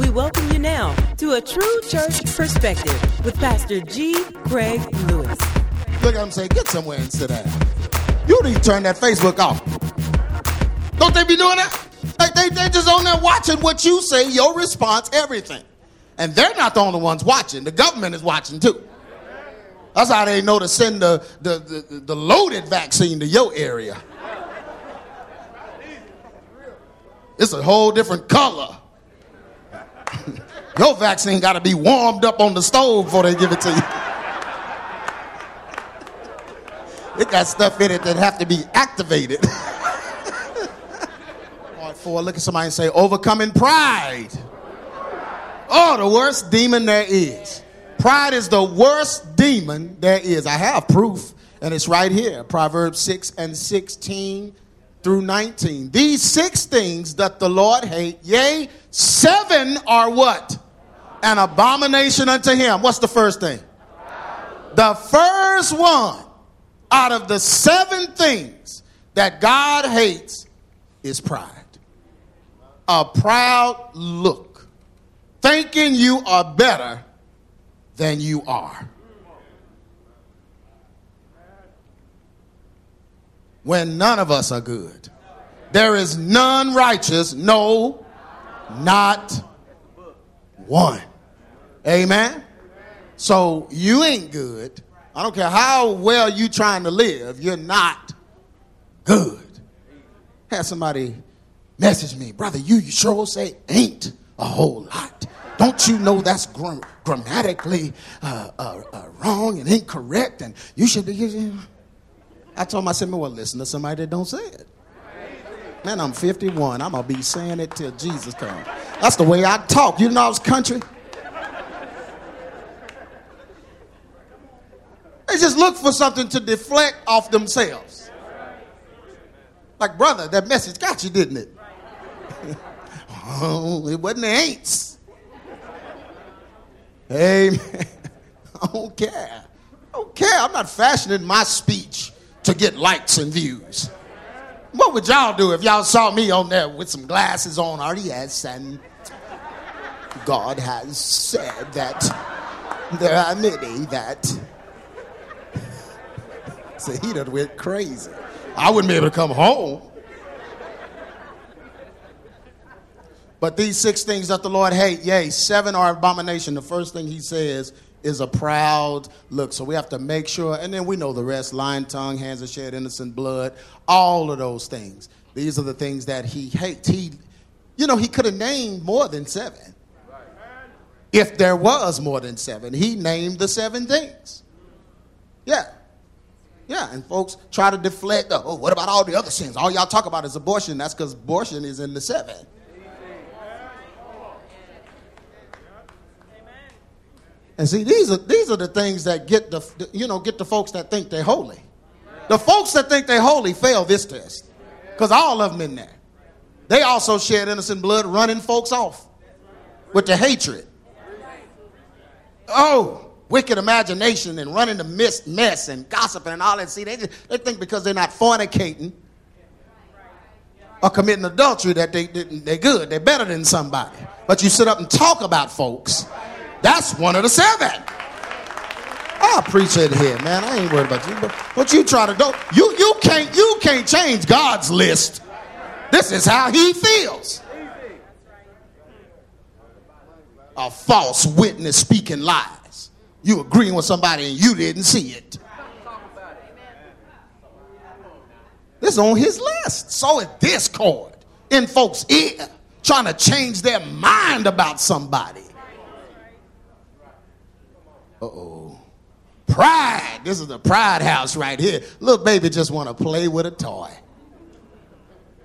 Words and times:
We 0.00 0.08
welcome 0.08 0.50
you 0.50 0.58
now 0.58 0.94
to 1.18 1.34
a 1.34 1.42
true 1.42 1.80
church 1.86 2.24
perspective 2.34 3.22
with 3.22 3.36
Pastor 3.36 3.82
G. 3.82 4.14
Craig 4.46 4.80
Lewis. 5.08 5.38
Look 6.02 6.14
at 6.14 6.22
him 6.22 6.30
say, 6.30 6.48
get 6.48 6.66
somewhere 6.68 6.98
and 6.98 7.12
sit 7.12 7.28
down. 7.28 7.46
You 8.26 8.42
need 8.42 8.54
to 8.54 8.60
turn 8.62 8.82
that 8.84 8.96
Facebook 8.96 9.38
off. 9.38 9.62
Don't 10.96 11.14
they 11.14 11.24
be 11.24 11.36
doing 11.36 11.56
that? 11.56 11.86
Like 12.18 12.32
they, 12.32 12.48
they 12.48 12.70
just 12.70 12.88
on 12.88 13.04
there 13.04 13.20
watching 13.20 13.60
what 13.60 13.84
you 13.84 14.00
say, 14.00 14.26
your 14.30 14.56
response, 14.56 15.10
everything. 15.12 15.62
And 16.16 16.34
they're 16.34 16.56
not 16.56 16.74
the 16.74 16.80
only 16.80 16.98
ones 16.98 17.22
watching. 17.22 17.64
The 17.64 17.70
government 17.70 18.14
is 18.14 18.22
watching 18.22 18.58
too. 18.58 18.82
That's 19.94 20.10
how 20.10 20.24
they 20.24 20.40
know 20.40 20.58
to 20.58 20.68
send 20.68 21.02
the, 21.02 21.22
the, 21.42 21.58
the, 21.58 22.00
the 22.00 22.16
loaded 22.16 22.66
vaccine 22.68 23.20
to 23.20 23.26
your 23.26 23.52
area. 23.54 24.02
It's 27.38 27.52
a 27.52 27.62
whole 27.62 27.92
different 27.92 28.30
color. 28.30 28.79
Your 30.78 30.96
vaccine 30.96 31.40
got 31.40 31.54
to 31.54 31.60
be 31.60 31.74
warmed 31.74 32.24
up 32.24 32.40
on 32.40 32.54
the 32.54 32.62
stove 32.62 33.06
before 33.06 33.24
they 33.24 33.34
give 33.34 33.52
it 33.52 33.60
to 33.60 33.68
you. 33.68 33.82
It 37.20 37.30
got 37.30 37.46
stuff 37.46 37.80
in 37.80 37.90
it 37.90 38.02
that 38.04 38.16
have 38.16 38.38
to 38.38 38.46
be 38.46 38.60
activated. 38.72 39.42
Part 41.78 41.96
four, 41.98 42.22
look 42.22 42.36
at 42.36 42.40
somebody 42.40 42.64
and 42.66 42.72
say, 42.72 42.88
overcoming 42.88 43.50
pride. 43.50 44.30
Oh, 45.68 45.96
the 45.98 46.08
worst 46.08 46.50
demon 46.50 46.86
there 46.86 47.04
is. 47.06 47.62
Pride 47.98 48.32
is 48.32 48.48
the 48.48 48.64
worst 48.64 49.36
demon 49.36 49.98
there 50.00 50.18
is. 50.18 50.46
I 50.46 50.52
have 50.52 50.88
proof, 50.88 51.34
and 51.60 51.74
it's 51.74 51.86
right 51.88 52.10
here 52.10 52.42
Proverbs 52.42 52.98
6 53.00 53.34
and 53.36 53.54
16 53.54 54.54
through 55.02 55.22
19. 55.22 55.90
These 55.90 56.22
six 56.22 56.66
things 56.66 57.14
that 57.16 57.38
the 57.38 57.48
Lord 57.48 57.84
hate, 57.84 58.18
yea, 58.22 58.68
seven 58.90 59.76
are 59.86 60.10
what? 60.10 60.58
An 61.22 61.38
abomination 61.38 62.28
unto 62.28 62.52
him. 62.54 62.82
What's 62.82 62.98
the 62.98 63.08
first 63.08 63.40
thing? 63.40 63.60
The 64.74 64.94
first 64.94 65.76
one 65.76 66.24
out 66.90 67.12
of 67.12 67.28
the 67.28 67.38
seven 67.38 68.08
things 68.12 68.82
that 69.14 69.40
God 69.40 69.86
hates 69.86 70.46
is 71.02 71.20
pride. 71.20 71.48
A 72.88 73.04
proud 73.04 73.90
look, 73.94 74.68
thinking 75.40 75.94
you 75.94 76.22
are 76.26 76.44
better 76.54 77.04
than 77.96 78.20
you 78.20 78.42
are. 78.46 78.89
When 83.70 83.96
none 83.96 84.18
of 84.18 84.32
us 84.32 84.50
are 84.50 84.60
good. 84.60 85.08
There 85.70 85.94
is 85.94 86.18
none 86.18 86.74
righteous, 86.74 87.34
no, 87.34 88.04
not 88.80 89.30
one. 90.66 91.00
Amen. 91.86 92.42
So 93.16 93.68
you 93.70 94.02
ain't 94.02 94.32
good. 94.32 94.82
I 95.14 95.22
don't 95.22 95.36
care 95.36 95.48
how 95.48 95.92
well 95.92 96.28
you're 96.28 96.48
trying 96.48 96.82
to 96.82 96.90
live, 96.90 97.40
you're 97.40 97.56
not 97.56 98.12
good. 99.04 99.46
Had 100.50 100.66
somebody 100.66 101.14
message 101.78 102.18
me, 102.18 102.32
brother, 102.32 102.58
you, 102.58 102.78
you 102.78 102.90
sure 102.90 103.24
say 103.24 103.54
ain't 103.68 104.14
a 104.40 104.46
whole 104.46 104.82
lot. 104.82 105.26
Don't 105.58 105.86
you 105.86 105.96
know 106.00 106.20
that's 106.22 106.46
gra- 106.46 106.80
grammatically 107.04 107.92
uh, 108.20 108.50
uh, 108.58 108.82
uh, 108.92 109.08
wrong 109.22 109.60
and 109.60 109.70
incorrect, 109.70 110.42
and 110.42 110.54
you 110.74 110.88
should 110.88 111.06
be. 111.06 111.52
I 112.56 112.64
told 112.64 112.84
him, 112.84 112.88
I 112.88 112.92
said, 112.92 113.10
well, 113.10 113.30
listen 113.30 113.58
to 113.60 113.66
somebody 113.66 114.02
that 114.02 114.10
don't 114.10 114.26
say 114.26 114.44
it. 114.44 114.66
Man, 115.84 116.00
I'm 116.00 116.12
51. 116.12 116.82
I'm 116.82 116.92
going 116.92 117.02
to 117.02 117.14
be 117.14 117.22
saying 117.22 117.58
it 117.60 117.74
till 117.74 117.90
Jesus 117.92 118.34
comes. 118.34 118.66
That's 119.00 119.16
the 119.16 119.24
way 119.24 119.44
I 119.44 119.58
talk. 119.66 119.98
You 119.98 120.10
know 120.10 120.20
I 120.20 120.28
was 120.28 120.38
country? 120.38 120.80
They 125.26 125.36
just 125.38 125.56
look 125.56 125.76
for 125.76 125.92
something 125.92 126.28
to 126.28 126.40
deflect 126.40 126.96
off 127.06 127.30
themselves. 127.30 128.10
Like, 129.78 129.96
brother, 129.96 130.28
that 130.28 130.48
message 130.48 130.78
got 130.78 131.02
you, 131.04 131.08
didn't 131.08 131.36
it? 131.38 131.56
oh, 133.08 133.88
it 133.88 133.98
wasn't 133.98 134.22
the 134.22 134.26
ain'ts. 134.26 134.98
Amen. 137.10 137.60
I 138.62 138.66
don't 138.66 138.96
care. 138.96 139.44
I 139.94 139.96
don't 139.96 140.14
care. 140.14 140.38
I'm 140.40 140.52
not 140.52 140.68
fashioning 140.68 141.24
my 141.24 141.44
speech 141.44 141.99
to 142.44 142.54
get 142.54 142.76
likes 142.76 143.18
and 143.18 143.32
views. 143.32 143.90
What 144.72 144.94
would 144.94 145.08
y'all 145.08 145.36
do 145.36 145.52
if 145.52 145.62
y'all 145.62 145.84
saw 145.84 146.10
me 146.10 146.30
on 146.30 146.48
there 146.48 146.68
with 146.68 146.88
some 146.88 147.06
glasses 147.06 147.58
on? 147.58 147.80
RDS 147.80 148.44
and 148.44 148.78
God 150.24 150.58
has 150.58 150.96
said 150.98 151.72
that 151.72 152.00
there 153.00 153.16
are 153.16 153.34
many 153.34 153.84
that. 153.86 154.26
So 156.78 156.92
he 156.92 157.12
done 157.12 157.30
went 157.30 157.58
crazy. 157.58 158.10
I 158.56 158.70
wouldn't 158.70 158.88
be 158.88 158.94
able 158.94 159.10
to 159.10 159.14
come 159.14 159.30
home. 159.30 159.82
But 163.38 163.58
these 163.58 163.76
six 163.76 164.02
things 164.02 164.28
that 164.28 164.42
the 164.42 164.48
Lord 164.48 164.72
hate, 164.72 165.00
yea, 165.00 165.28
seven 165.28 165.74
are 165.74 165.92
abomination. 165.92 166.54
The 166.54 166.62
first 166.62 166.94
thing 166.94 167.06
he 167.06 167.20
says 167.20 167.74
is 168.02 168.20
a 168.20 168.26
proud 168.26 169.08
look. 169.30 169.52
So 169.52 169.64
we 169.64 169.74
have 169.74 169.88
to 169.90 169.98
make 169.98 170.28
sure, 170.28 170.58
and 170.60 170.72
then 170.72 170.86
we 170.86 170.96
know 170.96 171.12
the 171.12 171.24
rest 171.24 171.52
lying 171.52 171.84
tongue, 171.84 172.18
hands 172.18 172.40
that 172.40 172.48
shed 172.48 172.74
innocent 172.74 173.14
blood, 173.14 173.54
all 173.86 174.30
of 174.30 174.38
those 174.38 174.66
things. 174.66 175.08
These 175.34 175.58
are 175.58 175.62
the 175.62 175.74
things 175.74 176.06
that 176.06 176.24
he 176.24 176.48
hates. 176.48 176.88
He, 176.88 177.12
you 177.76 177.86
know, 177.86 177.96
he 177.96 178.08
could 178.08 178.24
have 178.24 178.34
named 178.34 178.82
more 178.82 179.08
than 179.08 179.26
seven. 179.26 179.74
If 181.12 181.38
there 181.38 181.56
was 181.56 182.00
more 182.00 182.20
than 182.20 182.36
seven, 182.36 182.72
he 182.72 182.94
named 182.94 183.38
the 183.38 183.48
seven 183.48 183.86
things. 183.86 184.42
Yeah. 185.44 185.64
Yeah, 186.68 186.92
and 186.92 187.04
folks 187.06 187.36
try 187.50 187.70
to 187.70 187.76
deflect, 187.76 188.28
oh, 188.30 188.54
what 188.54 188.72
about 188.72 188.88
all 188.88 189.02
the 189.02 189.16
other 189.16 189.30
sins? 189.30 189.56
All 189.56 189.72
y'all 189.72 189.86
talk 189.86 190.06
about 190.06 190.24
is 190.24 190.36
abortion. 190.36 190.78
That's 190.78 190.94
because 190.94 191.14
abortion 191.14 191.64
is 191.64 191.80
in 191.80 191.94
the 191.94 192.00
seven. 192.00 192.46
And 197.60 197.68
see, 197.68 197.84
these 197.84 198.10
are 198.10 198.16
these 198.16 198.50
are 198.50 198.56
the 198.56 198.68
things 198.68 199.04
that 199.04 199.26
get 199.26 199.50
the 199.50 199.60
you 199.92 200.08
know 200.08 200.18
get 200.18 200.38
the 200.38 200.46
folks 200.46 200.70
that 200.70 200.90
think 200.90 201.10
they're 201.10 201.22
holy. 201.22 201.58
The 202.30 202.38
folks 202.38 202.72
that 202.72 202.88
think 202.88 203.06
they're 203.06 203.20
holy 203.20 203.52
fail 203.52 203.84
this 203.84 204.06
test, 204.06 204.46
because 204.86 205.10
all 205.12 205.42
of 205.42 205.52
them 205.52 205.60
in 205.60 205.74
there. 205.74 205.92
They 206.68 206.80
also 206.80 207.18
shed 207.18 207.48
innocent 207.48 207.82
blood, 207.82 208.06
running 208.06 208.40
folks 208.40 208.72
off 208.72 209.06
with 209.92 210.06
the 210.06 210.16
hatred. 210.16 210.66
Oh, 212.48 213.10
wicked 213.28 213.58
imagination 213.58 214.38
and 214.38 214.54
running 214.54 214.78
the 214.78 214.84
mess, 214.84 215.26
mess 215.26 215.68
and 215.68 215.86
gossiping 215.90 216.32
and 216.32 216.40
all 216.40 216.56
that. 216.56 216.70
See, 216.70 216.84
they, 216.84 216.96
they 216.96 217.36
think 217.36 217.60
because 217.60 217.84
they're 217.84 217.92
not 217.92 218.08
fornicating 218.08 218.90
or 220.82 220.88
committing 220.88 221.26
adultery 221.26 221.74
that 221.74 221.92
they, 221.92 222.06
they, 222.06 222.22
they're 222.22 222.56
good. 222.56 222.88
They're 222.88 223.00
better 223.00 223.26
than 223.26 223.44
somebody. 223.44 223.98
But 224.26 224.42
you 224.42 224.48
sit 224.48 224.66
up 224.66 224.78
and 224.78 224.90
talk 224.90 225.20
about 225.20 225.52
folks 225.52 226.06
that's 226.62 226.94
one 226.94 227.16
of 227.16 227.22
the 227.22 227.28
seven. 227.28 227.82
I 229.22 229.42
appreciate 229.46 229.92
it 229.92 229.98
here, 229.98 230.18
man. 230.22 230.42
I 230.44 230.58
ain't 230.58 230.72
worried 230.72 230.86
about 230.86 231.06
you, 231.06 231.14
but 231.20 231.30
what 231.56 231.72
you 231.72 231.84
try 231.84 232.06
to 232.06 232.14
do, 232.14 232.32
you 232.54 232.74
you 232.78 232.94
can't 233.00 233.34
you 233.36 233.58
can't 233.60 233.86
change 233.86 234.26
God's 234.26 234.70
list. 234.70 235.22
This 235.92 236.10
is 236.10 236.24
how 236.24 236.50
He 236.50 236.72
feels. 236.72 237.42
A 240.56 240.70
false 240.70 241.26
witness 241.26 241.76
speaking 241.76 242.20
lies. 242.20 242.90
You 243.22 243.40
agreeing 243.40 243.74
with 243.74 243.84
somebody 243.84 244.30
and 244.30 244.40
you 244.40 244.54
didn't 244.54 244.84
see 244.84 245.12
it. 245.12 245.38
This 248.80 248.94
is 248.94 248.98
on 248.98 249.16
His 249.16 249.38
list. 249.38 249.92
So 249.92 250.20
is 250.20 250.28
discord 250.38 251.12
in 251.50 251.66
folks' 251.66 252.06
ear, 252.08 252.48
trying 252.82 253.04
to 253.04 253.12
change 253.12 253.62
their 253.62 253.80
mind 253.80 254.46
about 254.46 254.80
somebody. 254.80 255.42
Oh. 258.20 258.78
Pride. 259.46 260.20
This 260.24 260.40
is 260.40 260.46
the 260.46 260.58
pride 260.58 261.02
house 261.02 261.36
right 261.36 261.58
here. 261.58 261.80
Little 261.98 262.24
baby 262.24 262.48
just 262.48 262.70
want 262.70 262.88
to 262.88 262.94
play 262.94 263.28
with 263.28 263.46
a 263.46 263.50
toy. 263.50 263.90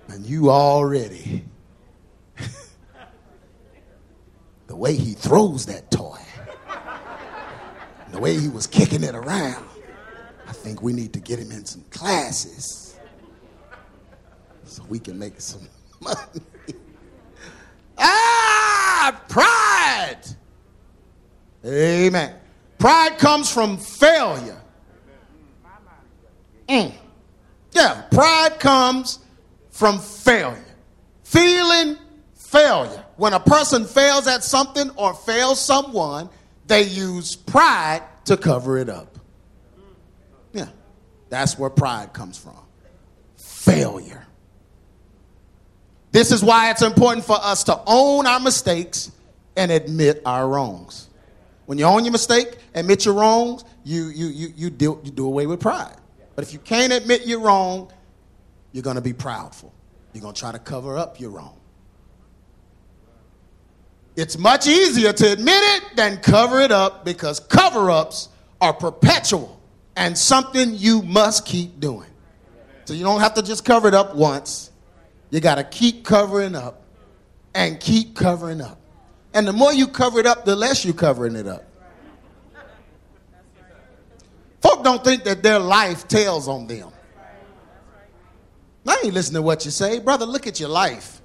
And 0.09 0.25
you 0.25 0.51
already. 0.51 1.43
the 4.67 4.75
way 4.75 4.95
he 4.95 5.13
throws 5.13 5.65
that 5.65 5.89
toy, 5.89 6.19
the 8.11 8.19
way 8.19 8.37
he 8.37 8.47
was 8.47 8.67
kicking 8.67 9.03
it 9.03 9.15
around, 9.15 9.65
I 10.47 10.53
think 10.53 10.83
we 10.83 10.93
need 10.93 11.11
to 11.13 11.19
get 11.19 11.39
him 11.39 11.51
in 11.51 11.65
some 11.65 11.83
classes 11.89 12.97
so 14.65 14.83
we 14.87 14.99
can 14.99 15.17
make 15.17 15.41
some 15.41 15.67
money. 15.99 16.17
ah, 17.97 19.19
pride. 19.27 20.21
Amen. 21.65 22.35
Pride 22.85 23.17
comes 23.17 23.51
from 23.51 23.77
failure. 23.77 24.61
Mm. 26.69 26.93
Yeah, 27.71 28.01
pride 28.11 28.59
comes 28.59 29.17
from 29.71 29.97
failure. 29.97 30.63
Feeling 31.23 31.97
failure. 32.35 33.03
When 33.15 33.33
a 33.33 33.39
person 33.39 33.85
fails 33.85 34.27
at 34.27 34.43
something 34.43 34.91
or 34.97 35.15
fails 35.15 35.59
someone, 35.59 36.29
they 36.67 36.83
use 36.83 37.35
pride 37.35 38.03
to 38.25 38.37
cover 38.37 38.77
it 38.77 38.87
up. 38.87 39.17
Yeah, 40.53 40.67
that's 41.29 41.57
where 41.57 41.71
pride 41.71 42.13
comes 42.13 42.37
from. 42.37 42.53
Failure. 43.35 44.27
This 46.11 46.31
is 46.31 46.43
why 46.43 46.69
it's 46.69 46.83
important 46.83 47.25
for 47.25 47.39
us 47.41 47.63
to 47.63 47.81
own 47.87 48.27
our 48.27 48.39
mistakes 48.39 49.11
and 49.57 49.71
admit 49.71 50.21
our 50.23 50.47
wrongs. 50.47 51.04
When 51.65 51.77
you 51.77 51.85
own 51.85 52.05
your 52.05 52.11
mistake, 52.11 52.57
admit 52.73 53.05
your 53.05 53.15
wrongs, 53.15 53.65
you, 53.83 54.05
you, 54.05 54.27
you, 54.27 54.53
you, 54.55 54.69
do, 54.69 54.99
you 55.03 55.11
do 55.11 55.25
away 55.25 55.47
with 55.47 55.59
pride. 55.59 55.95
But 56.35 56.43
if 56.43 56.53
you 56.53 56.59
can't 56.59 56.93
admit 56.93 57.25
you're 57.25 57.39
wrong, 57.39 57.91
you're 58.71 58.83
going 58.83 58.97
to 58.97 59.01
be 59.01 59.13
proudful. 59.13 59.71
You're 60.13 60.21
going 60.21 60.33
to 60.33 60.39
try 60.39 60.51
to 60.51 60.59
cover 60.59 60.97
up 60.97 61.19
your 61.19 61.31
wrong. 61.31 61.57
It's 64.15 64.37
much 64.37 64.67
easier 64.67 65.11
to 65.11 65.31
admit 65.31 65.61
it 65.61 65.95
than 65.95 66.17
cover 66.17 66.61
it 66.61 66.71
up 66.71 67.03
because 67.03 67.39
cover 67.39 67.91
ups 67.91 68.29
are 68.61 68.73
perpetual 68.73 69.59
and 69.95 70.17
something 70.17 70.75
you 70.75 71.01
must 71.01 71.45
keep 71.45 71.79
doing. 71.79 72.09
So 72.85 72.93
you 72.93 73.03
don't 73.03 73.19
have 73.19 73.33
to 73.33 73.41
just 73.41 73.65
cover 73.65 73.87
it 73.87 73.93
up 73.93 74.15
once. 74.15 74.71
You 75.31 75.39
got 75.39 75.55
to 75.55 75.63
keep 75.63 76.05
covering 76.05 76.55
up 76.55 76.83
and 77.53 77.79
keep 77.79 78.15
covering 78.15 78.61
up. 78.61 78.79
And 79.35 79.45
the 79.45 79.53
more 79.53 79.73
you 79.73 79.87
cover 79.87 80.17
it 80.19 80.25
up, 80.25 80.45
the 80.45 80.55
less 80.55 80.85
you're 80.85 80.93
covering 80.93 81.35
it 81.35 81.45
up. 81.45 81.65
Folk 84.61 84.83
don't 84.83 85.03
think 85.03 85.25
that 85.25 85.43
their 85.43 85.59
life 85.59 86.07
tells 86.07 86.47
on 86.47 86.67
them. 86.67 86.89
I 88.87 89.01
ain't 89.03 89.13
listening 89.13 89.35
to 89.35 89.41
what 89.41 89.65
you 89.65 89.71
say. 89.71 89.99
Brother, 89.99 90.25
look 90.25 90.47
at 90.47 90.59
your 90.59 90.69
life. 90.69 91.21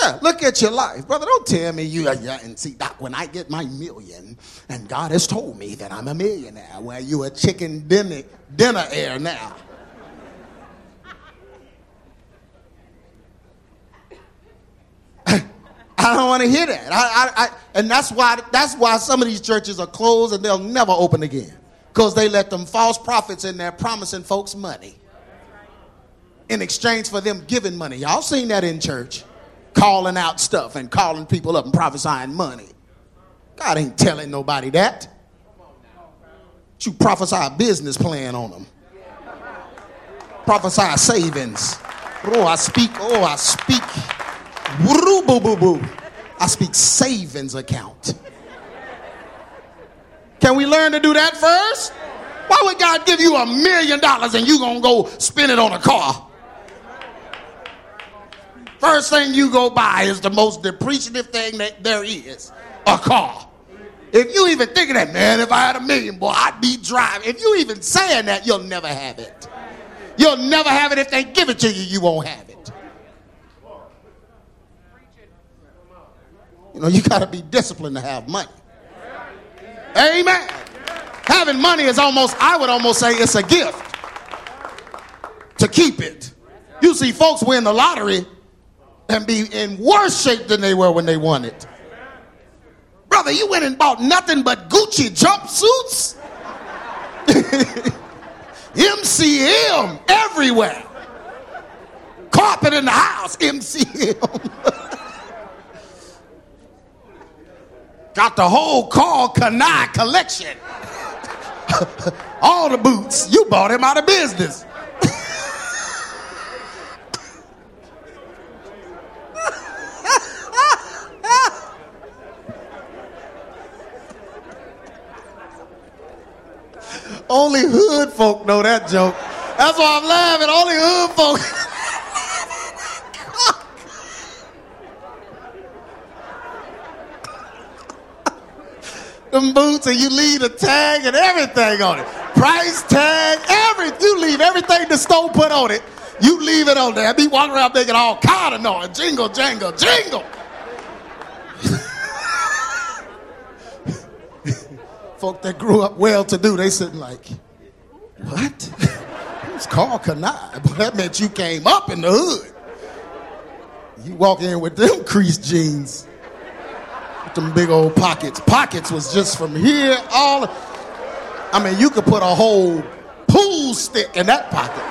Yeah, 0.00 0.18
look 0.20 0.42
at 0.42 0.60
your 0.60 0.72
life. 0.72 1.06
Brother, 1.06 1.26
don't 1.26 1.46
tell 1.46 1.72
me 1.72 1.84
you 1.84 2.10
yeah, 2.20 2.40
and 2.42 2.58
see, 2.58 2.72
Doc, 2.72 3.00
when 3.00 3.14
I 3.14 3.26
get 3.26 3.50
my 3.50 3.64
million, 3.66 4.36
and 4.68 4.88
God 4.88 5.12
has 5.12 5.28
told 5.28 5.56
me 5.56 5.76
that 5.76 5.92
I'm 5.92 6.08
a 6.08 6.14
millionaire, 6.14 6.78
well, 6.80 7.00
you 7.00 7.22
a 7.22 7.30
chicken 7.30 7.86
dinner, 7.86 8.22
dinner 8.56 8.84
heir 8.90 9.20
now. 9.20 9.54
I 15.98 16.16
don't 16.16 16.28
want 16.28 16.42
to 16.42 16.48
hear 16.48 16.66
that. 16.66 16.92
I, 16.92 16.96
I, 16.96 17.44
I, 17.44 17.48
and 17.74 17.90
that's 17.90 18.10
why, 18.10 18.40
that's 18.50 18.76
why 18.76 18.96
some 18.98 19.22
of 19.22 19.28
these 19.28 19.40
churches 19.40 19.78
are 19.78 19.86
closed 19.86 20.34
and 20.34 20.44
they'll 20.44 20.58
never 20.58 20.92
open 20.92 21.22
again. 21.22 21.52
Because 21.88 22.14
they 22.14 22.28
let 22.28 22.50
them 22.50 22.64
false 22.64 22.98
prophets 22.98 23.44
in 23.44 23.56
there 23.56 23.72
promising 23.72 24.22
folks 24.22 24.54
money 24.54 24.96
in 26.48 26.62
exchange 26.62 27.08
for 27.08 27.20
them 27.20 27.44
giving 27.46 27.76
money. 27.76 27.96
Y'all 27.96 28.22
seen 28.22 28.48
that 28.48 28.64
in 28.64 28.80
church 28.80 29.24
calling 29.74 30.16
out 30.16 30.40
stuff 30.40 30.76
and 30.76 30.90
calling 30.90 31.26
people 31.26 31.56
up 31.56 31.64
and 31.64 31.74
prophesying 31.74 32.34
money. 32.34 32.68
God 33.56 33.78
ain't 33.78 33.98
telling 33.98 34.30
nobody 34.30 34.70
that. 34.70 35.08
You 36.80 36.92
prophesy 36.92 37.36
a 37.38 37.50
business 37.50 37.96
plan 37.96 38.34
on 38.34 38.50
them. 38.50 38.66
Prophesy 40.44 40.96
savings. 40.96 41.78
Oh, 42.24 42.44
I 42.44 42.56
speak, 42.56 42.90
oh, 42.98 43.22
I 43.22 43.36
speak. 43.36 43.82
Boo, 44.78 45.22
boo, 45.26 45.40
boo, 45.40 45.56
boo. 45.56 45.82
I 46.40 46.46
speak 46.46 46.74
savings 46.74 47.54
account. 47.54 48.14
Can 50.40 50.56
we 50.56 50.66
learn 50.66 50.92
to 50.92 51.00
do 51.00 51.12
that 51.14 51.36
first? 51.36 51.92
Why 52.48 52.60
would 52.64 52.78
God 52.78 53.06
give 53.06 53.20
you 53.20 53.36
a 53.36 53.46
million 53.46 54.00
dollars 54.00 54.34
and 54.34 54.46
you 54.46 54.58
gonna 54.58 54.80
go 54.80 55.06
spend 55.18 55.52
it 55.52 55.58
on 55.58 55.72
a 55.72 55.78
car? 55.78 56.28
First 58.78 59.10
thing 59.10 59.32
you 59.32 59.50
go 59.50 59.70
buy 59.70 60.02
is 60.02 60.20
the 60.20 60.30
most 60.30 60.62
depreciative 60.62 61.28
thing 61.28 61.58
that 61.58 61.84
there 61.84 62.02
is 62.02 62.50
a 62.86 62.98
car. 62.98 63.48
If 64.12 64.34
you 64.34 64.48
even 64.48 64.68
think 64.70 64.90
of 64.90 64.96
that, 64.96 65.12
man, 65.12 65.38
if 65.38 65.52
I 65.52 65.60
had 65.60 65.76
a 65.76 65.80
million, 65.80 66.18
boy, 66.18 66.32
I'd 66.34 66.60
be 66.60 66.76
driving. 66.76 67.28
If 67.28 67.40
you 67.40 67.56
even 67.60 67.80
saying 67.80 68.26
that, 68.26 68.44
you'll 68.44 68.58
never 68.58 68.88
have 68.88 69.20
it. 69.20 69.48
You'll 70.18 70.36
never 70.36 70.68
have 70.68 70.92
it. 70.92 70.98
If 70.98 71.10
they 71.10 71.24
give 71.24 71.48
it 71.48 71.60
to 71.60 71.72
you, 71.72 71.82
you 71.84 72.00
won't 72.00 72.26
have 72.26 72.40
it. 72.40 72.41
You 76.74 76.80
know, 76.80 76.88
you 76.88 77.02
got 77.02 77.18
to 77.20 77.26
be 77.26 77.42
disciplined 77.42 77.96
to 77.96 78.02
have 78.02 78.28
money. 78.28 78.48
Amen. 79.96 80.48
Having 81.24 81.60
money 81.60 81.84
is 81.84 81.98
almost, 81.98 82.36
I 82.40 82.56
would 82.56 82.70
almost 82.70 82.98
say, 82.98 83.12
it's 83.12 83.34
a 83.34 83.42
gift 83.42 83.78
to 85.58 85.68
keep 85.68 86.00
it. 86.00 86.32
You 86.80 86.94
see 86.94 87.12
folks 87.12 87.42
win 87.42 87.64
the 87.64 87.72
lottery 87.72 88.26
and 89.08 89.26
be 89.26 89.46
in 89.52 89.78
worse 89.78 90.22
shape 90.22 90.48
than 90.48 90.60
they 90.60 90.74
were 90.74 90.90
when 90.90 91.06
they 91.06 91.16
won 91.16 91.44
it. 91.44 91.66
Brother, 93.08 93.30
you 93.30 93.48
went 93.48 93.64
and 93.64 93.76
bought 93.76 94.00
nothing 94.00 94.42
but 94.42 94.70
Gucci 94.70 95.10
jumpsuits? 95.10 96.16
MCM 98.74 100.00
everywhere. 100.08 100.82
Carpet 102.30 102.72
in 102.72 102.86
the 102.86 102.90
house, 102.90 103.36
MCM. 103.36 104.98
Got 108.14 108.36
the 108.36 108.48
whole 108.48 108.88
Karl 108.88 109.28
Kani 109.30 109.92
collection. 109.94 110.56
All 112.42 112.68
the 112.68 112.76
boots. 112.76 113.32
You 113.32 113.46
bought 113.46 113.70
him 113.70 113.82
out 113.84 113.96
of 113.96 114.04
business. 114.06 114.66
Only 127.30 127.60
hood 127.62 128.12
folk 128.12 128.44
know 128.44 128.62
that 128.62 128.88
joke. 128.88 129.14
That's 129.56 129.78
why 129.78 130.00
I'm 130.02 130.06
laughing. 130.06 130.48
Only 130.50 130.74
hood 130.76 131.10
folk. 131.16 131.40
Them 139.32 139.54
boots 139.54 139.86
and 139.86 139.98
you 139.98 140.10
leave 140.10 140.42
a 140.42 140.50
tag 140.50 141.06
and 141.06 141.16
everything 141.16 141.80
on 141.80 141.98
it. 141.98 142.06
Price 142.34 142.82
tag, 142.82 143.38
everything. 143.48 144.00
You 144.02 144.20
leave 144.20 144.40
everything 144.40 144.88
the 144.88 144.98
store 144.98 145.30
put 145.30 145.50
on 145.50 145.70
it. 145.70 145.82
You 146.20 146.38
leave 146.40 146.68
it 146.68 146.76
on 146.76 146.94
there. 146.94 147.08
I 147.08 147.14
be 147.14 147.26
walking 147.26 147.54
around 147.54 147.72
making 147.74 147.94
all 147.94 148.18
kind 148.18 148.54
of 148.54 148.60
noise. 148.60 148.90
Jingle, 148.96 149.30
jangle, 149.30 149.72
jingle. 149.72 150.22
folk 155.16 155.40
that 155.40 155.58
grew 155.58 155.80
up 155.82 155.96
well 155.96 156.24
to 156.24 156.36
do, 156.36 156.56
they 156.56 156.68
said 156.68 156.94
like, 156.94 157.24
what? 158.24 158.70
it's 159.54 159.66
called 159.66 160.02
Kani, 160.02 160.62
but 160.64 160.76
that 160.78 160.96
meant 160.96 161.20
you 161.20 161.28
came 161.28 161.66
up 161.66 161.90
in 161.90 162.00
the 162.00 162.10
hood. 162.10 162.52
You 164.04 164.14
walk 164.16 164.42
in 164.42 164.60
with 164.60 164.76
them 164.76 165.04
creased 165.04 165.44
jeans, 165.44 166.08
them 167.34 167.52
big 167.52 167.70
old 167.70 167.94
pockets. 167.96 168.40
Pockets 168.40 168.90
was 168.90 169.12
just 169.12 169.38
from 169.38 169.54
here 169.54 169.96
all. 170.10 170.46
I 171.52 171.62
mean, 171.62 171.78
you 171.78 171.90
could 171.90 172.04
put 172.04 172.22
a 172.22 172.26
whole 172.26 172.82
pool 173.28 173.74
stick 173.74 174.16
in 174.16 174.26
that 174.26 174.50
pocket. 174.50 174.82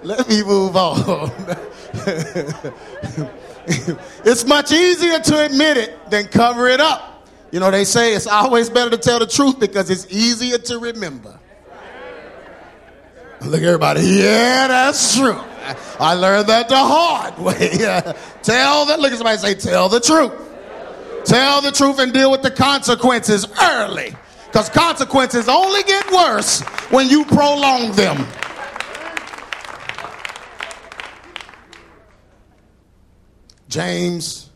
Let 0.02 0.28
me 0.28 0.42
move 0.44 0.76
on. 0.76 1.30
it's 4.24 4.46
much 4.46 4.72
easier 4.72 5.18
to 5.18 5.44
admit 5.44 5.76
it 5.76 6.10
than 6.10 6.26
cover 6.26 6.68
it 6.68 6.80
up. 6.80 7.28
You 7.50 7.60
know, 7.60 7.70
they 7.70 7.84
say 7.84 8.14
it's 8.14 8.26
always 8.26 8.70
better 8.70 8.90
to 8.90 8.96
tell 8.96 9.18
the 9.18 9.26
truth 9.26 9.58
because 9.58 9.90
it's 9.90 10.06
easier 10.10 10.58
to 10.58 10.78
remember. 10.78 11.38
Look, 13.42 13.62
everybody, 13.62 14.02
yeah, 14.02 14.68
that's 14.68 15.16
true. 15.16 15.38
I 15.98 16.14
learned 16.14 16.48
that 16.48 16.68
the 16.68 16.76
hard 16.76 17.38
way. 17.38 17.70
tell 18.42 18.84
the, 18.84 18.98
look 18.98 19.12
at 19.12 19.18
somebody 19.18 19.38
say, 19.38 19.54
tell 19.54 19.88
the 19.88 20.00
truth. 20.00 20.32
Tell 21.24 21.62
the 21.62 21.72
truth 21.72 21.98
and 21.98 22.12
deal 22.12 22.30
with 22.30 22.42
the 22.42 22.50
consequences 22.50 23.46
early. 23.62 24.14
Because 24.46 24.68
consequences 24.68 25.48
only 25.48 25.82
get 25.84 26.10
worse 26.12 26.60
when 26.90 27.08
you 27.08 27.24
prolong 27.24 27.92
them. 27.92 28.26
James 33.68 34.50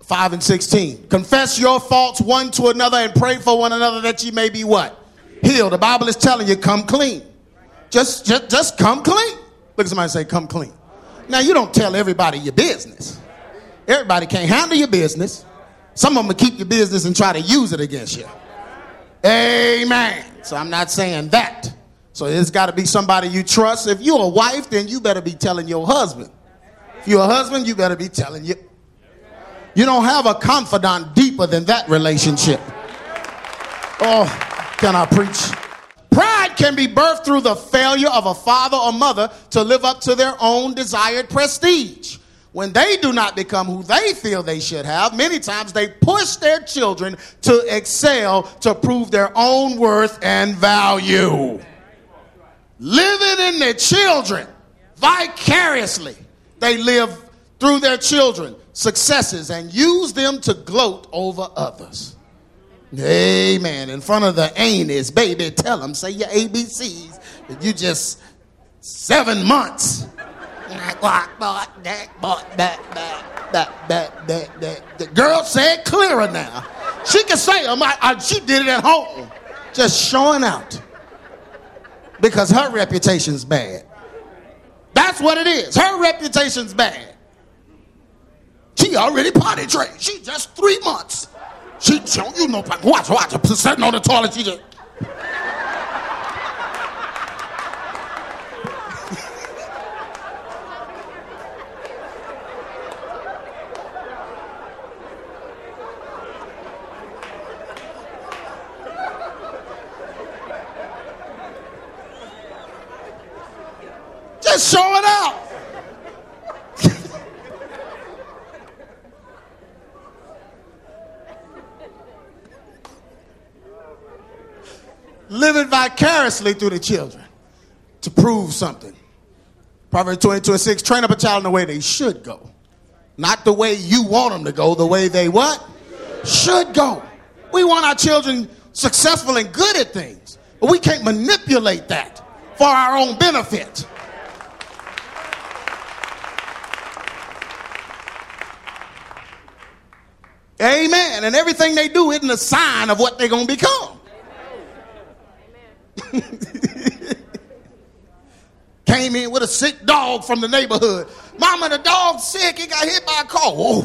5 0.00 0.32
and 0.32 0.42
16. 0.42 1.08
Confess 1.08 1.60
your 1.60 1.78
faults 1.78 2.20
one 2.20 2.50
to 2.52 2.68
another 2.68 2.96
and 2.96 3.14
pray 3.14 3.36
for 3.36 3.58
one 3.58 3.72
another 3.72 4.00
that 4.00 4.24
ye 4.24 4.30
may 4.30 4.48
be 4.48 4.64
what? 4.64 5.04
Healed. 5.42 5.72
The 5.72 5.78
Bible 5.78 6.08
is 6.08 6.16
telling 6.16 6.48
you, 6.48 6.56
come 6.56 6.84
clean. 6.84 7.22
Just, 7.90 8.26
just, 8.26 8.50
just 8.50 8.78
come 8.78 9.02
clean. 9.02 9.36
Look 9.76 9.86
at 9.86 9.88
somebody 9.88 10.08
say, 10.08 10.24
come 10.24 10.46
clean. 10.46 10.72
Now, 11.28 11.40
you 11.40 11.54
don't 11.54 11.72
tell 11.72 11.94
everybody 11.94 12.38
your 12.38 12.52
business. 12.52 13.20
Everybody 13.86 14.26
can't 14.26 14.48
handle 14.48 14.76
your 14.76 14.88
business. 14.88 15.44
Some 15.94 16.16
of 16.16 16.20
them 16.20 16.28
will 16.28 16.34
keep 16.34 16.58
your 16.58 16.66
business 16.66 17.04
and 17.04 17.16
try 17.16 17.32
to 17.32 17.40
use 17.40 17.72
it 17.72 17.80
against 17.80 18.16
you. 18.16 18.26
Amen. 19.24 20.24
So 20.42 20.56
I'm 20.56 20.70
not 20.70 20.90
saying 20.90 21.28
that. 21.30 21.72
So 22.12 22.26
it's 22.26 22.50
got 22.50 22.66
to 22.66 22.72
be 22.72 22.84
somebody 22.84 23.28
you 23.28 23.42
trust. 23.42 23.88
If 23.88 24.00
you're 24.00 24.20
a 24.20 24.28
wife, 24.28 24.70
then 24.70 24.88
you 24.88 25.00
better 25.00 25.20
be 25.20 25.32
telling 25.32 25.68
your 25.68 25.86
husband. 25.86 26.30
If 27.00 27.08
you're 27.08 27.20
a 27.20 27.26
husband, 27.26 27.66
you 27.66 27.74
better 27.74 27.96
be 27.96 28.08
telling 28.08 28.44
you. 28.44 28.54
You 29.74 29.84
don't 29.84 30.04
have 30.04 30.26
a 30.26 30.34
confidant 30.34 31.14
deeper 31.14 31.46
than 31.46 31.64
that 31.66 31.88
relationship. 31.88 32.60
Oh, 34.00 34.47
can 34.78 34.94
I 34.94 35.06
preach? 35.06 35.50
Pride 36.10 36.56
can 36.56 36.74
be 36.74 36.86
birthed 36.86 37.24
through 37.24 37.42
the 37.42 37.54
failure 37.54 38.08
of 38.08 38.26
a 38.26 38.34
father 38.34 38.76
or 38.76 38.92
mother 38.92 39.30
to 39.50 39.62
live 39.62 39.84
up 39.84 40.00
to 40.02 40.14
their 40.14 40.34
own 40.40 40.74
desired 40.74 41.28
prestige. 41.28 42.18
When 42.52 42.72
they 42.72 42.96
do 42.96 43.12
not 43.12 43.36
become 43.36 43.66
who 43.66 43.82
they 43.82 44.14
feel 44.14 44.42
they 44.42 44.60
should 44.60 44.86
have, 44.86 45.16
many 45.16 45.38
times 45.38 45.72
they 45.72 45.88
push 45.88 46.36
their 46.36 46.60
children 46.60 47.16
to 47.42 47.64
excel 47.68 48.44
to 48.60 48.74
prove 48.74 49.10
their 49.10 49.30
own 49.34 49.78
worth 49.78 50.18
and 50.22 50.54
value. 50.56 51.60
Living 52.78 53.46
in 53.46 53.58
their 53.58 53.74
children 53.74 54.46
vicariously, 54.96 56.16
they 56.60 56.78
live 56.78 57.30
through 57.60 57.80
their 57.80 57.96
children 57.96 58.56
successes 58.72 59.50
and 59.50 59.72
use 59.74 60.12
them 60.12 60.40
to 60.40 60.54
gloat 60.54 61.08
over 61.12 61.48
others. 61.54 62.16
Amen. 62.96 63.90
In 63.90 64.00
front 64.00 64.24
of 64.24 64.34
the 64.36 64.50
anus, 64.56 65.10
baby, 65.10 65.50
tell 65.50 65.78
them, 65.78 65.94
say 65.94 66.10
your 66.10 66.28
ABCs. 66.28 67.20
You 67.62 67.72
just 67.72 68.20
seven 68.80 69.44
months. 69.46 70.06
The 74.98 75.08
girl 75.14 75.42
said 75.44 75.84
clearer 75.84 76.30
now. 76.30 76.66
She 77.04 77.22
can 77.24 77.36
say 77.36 77.64
them. 77.64 77.82
I, 77.82 77.96
I, 78.00 78.18
she 78.18 78.40
did 78.40 78.62
it 78.62 78.68
at 78.68 78.84
home, 78.84 79.30
just 79.72 80.10
showing 80.10 80.44
out 80.44 80.80
because 82.20 82.50
her 82.50 82.70
reputation's 82.70 83.44
bad. 83.44 83.84
That's 84.94 85.20
what 85.20 85.38
it 85.38 85.46
is. 85.46 85.76
Her 85.76 86.00
reputation's 86.00 86.74
bad. 86.74 87.14
She 88.76 88.96
already 88.96 89.30
potty 89.30 89.66
trained. 89.66 90.00
She 90.00 90.20
just 90.20 90.54
three 90.54 90.78
months. 90.80 91.28
She, 91.80 92.04
she 92.06 92.20
you 92.36 92.48
know, 92.48 92.64
watch, 92.82 93.08
watch, 93.08 93.46
sitting 93.46 93.84
on 93.84 93.92
the 93.92 94.00
toilet. 94.00 94.34
She 94.34 94.42
just 114.42 114.72
showing 114.72 115.04
out. 115.04 115.34
Living 125.30 125.68
vicariously 126.28 126.54
through 126.54 126.70
the 126.70 126.78
children 126.78 127.24
to 128.02 128.10
prove 128.10 128.52
something. 128.52 128.94
Proverbs 129.90 130.18
22 130.18 130.52
and 130.52 130.60
6 130.60 130.82
train 130.82 131.04
up 131.04 131.10
a 131.10 131.16
child 131.16 131.38
in 131.38 131.44
the 131.44 131.50
way 131.50 131.64
they 131.64 131.80
should 131.80 132.22
go. 132.22 132.50
Not 133.16 133.44
the 133.44 133.52
way 133.52 133.74
you 133.74 134.04
want 134.04 134.34
them 134.34 134.44
to 134.44 134.52
go, 134.52 134.74
the 134.74 134.86
way 134.86 135.08
they 135.08 135.28
what? 135.28 135.64
Should 136.24 136.74
go. 136.74 137.02
We 137.52 137.64
want 137.64 137.86
our 137.86 137.94
children 137.94 138.48
successful 138.72 139.36
and 139.36 139.52
good 139.52 139.76
at 139.76 139.92
things, 139.92 140.38
but 140.60 140.70
we 140.70 140.78
can't 140.78 141.02
manipulate 141.02 141.88
that 141.88 142.22
for 142.56 142.66
our 142.66 142.96
own 142.96 143.18
benefit. 143.18 143.86
Amen. 150.60 151.24
And 151.24 151.34
everything 151.34 151.74
they 151.74 151.88
do 151.88 152.10
isn't 152.10 152.28
a 152.28 152.36
sign 152.36 152.90
of 152.90 152.98
what 152.98 153.16
they're 153.18 153.28
going 153.28 153.46
to 153.46 153.54
become. 153.54 153.97
Came 158.86 159.16
in 159.16 159.30
with 159.30 159.42
a 159.42 159.46
sick 159.46 159.84
dog 159.84 160.24
from 160.24 160.40
the 160.40 160.48
neighborhood. 160.48 161.08
Mama, 161.38 161.68
the 161.68 161.76
dog's 161.78 162.24
sick. 162.24 162.58
He 162.58 162.66
got 162.66 162.82
hit 162.84 163.04
by 163.04 163.20
a 163.22 163.26
car. 163.26 163.42
Oh, 163.44 163.84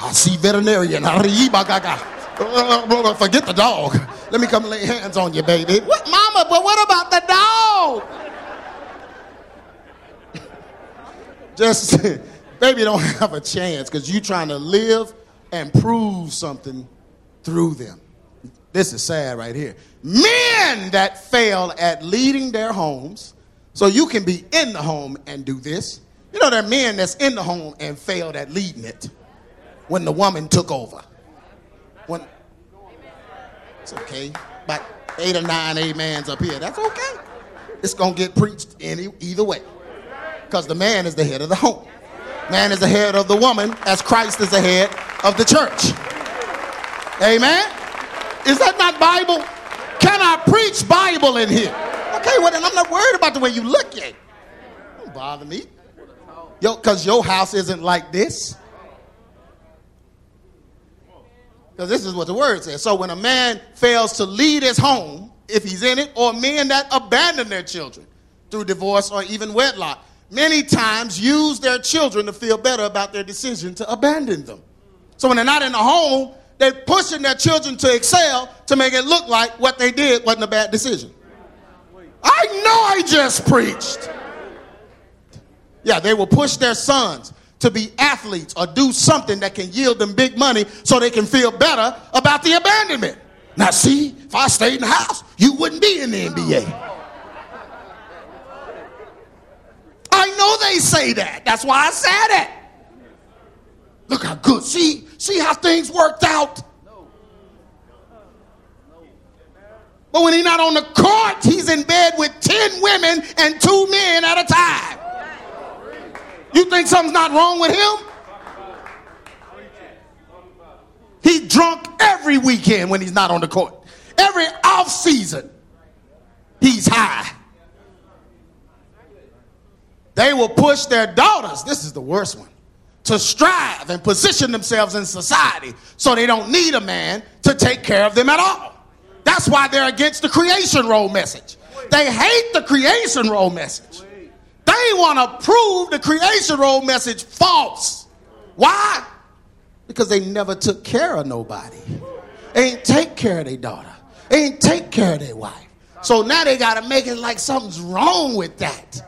I 0.00 0.12
see 0.12 0.36
veterinarian. 0.36 1.02
Forget 3.18 3.46
the 3.46 3.52
dog. 3.54 3.96
Let 4.30 4.40
me 4.40 4.46
come 4.46 4.64
lay 4.64 4.86
hands 4.86 5.16
on 5.16 5.34
you, 5.34 5.42
baby. 5.42 5.80
What, 5.80 6.08
Mama? 6.08 6.46
But 6.48 6.62
what 6.64 6.84
about 6.84 7.10
the 7.10 7.22
dog? 7.28 8.04
Just, 11.56 12.00
baby, 12.58 12.84
don't 12.84 13.02
have 13.02 13.34
a 13.34 13.40
chance 13.40 13.90
because 13.90 14.10
you're 14.10 14.22
trying 14.22 14.48
to 14.48 14.56
live 14.56 15.12
and 15.52 15.72
prove 15.74 16.32
something 16.32 16.88
through 17.42 17.74
them. 17.74 18.00
This 18.72 18.92
is 18.92 19.02
sad 19.02 19.36
right 19.36 19.54
here. 19.54 19.76
Men 20.02 20.90
that 20.90 21.24
fail 21.30 21.72
at 21.78 22.02
leading 22.02 22.50
their 22.50 22.72
homes, 22.72 23.34
so 23.72 23.86
you 23.86 24.06
can 24.06 24.24
be 24.24 24.44
in 24.52 24.72
the 24.72 24.82
home 24.82 25.16
and 25.26 25.44
do 25.44 25.60
this. 25.60 26.00
You 26.32 26.40
know, 26.40 26.50
there 26.50 26.62
are 26.62 26.68
men 26.68 26.96
that's 26.96 27.14
in 27.16 27.34
the 27.34 27.42
home 27.42 27.74
and 27.78 27.98
failed 27.98 28.36
at 28.36 28.50
leading 28.50 28.84
it 28.84 29.08
when 29.88 30.04
the 30.04 30.12
woman 30.12 30.48
took 30.48 30.70
over. 30.70 31.02
When 32.06 32.22
it's 33.80 33.92
okay, 33.92 34.32
about 34.64 34.82
eight 35.18 35.36
or 35.36 35.42
nine 35.42 35.78
amens 35.78 36.28
up 36.28 36.40
here. 36.40 36.58
That's 36.58 36.78
okay. 36.78 37.14
It's 37.82 37.94
gonna 37.94 38.14
get 38.14 38.34
preached 38.34 38.76
any 38.80 39.08
either 39.20 39.44
way, 39.44 39.60
because 40.46 40.66
the 40.66 40.74
man 40.74 41.06
is 41.06 41.14
the 41.14 41.24
head 41.24 41.42
of 41.42 41.48
the 41.48 41.54
home. 41.54 41.86
Man 42.50 42.72
is 42.72 42.80
the 42.80 42.88
head 42.88 43.14
of 43.14 43.28
the 43.28 43.36
woman, 43.36 43.74
as 43.86 44.02
Christ 44.02 44.40
is 44.40 44.50
the 44.50 44.60
head 44.60 44.90
of 45.22 45.36
the 45.36 45.44
church. 45.44 45.92
Amen. 47.22 47.64
Is 48.46 48.58
that 48.58 48.76
not 48.78 48.98
Bible? 48.98 49.44
Can 50.02 50.20
I 50.20 50.42
preach 50.46 50.86
Bible 50.88 51.36
in 51.38 51.48
here? 51.48 51.74
Okay, 52.16 52.36
well 52.38 52.50
then 52.50 52.62
I'm 52.62 52.74
not 52.74 52.90
worried 52.90 53.16
about 53.16 53.34
the 53.34 53.40
way 53.40 53.50
you 53.50 53.62
look 53.62 53.96
at. 53.96 54.14
Don't 54.98 55.14
bother 55.14 55.44
me. 55.44 55.62
Yo, 56.60 56.76
because 56.76 57.06
your 57.06 57.24
house 57.24 57.54
isn't 57.54 57.82
like 57.82 58.12
this. 58.12 58.56
Because 61.70 61.88
this 61.88 62.04
is 62.04 62.14
what 62.14 62.26
the 62.26 62.34
word 62.34 62.62
says. 62.62 62.82
So 62.82 62.94
when 62.94 63.10
a 63.10 63.16
man 63.16 63.60
fails 63.74 64.12
to 64.14 64.24
lead 64.24 64.62
his 64.62 64.76
home, 64.76 65.32
if 65.48 65.64
he's 65.64 65.82
in 65.82 65.98
it, 65.98 66.12
or 66.14 66.32
men 66.32 66.68
that 66.68 66.86
abandon 66.92 67.48
their 67.48 67.62
children 67.62 68.06
through 68.50 68.64
divorce 68.64 69.10
or 69.10 69.22
even 69.24 69.54
wedlock, 69.54 70.04
many 70.30 70.62
times 70.62 71.20
use 71.20 71.60
their 71.60 71.78
children 71.78 72.26
to 72.26 72.32
feel 72.32 72.58
better 72.58 72.84
about 72.84 73.12
their 73.12 73.24
decision 73.24 73.74
to 73.74 73.90
abandon 73.90 74.44
them. 74.44 74.62
So 75.16 75.28
when 75.28 75.36
they're 75.36 75.44
not 75.44 75.62
in 75.62 75.72
the 75.72 75.78
home, 75.78 76.34
they're 76.58 76.72
pushing 76.72 77.22
their 77.22 77.34
children 77.34 77.76
to 77.78 77.94
excel 77.94 78.48
to 78.72 78.76
make 78.76 78.94
it 78.94 79.04
look 79.04 79.28
like 79.28 79.58
what 79.60 79.78
they 79.78 79.92
did 79.92 80.24
wasn't 80.24 80.44
a 80.44 80.46
bad 80.46 80.70
decision. 80.70 81.12
I 82.24 82.46
know 82.64 82.96
I 82.96 83.02
just 83.06 83.46
preached. 83.46 84.10
Yeah, 85.84 86.00
they 86.00 86.14
will 86.14 86.26
push 86.26 86.56
their 86.56 86.74
sons 86.74 87.32
to 87.58 87.70
be 87.70 87.92
athletes 87.98 88.54
or 88.56 88.66
do 88.66 88.92
something 88.92 89.40
that 89.40 89.54
can 89.54 89.70
yield 89.72 89.98
them 89.98 90.14
big 90.14 90.38
money 90.38 90.64
so 90.84 90.98
they 90.98 91.10
can 91.10 91.26
feel 91.26 91.50
better 91.50 91.96
about 92.14 92.42
the 92.42 92.54
abandonment. 92.54 93.18
Now, 93.56 93.70
see, 93.70 94.08
if 94.18 94.34
I 94.34 94.48
stayed 94.48 94.76
in 94.76 94.80
the 94.80 94.86
house, 94.86 95.22
you 95.36 95.54
wouldn't 95.54 95.82
be 95.82 96.00
in 96.00 96.10
the 96.10 96.28
NBA. 96.28 96.90
I 100.12 100.26
know 100.36 100.56
they 100.68 100.78
say 100.78 101.12
that. 101.14 101.44
That's 101.44 101.64
why 101.64 101.88
I 101.88 101.90
said 101.90 102.42
it. 102.42 102.50
Look 104.08 104.24
how 104.24 104.36
good. 104.36 104.62
See, 104.62 105.06
see 105.18 105.38
how 105.38 105.54
things 105.54 105.90
worked 105.90 106.24
out. 106.24 106.62
But 110.12 110.22
when 110.22 110.34
he's 110.34 110.44
not 110.44 110.60
on 110.60 110.74
the 110.74 110.82
court, 110.82 111.42
he's 111.42 111.70
in 111.70 111.82
bed 111.84 112.14
with 112.18 112.32
10 112.40 112.82
women 112.82 113.24
and 113.38 113.60
two 113.60 113.86
men 113.90 114.24
at 114.24 114.38
a 114.38 114.44
time. 114.44 114.98
You 116.54 116.66
think 116.66 116.86
something's 116.86 117.14
not 117.14 117.30
wrong 117.32 117.58
with 117.58 117.74
him? 117.74 118.08
He's 121.22 121.48
drunk 121.48 121.86
every 121.98 122.36
weekend 122.36 122.90
when 122.90 123.00
he's 123.00 123.12
not 123.12 123.30
on 123.30 123.40
the 123.40 123.48
court. 123.48 123.74
Every 124.18 124.44
off 124.64 124.90
season, 124.90 125.50
he's 126.60 126.86
high. 126.86 127.30
They 130.14 130.34
will 130.34 130.48
push 130.50 130.86
their 130.86 131.06
daughters, 131.06 131.64
this 131.64 131.84
is 131.84 131.94
the 131.94 132.00
worst 132.00 132.38
one, 132.38 132.50
to 133.04 133.18
strive 133.18 133.88
and 133.88 134.04
position 134.04 134.52
themselves 134.52 134.94
in 134.94 135.06
society 135.06 135.72
so 135.96 136.14
they 136.14 136.26
don't 136.26 136.50
need 136.52 136.74
a 136.74 136.80
man 136.80 137.22
to 137.42 137.54
take 137.54 137.82
care 137.82 138.04
of 138.04 138.14
them 138.14 138.28
at 138.28 138.38
all. 138.38 138.71
That's 139.24 139.48
why 139.48 139.68
they're 139.68 139.88
against 139.88 140.22
the 140.22 140.28
creation 140.28 140.86
role 140.86 141.08
message. 141.08 141.56
They 141.90 142.10
hate 142.10 142.52
the 142.52 142.62
creation 142.62 143.28
role 143.28 143.50
message. 143.50 144.00
They 144.64 144.92
want 144.94 145.18
to 145.18 145.44
prove 145.44 145.90
the 145.90 145.98
creation 145.98 146.58
role 146.58 146.82
message 146.82 147.24
false. 147.24 148.06
Why? 148.56 149.04
Because 149.86 150.08
they 150.08 150.20
never 150.20 150.54
took 150.54 150.84
care 150.84 151.16
of 151.16 151.26
nobody. 151.26 151.76
Ain't 152.54 152.84
take 152.84 153.16
care 153.16 153.40
of 153.40 153.46
their 153.46 153.56
daughter. 153.56 153.92
Ain't 154.30 154.60
take 154.60 154.90
care 154.90 155.14
of 155.14 155.20
their 155.20 155.36
wife. 155.36 155.66
So 156.02 156.22
now 156.22 156.44
they 156.44 156.56
got 156.56 156.82
to 156.82 156.88
make 156.88 157.06
it 157.06 157.16
like 157.16 157.38
something's 157.38 157.80
wrong 157.80 158.34
with 158.34 158.58
that. 158.58 159.00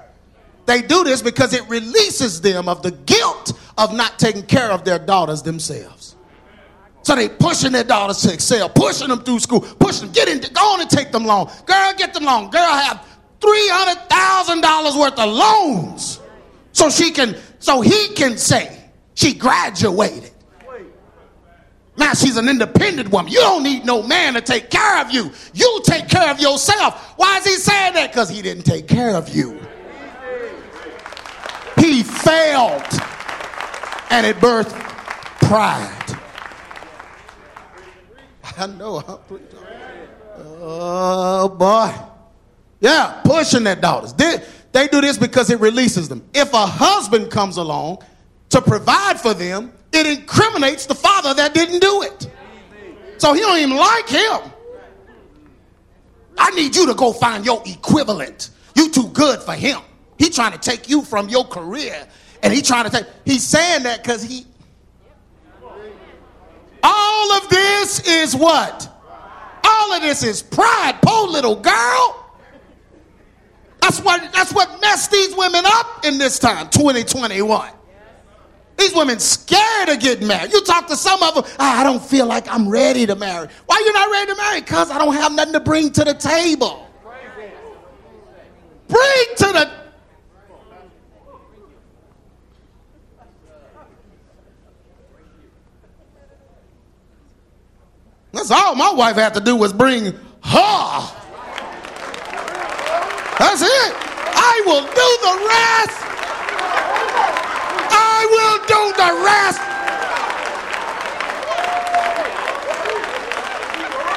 They 0.67 0.81
do 0.81 1.05
this 1.05 1.21
because 1.23 1.53
it 1.53 1.69
releases 1.69 2.41
them 2.41 2.69
of 2.69 2.83
the 2.83 2.91
guilt 2.91 3.53
of 3.77 3.95
not 3.95 4.19
taking 4.19 4.45
care 4.45 4.71
of 4.71 4.85
their 4.85 4.99
daughters 4.99 5.43
themselves. 5.43 6.14
So 7.05 7.15
they 7.15 7.29
pushing 7.29 7.73
their 7.73 7.85
daughters 7.85 8.23
to 8.23 8.33
excel, 8.33 8.69
pushing 8.71 9.09
them 9.09 9.21
through 9.21 9.39
school, 9.39 9.61
pushing 9.61 10.07
them, 10.07 10.13
get 10.13 10.27
in, 10.29 10.41
go 10.53 10.73
on 10.73 10.81
and 10.81 10.89
take 10.89 11.13
them 11.13 11.27
loan. 11.27 11.51
Girl, 11.67 11.93
get 11.97 12.15
them 12.15 12.25
loan. 12.25 12.51
Girl, 12.51 12.63
have 12.63 13.07
$300,000 13.41 14.99
worth 14.99 15.19
of 15.19 15.31
loans. 15.31 16.21
So 16.73 16.89
she 16.89 17.11
can, 17.11 17.37
so 17.59 17.83
he 17.83 18.09
can 18.15 18.39
say 18.39 18.91
she 19.15 19.35
graduated. 19.35 20.31
Now 21.97 22.15
she's 22.15 22.39
an 22.39 22.49
independent 22.49 23.11
woman. 23.11 23.31
You 23.31 23.41
don't 23.41 23.63
need 23.63 23.85
no 23.85 24.03
man 24.03 24.35
to 24.35 24.41
take 24.41 24.71
care 24.71 25.01
of 25.01 25.13
you. 25.13 25.31
You 25.53 25.81
take 25.85 26.09
care 26.09 26.31
of 26.31 26.41
yourself. 26.41 27.15
Why 27.17 27.37
is 27.39 27.45
he 27.45 27.53
saying 27.53 27.95
that? 27.95 28.11
Because 28.11 28.31
he 28.31 28.43
didn't 28.43 28.65
take 28.65 28.89
care 28.89 29.15
of 29.15 29.29
you. 29.29 29.61
He 31.77 32.03
failed. 32.03 32.83
And 34.11 34.27
it 34.27 34.37
birthed 34.37 34.73
pride. 35.47 36.04
I 38.57 38.67
know. 38.67 39.21
Oh 40.39 41.49
boy. 41.49 41.93
Yeah, 42.81 43.21
pushing 43.25 43.65
their 43.65 43.77
daughters. 43.77 44.13
They, 44.13 44.43
they 44.73 44.89
do 44.89 45.01
this 45.01 45.17
because 45.17 45.51
it 45.51 45.61
releases 45.61 46.09
them. 46.09 46.23
If 46.35 46.53
a 46.53 46.67
husband 46.67 47.31
comes 47.31 47.57
along 47.57 48.03
to 48.51 48.61
provide 48.61 49.21
for 49.21 49.33
them, 49.33 49.73
it 49.93 50.07
incriminates 50.07 50.87
the 50.87 50.95
father 50.95 51.35
that 51.35 51.55
didn't 51.55 51.81
do 51.81 52.03
it. 52.03 52.31
So 53.19 53.33
he 53.33 53.41
don't 53.41 53.59
even 53.59 53.77
like 53.77 54.09
him. 54.09 54.53
I 56.37 56.51
need 56.51 56.75
you 56.75 56.87
to 56.87 56.95
go 56.95 57.13
find 57.13 57.45
your 57.45 57.63
equivalent. 57.65 58.51
You 58.75 58.91
too 58.91 59.09
good 59.09 59.41
for 59.41 59.55
him. 59.55 59.81
He 60.19 60.31
trying 60.31 60.53
to 60.53 60.59
take 60.59 60.89
you 60.89 61.03
from 61.03 61.29
your 61.29 61.45
career, 61.45 62.07
and 62.43 62.53
he 62.53 62.61
trying 62.61 62.85
to 62.85 62.91
take. 62.91 63.07
He's 63.25 63.45
saying 63.45 63.85
that 63.85 64.03
because 64.03 64.23
he. 64.23 64.47
All 66.85 67.33
of 67.33 67.49
this 67.49 68.07
is 68.07 68.37
what? 68.37 68.91
All 69.65 69.93
of 69.95 70.03
this 70.03 70.23
is 70.23 70.43
pride. 70.43 70.99
Poor 71.03 71.27
little 71.29 71.57
girl. 71.57 72.21
That's 73.81 74.01
what 74.01 74.33
that's 74.33 74.53
what 74.53 74.81
messed 74.81 75.11
these 75.11 75.35
women 75.35 75.65
up 75.67 76.05
in 76.05 76.19
this 76.19 76.39
time, 76.39 76.69
2021. 76.69 77.71
These 78.77 78.95
women 78.95 79.19
scared 79.19 79.89
of 79.89 80.01
getting 80.01 80.27
married. 80.27 80.53
You 80.53 80.61
talk 80.63 80.87
to 80.89 80.97
some 80.97 81.23
of 81.23 81.35
them, 81.35 81.45
oh, 81.47 81.57
ah, 81.59 81.81
I 81.81 81.85
don't 81.85 82.03
feel 82.03 82.27
like 82.27 82.53
I'm 82.53 82.69
ready 82.69 83.07
to 83.07 83.15
marry. 83.15 83.49
Why 83.67 83.83
you 83.85 83.93
not 83.93 84.11
ready 84.11 84.33
to 84.33 84.37
marry? 84.37 84.61
Because 84.61 84.91
I 84.91 84.99
don't 84.99 85.15
have 85.15 85.33
nothing 85.33 85.53
to 85.53 85.61
bring 85.61 85.91
to 85.93 86.05
the 86.05 86.15
table. 86.15 86.91
Bring 88.89 89.25
to 89.37 89.47
the 89.47 89.84
That's 98.35 98.51
all 98.51 98.75
my 98.75 98.93
wife 98.93 99.15
had 99.17 99.33
to 99.35 99.41
do 99.41 99.55
was 99.55 99.73
bring 99.73 100.07
her. 100.07 101.11
That's 103.39 103.63
it. 103.63 103.93
I 104.37 104.63
will 104.67 104.83
do 104.83 105.09
the 105.23 105.35
rest. 105.47 105.99
I 107.95 108.27
will 108.35 108.59
do 108.67 108.83
the 108.99 109.11
rest. 109.25 109.61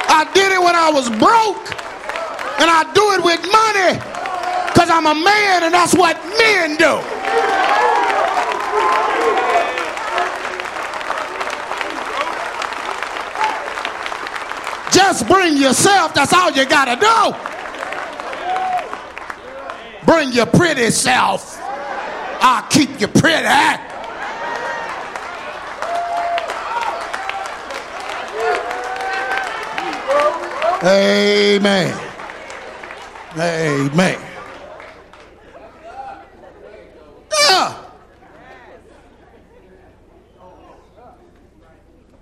I 0.10 0.26
did 0.34 0.52
it 0.52 0.60
when 0.60 0.76
I 0.76 0.90
was 0.90 1.10
broke, 1.10 1.70
and 2.60 2.70
I 2.70 2.84
do 2.94 3.14
it 3.14 3.24
with 3.24 3.42
money 3.52 4.00
because 4.74 4.90
I'm 4.90 5.06
a 5.06 5.14
man, 5.14 5.64
and 5.64 5.74
that's 5.74 5.94
what 5.94 6.18
men 6.40 6.76
do. 6.78 7.87
Just 14.98 15.28
bring 15.28 15.58
yourself. 15.58 16.16
That's 16.16 16.34
all 16.34 16.50
you 16.50 16.66
got 16.66 16.86
to 16.86 16.96
do. 16.96 17.36
Bring 20.12 20.32
your 20.32 20.48
pretty 20.48 20.90
self. 20.90 21.60
I'll 22.42 22.68
keep 22.68 23.00
you 23.00 23.08
pretty. 23.08 23.46
Amen. 30.84 31.94
Amen. 33.38 34.20
Yeah. 37.32 37.84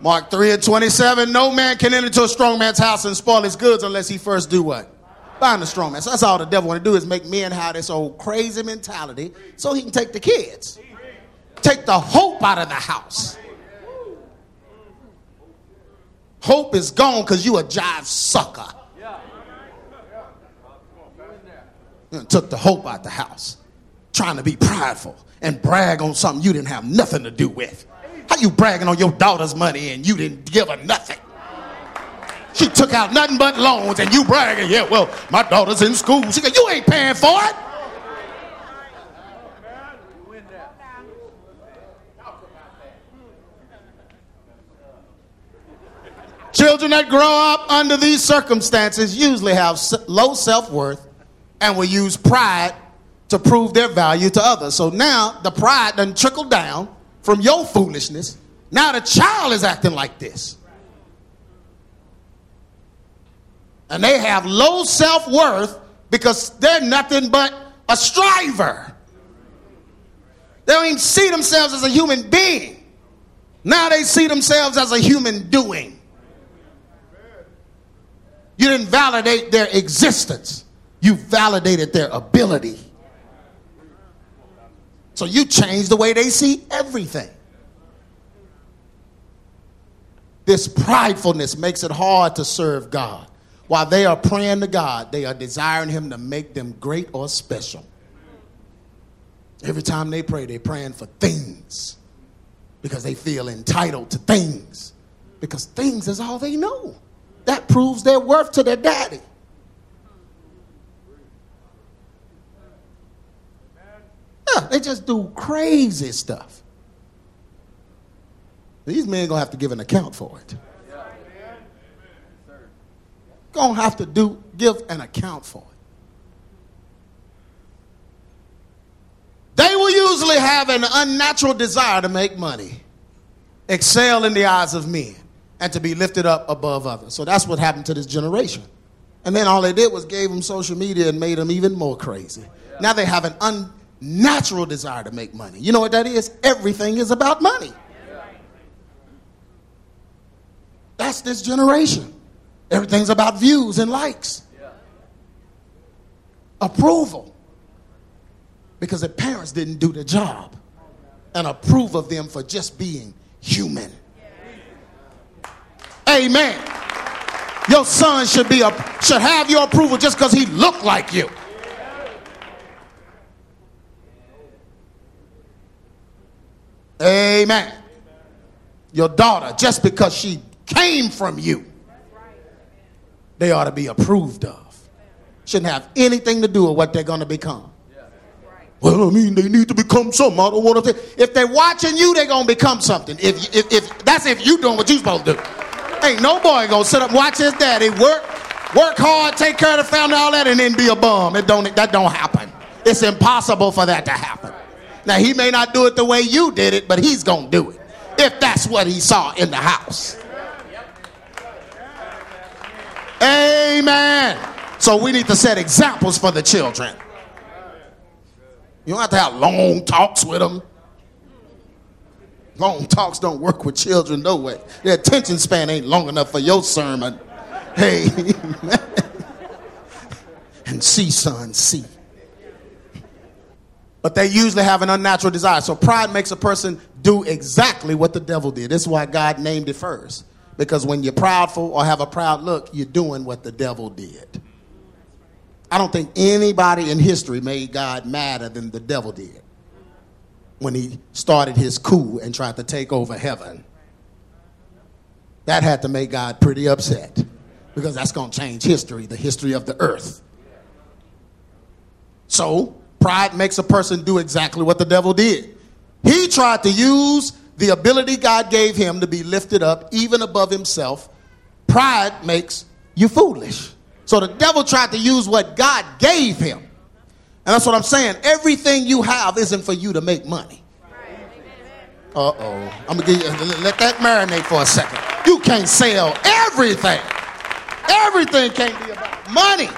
Mark 0.06 0.30
3 0.30 0.52
and 0.52 0.62
27. 0.62 1.32
No 1.32 1.52
man 1.52 1.80
can 1.80 1.92
enter 1.92 2.06
into 2.06 2.24
a 2.24 2.28
strong 2.28 2.60
man's 2.60 2.78
house 2.78 3.06
and 3.06 3.18
spoil 3.18 3.42
his 3.42 3.56
goods 3.56 3.82
unless 3.82 4.08
he 4.08 4.20
first 4.20 4.52
do 4.52 4.62
what? 4.62 4.88
Bind 5.40 5.64
the 5.64 5.66
strong 5.66 5.94
man. 5.94 6.04
So 6.04 6.12
that's 6.12 6.22
all 6.22 6.38
the 6.38 6.46
devil 6.46 6.68
want 6.68 6.84
to 6.84 6.88
do 6.88 6.96
is 6.96 7.08
make 7.08 7.26
men 7.26 7.52
have 7.52 7.74
this 7.74 7.90
old 7.90 8.20
crazy 8.20 8.62
mentality 8.62 9.34
so 9.56 9.74
he 9.74 9.82
can 9.82 9.90
take 9.90 10.14
the 10.14 10.20
kids. 10.20 10.78
Take 11.64 11.88
the 11.88 12.00
hope 12.00 12.44
out 12.44 12.60
of 12.60 12.70
the 12.70 12.76
house. 12.76 13.36
Hope 16.40 16.76
is 16.76 16.92
gone 16.92 17.24
because 17.24 17.44
you 17.44 17.58
a 17.58 17.64
jive 17.64 18.04
sucker. 18.04 18.68
And 22.12 22.30
took 22.30 22.52
the 22.52 22.58
hope 22.58 22.86
out 22.86 23.04
the 23.04 23.10
house. 23.10 23.58
Trying 24.14 24.38
to 24.38 24.44
be 24.44 24.56
prideful 24.56 25.18
and 25.42 25.60
brag 25.60 26.04
on 26.04 26.14
something 26.14 26.46
you 26.46 26.54
didn't 26.54 26.68
have 26.68 26.86
nothing 26.86 27.24
to 27.24 27.32
do 27.32 27.50
with. 27.50 27.88
How 28.30 28.38
you 28.38 28.50
bragging 28.50 28.88
on 28.88 28.98
your 28.98 29.12
daughter's 29.12 29.56
money 29.56 29.90
and 29.90 30.06
you 30.06 30.18
didn't 30.18 30.52
give 30.52 30.70
her 30.70 30.78
nothing? 30.84 31.18
She 32.54 32.68
took 32.70 32.94
out 32.94 33.12
nothing 33.12 33.38
but 33.38 33.58
loans 33.60 34.00
and 34.00 34.14
you 34.14 34.24
bragging, 34.24 34.70
yeah, 34.70 34.88
well, 34.90 35.10
my 35.30 35.44
daughter's 35.44 35.82
in 35.82 35.94
school. 35.94 36.22
She 36.32 36.40
said, 36.40 36.56
you 36.56 36.70
ain't 36.70 36.86
paying 36.86 37.14
for 37.14 37.38
it. 37.44 37.56
Children 46.54 46.92
that 46.92 47.10
grow 47.10 47.20
up 47.20 47.70
under 47.70 47.98
these 47.98 48.24
circumstances 48.24 49.18
usually 49.18 49.54
have 49.54 49.78
low 50.08 50.34
self 50.34 50.72
worth 50.72 51.06
and 51.60 51.76
will 51.78 51.84
use 51.84 52.16
pride 52.16 52.74
to 53.28 53.38
prove 53.38 53.74
their 53.74 53.90
value 53.90 54.30
to 54.30 54.42
others. 54.42 54.74
So 54.76 54.90
now 54.90 55.38
the 55.44 55.52
pride 55.52 55.98
doesn't 55.98 56.18
trickle 56.18 56.46
down 56.46 56.95
from 57.26 57.42
your 57.42 57.66
foolishness. 57.66 58.38
Now 58.70 58.92
the 58.92 59.02
child 59.02 59.52
is 59.54 59.64
acting 59.64 59.94
like 59.94 60.20
this. 60.20 60.58
And 63.90 64.04
they 64.04 64.20
have 64.20 64.46
low 64.46 64.84
self 64.84 65.28
worth 65.28 65.80
because 66.12 66.52
they're 66.60 66.82
nothing 66.82 67.30
but 67.30 67.52
a 67.90 67.98
striver. 67.98 68.94
They 70.66 70.74
don't 70.74 70.86
even 70.86 71.00
see 71.00 71.30
themselves 71.32 71.74
as 71.74 71.84
a 71.84 71.90
human 71.90 72.30
being. 72.30 72.84
Now 73.64 73.90
they 73.90 74.04
see 74.04 74.28
themselves 74.28 74.78
as 74.78 74.92
a 74.92 75.00
human 75.00 75.50
doing. 75.50 76.00
You 78.58 78.70
didn't 78.70 78.88
validate 78.88 79.52
their 79.52 79.68
existence, 79.74 80.64
you 81.02 81.16
validated 81.16 81.92
their 81.92 82.08
ability. 82.10 82.85
So 85.16 85.26
you 85.26 85.46
change 85.46 85.90
the 85.90 85.96
way 85.96 86.14
they 86.14 86.30
see 86.30 86.64
everything. 86.70 87.30
This 90.46 90.68
pridefulness 90.68 91.58
makes 91.58 91.84
it 91.84 91.92
hard 91.92 92.36
to 92.36 92.46
serve 92.46 92.92
God. 92.92 93.28
While 93.68 93.88
they 93.88 94.06
are 94.06 94.16
praying 94.16 94.60
to 94.60 94.68
God, 94.68 95.12
they 95.12 95.26
are 95.26 95.34
desiring 95.34 95.90
Him 95.90 96.12
to 96.12 96.20
make 96.20 96.54
them 96.54 96.74
great 96.80 97.10
or 97.14 97.28
special. 97.28 97.84
Every 99.64 99.82
time 99.82 100.12
they 100.12 100.22
pray, 100.22 100.46
they're 100.46 100.60
praying 100.60 100.94
for 100.94 101.08
things 101.20 101.98
because 102.84 103.04
they 103.04 103.16
feel 103.16 103.50
entitled 103.50 104.12
to 104.12 104.20
things 104.20 104.94
because 105.40 105.66
things 105.66 106.08
is 106.08 106.20
all 106.20 106.38
they 106.38 106.56
know. 106.56 106.96
That 107.46 107.68
proves 107.68 108.04
their 108.04 108.20
worth 108.20 108.52
to 108.54 108.64
their 108.64 108.76
daddy. 108.76 109.22
They 114.70 114.80
just 114.80 115.06
do 115.06 115.32
crazy 115.36 116.12
stuff. 116.12 116.62
These 118.86 119.08
men 119.08 119.28
gonna 119.28 119.40
have 119.40 119.52
to 119.52 119.58
give 119.58 119.72
an 119.72 119.80
account 119.80 120.16
for 120.16 120.40
it. 120.40 120.56
Gonna 123.52 123.82
have 123.82 123.96
to 123.98 124.06
do 124.06 124.44
give 124.58 124.82
an 124.90 125.02
account 125.02 125.46
for 125.46 125.64
it. 125.64 125.78
They 129.56 129.76
will 129.76 129.92
usually 130.12 130.38
have 130.38 130.70
an 130.70 130.84
unnatural 130.94 131.54
desire 131.54 132.02
to 132.02 132.10
make 132.10 132.38
money. 132.38 132.82
excel 133.68 134.26
in 134.26 134.34
the 134.34 134.46
eyes 134.46 134.74
of 134.74 134.88
men, 134.88 135.16
and 135.60 135.72
to 135.74 135.80
be 135.80 135.96
lifted 135.96 136.26
up 136.26 136.50
above 136.50 136.86
others. 136.88 137.14
So 137.14 137.26
that's 137.26 137.48
what 137.48 137.60
happened 137.60 137.86
to 137.88 137.94
this 137.94 138.06
generation. 138.06 138.64
And 139.24 139.36
then 139.36 139.48
all 139.48 139.62
they 139.62 139.74
did 139.74 139.92
was 139.92 140.06
gave 140.06 140.30
them 140.30 140.42
social 140.42 140.78
media 140.78 141.10
and 141.10 141.20
made 141.20 141.38
them 141.38 141.50
even 141.50 141.74
more 141.74 141.98
crazy. 141.98 142.44
Now 142.80 142.94
they 142.94 143.06
have 143.06 143.26
an 143.26 143.34
unnatural 144.06 144.66
desire 144.66 145.04
to 145.04 145.12
make 145.12 145.34
money. 145.34 145.60
You 145.60 145.72
know 145.72 145.80
what 145.80 145.92
that 145.94 146.06
is? 146.06 146.32
Everything 146.44 146.98
is 146.98 147.12
about 147.12 147.42
money. 147.42 147.74
That's 150.98 151.22
this 151.22 151.42
generation. 151.42 152.14
Everything's 152.72 153.10
about 153.10 153.40
views 153.40 153.80
and 153.80 153.92
likes, 153.92 154.44
approval. 156.62 157.36
Because 158.80 159.02
the 159.02 159.10
parents 159.10 159.52
didn't 159.52 159.80
do 159.80 159.92
the 159.92 160.04
job 160.04 160.56
and 161.34 161.48
approve 161.48 161.96
of 161.96 162.10
them 162.10 162.28
for 162.28 162.44
just 162.44 162.78
being 162.78 163.14
human. 163.40 163.92
Amen. 166.08 166.60
Your 167.70 167.84
son 167.86 168.28
should 168.28 168.48
be 168.48 168.62
a, 168.62 168.70
should 169.02 169.22
have 169.22 169.50
your 169.50 169.64
approval 169.64 169.98
just 169.98 170.18
because 170.18 170.32
he 170.32 170.46
looked 170.46 170.84
like 170.84 171.14
you. 171.14 171.30
Amen. 177.02 177.74
Your 178.92 179.10
daughter, 179.10 179.54
just 179.58 179.84
because 179.84 180.16
she 180.16 180.42
came 180.66 181.10
from 181.10 181.38
you, 181.38 181.66
they 183.38 183.52
ought 183.52 183.66
to 183.66 183.72
be 183.72 183.88
approved 183.88 184.46
of. 184.46 184.62
Shouldn't 185.46 185.72
have 185.72 185.90
anything 185.96 186.42
to 186.42 186.48
do 186.48 186.66
with 186.66 186.78
what 186.78 186.94
they're 186.94 187.04
going 187.04 187.20
to 187.20 187.26
become. 187.26 187.72
Well, 188.82 189.08
I 189.08 189.12
mean, 189.12 189.36
they 189.36 189.50
need 189.50 189.68
to 189.70 189.74
become 189.74 190.12
something. 190.12 190.40
I 190.40 190.50
don't 190.50 190.64
want 190.64 190.86
to. 190.86 190.96
If 191.22 191.34
they're 191.34 191.48
watching 191.48 191.98
you, 191.98 192.14
they're 192.14 192.28
gonna 192.28 192.46
become 192.46 192.82
something. 192.82 193.18
If, 193.20 193.56
if, 193.56 193.72
if 193.72 194.06
that's 194.06 194.26
if 194.26 194.46
you 194.46 194.62
doing 194.62 194.78
what 194.78 194.90
you 194.90 194.98
supposed 194.98 195.26
to 195.26 195.34
do. 195.34 195.40
Ain't 196.04 196.22
no 196.22 196.40
boy 196.40 196.68
gonna 196.70 196.86
sit 196.86 197.02
up 197.02 197.10
and 197.10 197.16
watch 197.16 197.38
his 197.38 197.54
daddy 197.54 197.90
work, 197.90 198.22
work 198.76 198.96
hard, 198.98 199.38
take 199.38 199.58
care 199.58 199.72
of 199.72 199.78
the 199.78 199.84
family, 199.92 200.16
all 200.16 200.32
that, 200.34 200.46
and 200.46 200.60
then 200.60 200.76
be 200.76 200.90
a 200.90 200.96
bum. 200.96 201.36
It 201.36 201.48
don't. 201.48 201.74
That 201.76 201.92
don't 201.92 202.12
happen. 202.12 202.52
It's 202.86 203.02
impossible 203.02 203.72
for 203.72 203.86
that 203.86 204.06
to 204.06 204.12
happen. 204.12 204.54
Now 205.06 205.18
he 205.18 205.34
may 205.34 205.52
not 205.52 205.74
do 205.74 205.86
it 205.86 205.96
the 205.96 206.06
way 206.06 206.22
you 206.22 206.52
did 206.52 206.74
it, 206.74 206.88
but 206.88 207.00
he's 207.00 207.24
gonna 207.24 207.50
do 207.50 207.72
it 207.72 207.80
if 208.18 208.40
that's 208.40 208.68
what 208.68 208.88
he 208.88 209.00
saw 209.00 209.34
in 209.34 209.52
the 209.52 209.58
house. 209.58 210.18
Amen. 213.22 214.38
So 214.80 215.02
we 215.02 215.12
need 215.12 215.28
to 215.28 215.36
set 215.36 215.58
examples 215.58 216.18
for 216.18 216.32
the 216.32 216.42
children. 216.42 216.96
You 218.86 218.94
don't 218.94 219.02
have 219.02 219.10
to 219.12 219.18
have 219.18 219.36
long 219.36 219.86
talks 219.86 220.24
with 220.24 220.40
them. 220.40 220.62
Long 222.58 222.86
talks 222.86 223.20
don't 223.20 223.42
work 223.42 223.66
with 223.66 223.76
children, 223.76 224.22
no 224.22 224.38
way. 224.38 224.62
Their 224.84 224.96
attention 224.96 225.38
span 225.40 225.70
ain't 225.70 225.86
long 225.86 226.08
enough 226.08 226.32
for 226.32 226.40
your 226.40 226.64
sermon. 226.64 227.20
Hey, 227.76 228.06
and 230.66 230.82
see, 230.82 231.12
son, 231.12 231.54
see. 231.54 231.84
But 234.06 234.14
they 234.14 234.28
usually 234.28 234.64
have 234.64 234.84
an 234.84 234.92
unnatural 234.92 235.32
desire. 235.32 235.62
So 235.62 235.76
pride 235.76 236.14
makes 236.14 236.30
a 236.30 236.36
person 236.36 236.80
do 237.02 237.24
exactly 237.24 237.96
what 237.96 238.14
the 238.14 238.20
devil 238.20 238.52
did. 238.52 238.70
That's 238.70 238.86
why 238.86 239.08
God 239.08 239.40
named 239.40 239.68
it 239.68 239.76
first. 239.76 240.26
Because 240.58 240.86
when 240.86 241.02
you're 241.02 241.12
proudful 241.12 241.72
or 241.72 241.84
have 241.84 242.02
a 242.02 242.06
proud 242.06 242.44
look, 242.44 242.70
you're 242.72 242.86
doing 242.86 243.26
what 243.26 243.42
the 243.42 243.52
devil 243.52 243.90
did. 243.90 244.40
I 245.72 245.80
don't 245.80 245.92
think 245.92 246.12
anybody 246.16 246.92
in 246.92 247.00
history 247.00 247.42
made 247.42 247.72
God 247.72 248.06
madder 248.06 248.48
than 248.48 248.70
the 248.70 248.80
devil 248.80 249.12
did 249.12 249.42
when 250.60 250.76
he 250.76 251.00
started 251.14 251.58
his 251.58 251.80
coup 251.80 252.20
and 252.20 252.36
tried 252.36 252.58
to 252.58 252.64
take 252.64 252.94
over 252.94 253.18
heaven. 253.18 253.64
That 255.46 255.64
had 255.64 255.82
to 255.82 255.88
make 255.88 256.12
God 256.12 256.40
pretty 256.40 256.70
upset 256.70 257.26
because 257.74 257.96
that's 257.96 258.12
going 258.12 258.30
to 258.30 258.40
change 258.40 258.62
history, 258.62 259.08
the 259.08 259.16
history 259.16 259.54
of 259.54 259.66
the 259.66 259.76
earth. 259.82 260.22
So, 262.28 262.76
pride 263.06 263.36
makes 263.36 263.60
a 263.60 263.64
person 263.64 264.04
do 264.04 264.18
exactly 264.18 264.64
what 264.64 264.80
the 264.80 264.84
devil 264.84 265.14
did. 265.14 265.56
He 266.02 266.28
tried 266.28 266.64
to 266.64 266.72
use 266.72 267.34
the 267.56 267.70
ability 267.70 268.18
God 268.18 268.50
gave 268.50 268.76
him 268.76 269.00
to 269.02 269.06
be 269.06 269.22
lifted 269.22 269.62
up 269.62 269.90
even 269.94 270.24
above 270.24 270.50
himself. 270.50 271.08
Pride 271.68 272.26
makes 272.26 272.66
you 272.96 273.08
foolish. 273.08 273.70
So 274.06 274.20
the 274.20 274.30
devil 274.30 274.64
tried 274.64 274.92
to 274.94 274.98
use 274.98 275.30
what 275.30 275.56
God 275.56 275.86
gave 276.00 276.38
him. 276.38 276.58
And 276.58 277.54
that's 277.54 277.68
what 277.68 277.76
I'm 277.76 277.84
saying. 277.84 278.16
Everything 278.24 278.88
you 278.88 279.04
have 279.04 279.38
isn't 279.38 279.62
for 279.62 279.74
you 279.74 279.94
to 279.94 280.02
make 280.02 280.26
money. 280.26 280.64
Uh 282.16 282.32
oh. 282.32 282.74
I'm 282.90 282.98
gonna 282.98 283.12
let 283.62 283.78
that 283.78 283.98
marinate 283.98 284.46
for 284.46 284.64
a 284.64 284.66
second. 284.66 284.98
You 285.28 285.38
can't 285.42 285.68
sell 285.68 286.18
everything. 286.26 287.02
Everything 287.88 288.50
can't 288.50 288.84
be 288.84 288.94
about 288.94 289.32
money. 289.32 289.70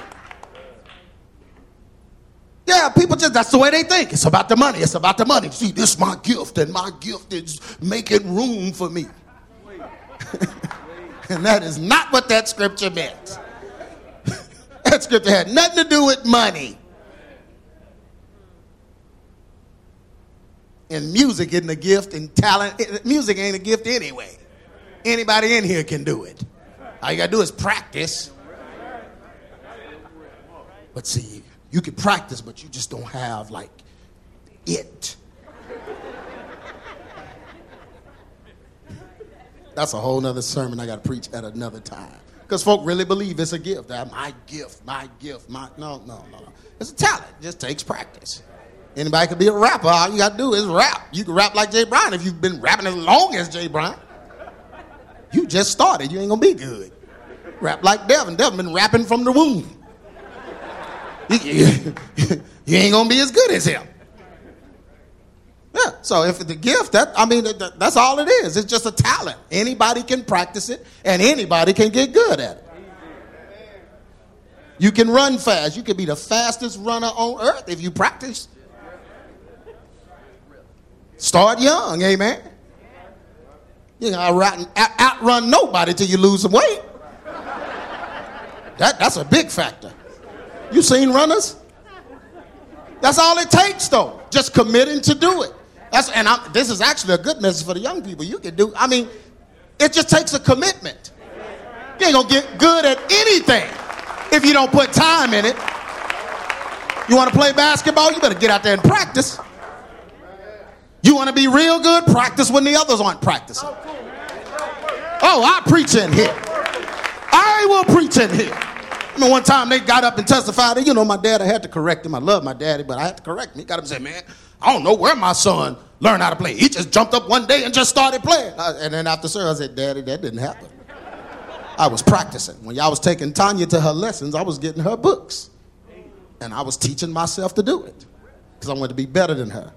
Yeah, 2.68 2.90
people 2.90 3.16
just, 3.16 3.32
that's 3.32 3.50
the 3.50 3.56
way 3.56 3.70
they 3.70 3.82
think. 3.82 4.12
It's 4.12 4.26
about 4.26 4.50
the 4.50 4.56
money. 4.56 4.80
It's 4.80 4.94
about 4.94 5.16
the 5.16 5.24
money. 5.24 5.50
See, 5.50 5.72
this 5.72 5.94
is 5.94 5.98
my 5.98 6.16
gift, 6.22 6.58
and 6.58 6.70
my 6.70 6.90
gift 7.00 7.32
is 7.32 7.60
making 7.80 8.34
room 8.34 8.72
for 8.72 8.90
me. 8.90 9.06
and 11.30 11.46
that 11.46 11.62
is 11.62 11.78
not 11.78 12.12
what 12.12 12.28
that 12.28 12.46
scripture 12.46 12.90
meant. 12.90 13.38
that 14.84 15.02
scripture 15.02 15.30
had 15.30 15.48
nothing 15.48 15.82
to 15.82 15.88
do 15.88 16.04
with 16.04 16.26
money. 16.26 16.76
And 20.90 21.10
music 21.10 21.54
isn't 21.54 21.70
a 21.70 21.74
gift, 21.74 22.12
and 22.12 22.34
talent, 22.36 22.78
eh, 22.82 22.84
eh, 22.86 22.98
music 23.02 23.38
ain't 23.38 23.56
a 23.56 23.60
gift 23.60 23.86
anyway. 23.86 24.36
Anybody 25.06 25.56
in 25.56 25.64
here 25.64 25.84
can 25.84 26.04
do 26.04 26.24
it. 26.24 26.44
All 27.02 27.10
you 27.10 27.16
gotta 27.16 27.30
do 27.30 27.40
is 27.40 27.50
practice. 27.50 28.30
But 30.92 31.06
see, 31.06 31.42
you 31.70 31.80
can 31.80 31.94
practice, 31.94 32.40
but 32.40 32.62
you 32.62 32.68
just 32.68 32.90
don't 32.90 33.02
have 33.02 33.50
like 33.50 33.70
it. 34.66 35.16
That's 39.74 39.94
a 39.94 39.98
whole 39.98 40.20
nother 40.20 40.42
sermon 40.42 40.80
I 40.80 40.86
got 40.86 41.02
to 41.04 41.08
preach 41.08 41.28
at 41.32 41.44
another 41.44 41.78
time. 41.78 42.18
Because 42.42 42.64
folk 42.64 42.80
really 42.84 43.04
believe 43.04 43.38
it's 43.38 43.52
a 43.52 43.58
gift. 43.58 43.88
That 43.88 44.10
my 44.10 44.34
gift, 44.46 44.84
my 44.84 45.08
gift, 45.20 45.48
my 45.48 45.68
no, 45.76 45.98
no, 45.98 46.24
no, 46.32 46.38
no. 46.38 46.48
It's 46.80 46.90
a 46.90 46.94
talent. 46.94 47.26
It 47.38 47.42
just 47.42 47.60
takes 47.60 47.82
practice. 47.82 48.42
Anybody 48.96 49.28
could 49.28 49.38
be 49.38 49.46
a 49.46 49.52
rapper. 49.52 49.86
All 49.88 50.10
you 50.10 50.18
got 50.18 50.32
to 50.32 50.38
do 50.38 50.54
is 50.54 50.64
rap. 50.66 51.08
You 51.12 51.24
can 51.24 51.34
rap 51.34 51.54
like 51.54 51.70
Jay 51.70 51.84
Brown 51.84 52.14
if 52.14 52.24
you've 52.24 52.40
been 52.40 52.60
rapping 52.60 52.86
as 52.86 52.96
long 52.96 53.34
as 53.36 53.48
Jay 53.48 53.68
Brown. 53.68 53.96
You 55.32 55.46
just 55.46 55.70
started. 55.70 56.10
You 56.10 56.18
ain't 56.20 56.30
gonna 56.30 56.40
be 56.40 56.54
good. 56.54 56.90
Rap 57.60 57.84
like 57.84 58.08
Devin. 58.08 58.36
Devin 58.36 58.56
been 58.56 58.72
rapping 58.74 59.04
from 59.04 59.24
the 59.24 59.30
womb. 59.30 59.77
You, 61.30 61.94
you 62.64 62.76
ain't 62.76 62.92
gonna 62.92 63.08
be 63.08 63.20
as 63.20 63.30
good 63.30 63.50
as 63.50 63.64
him. 63.64 63.86
Yeah. 65.74 65.92
So 66.02 66.24
if 66.24 66.38
the 66.38 66.54
gift, 66.54 66.92
that 66.92 67.12
I 67.16 67.26
mean, 67.26 67.44
that's 67.76 67.96
all 67.96 68.18
it 68.18 68.28
is. 68.28 68.56
It's 68.56 68.66
just 68.66 68.86
a 68.86 68.92
talent. 68.92 69.38
Anybody 69.50 70.02
can 70.02 70.24
practice 70.24 70.70
it, 70.70 70.86
and 71.04 71.20
anybody 71.20 71.72
can 71.72 71.90
get 71.90 72.12
good 72.12 72.40
at 72.40 72.56
it. 72.56 72.64
You 74.78 74.92
can 74.92 75.10
run 75.10 75.38
fast. 75.38 75.76
You 75.76 75.82
can 75.82 75.96
be 75.96 76.04
the 76.04 76.16
fastest 76.16 76.78
runner 76.80 77.08
on 77.08 77.40
earth 77.40 77.68
if 77.68 77.82
you 77.82 77.90
practice. 77.90 78.48
Start 81.16 81.60
young, 81.60 82.00
amen. 82.00 82.40
You 83.98 84.12
know, 84.12 84.18
outrun, 84.20 84.68
outrun 85.00 85.50
nobody 85.50 85.92
till 85.92 86.06
you 86.06 86.16
lose 86.16 86.42
some 86.42 86.52
weight. 86.52 86.80
That, 88.78 89.00
that's 89.00 89.16
a 89.16 89.24
big 89.24 89.50
factor. 89.50 89.92
You 90.72 90.82
seen 90.82 91.10
runners? 91.10 91.56
That's 93.00 93.18
all 93.18 93.38
it 93.38 93.50
takes, 93.50 93.88
though. 93.88 94.20
Just 94.30 94.54
committing 94.54 95.00
to 95.02 95.14
do 95.14 95.42
it. 95.42 95.52
That's 95.92 96.10
and 96.10 96.28
I'm, 96.28 96.52
this 96.52 96.70
is 96.70 96.80
actually 96.80 97.14
a 97.14 97.18
good 97.18 97.40
message 97.40 97.66
for 97.66 97.74
the 97.74 97.80
young 97.80 98.02
people. 98.02 98.24
You 98.24 98.38
can 98.38 98.54
do. 98.54 98.72
I 98.76 98.86
mean, 98.86 99.08
it 99.78 99.92
just 99.92 100.10
takes 100.10 100.34
a 100.34 100.40
commitment. 100.40 101.12
You 101.98 102.06
ain't 102.06 102.14
gonna 102.14 102.28
get 102.28 102.58
good 102.58 102.84
at 102.84 102.98
anything 103.10 103.68
if 104.32 104.44
you 104.44 104.52
don't 104.52 104.70
put 104.70 104.92
time 104.92 105.32
in 105.32 105.44
it. 105.44 105.56
You 107.08 107.16
want 107.16 107.32
to 107.32 107.36
play 107.36 107.52
basketball? 107.52 108.12
You 108.12 108.20
better 108.20 108.38
get 108.38 108.50
out 108.50 108.62
there 108.62 108.74
and 108.74 108.82
practice. 108.82 109.38
You 111.02 111.14
want 111.14 111.28
to 111.28 111.34
be 111.34 111.48
real 111.48 111.80
good? 111.80 112.04
Practice 112.04 112.50
when 112.50 112.64
the 112.64 112.76
others 112.76 113.00
aren't 113.00 113.22
practicing. 113.22 113.68
Oh, 115.20 115.42
I 115.42 115.62
preach 115.66 115.94
in 115.94 116.12
here. 116.12 116.34
I 117.32 117.66
will 117.68 117.84
preach 117.94 118.18
in 118.18 118.30
here. 118.30 118.56
I 119.22 119.30
one 119.30 119.42
time 119.42 119.68
they 119.68 119.80
got 119.80 120.04
up 120.04 120.18
and 120.18 120.26
testified. 120.26 120.84
You 120.86 120.94
know, 120.94 121.04
my 121.04 121.16
dad, 121.16 121.42
I 121.42 121.46
had 121.46 121.62
to 121.62 121.68
correct 121.68 122.04
him. 122.04 122.14
I 122.14 122.18
love 122.18 122.44
my 122.44 122.52
daddy, 122.52 122.82
but 122.82 122.98
I 122.98 123.06
had 123.06 123.16
to 123.16 123.22
correct 123.22 123.54
him. 123.54 123.60
He 123.60 123.64
got 123.64 123.74
up 123.74 123.80
and 123.80 123.88
said, 123.88 124.02
man, 124.02 124.22
I 124.60 124.72
don't 124.72 124.82
know 124.82 124.94
where 124.94 125.16
my 125.16 125.32
son 125.32 125.76
learned 126.00 126.22
how 126.22 126.30
to 126.30 126.36
play. 126.36 126.54
He 126.54 126.68
just 126.68 126.92
jumped 126.92 127.14
up 127.14 127.28
one 127.28 127.46
day 127.46 127.64
and 127.64 127.72
just 127.72 127.90
started 127.90 128.22
playing. 128.22 128.54
and 128.58 128.92
then 128.92 129.06
after 129.06 129.28
service, 129.28 129.60
I 129.60 129.66
said, 129.66 129.76
Daddy, 129.76 130.02
that 130.02 130.22
didn't 130.22 130.38
happen. 130.38 130.68
I 131.78 131.86
was 131.86 132.02
practicing. 132.02 132.56
When 132.64 132.74
y'all 132.74 132.90
was 132.90 133.00
taking 133.00 133.32
Tanya 133.32 133.66
to 133.66 133.80
her 133.80 133.92
lessons, 133.92 134.34
I 134.34 134.42
was 134.42 134.58
getting 134.58 134.82
her 134.82 134.96
books. 134.96 135.50
And 136.40 136.52
I 136.54 136.62
was 136.62 136.76
teaching 136.76 137.12
myself 137.12 137.54
to 137.54 137.62
do 137.62 137.84
it 137.84 138.04
because 138.54 138.70
I 138.70 138.74
wanted 138.74 138.88
to 138.88 138.94
be 138.94 139.06
better 139.06 139.34
than 139.34 139.50
her. 139.50 139.72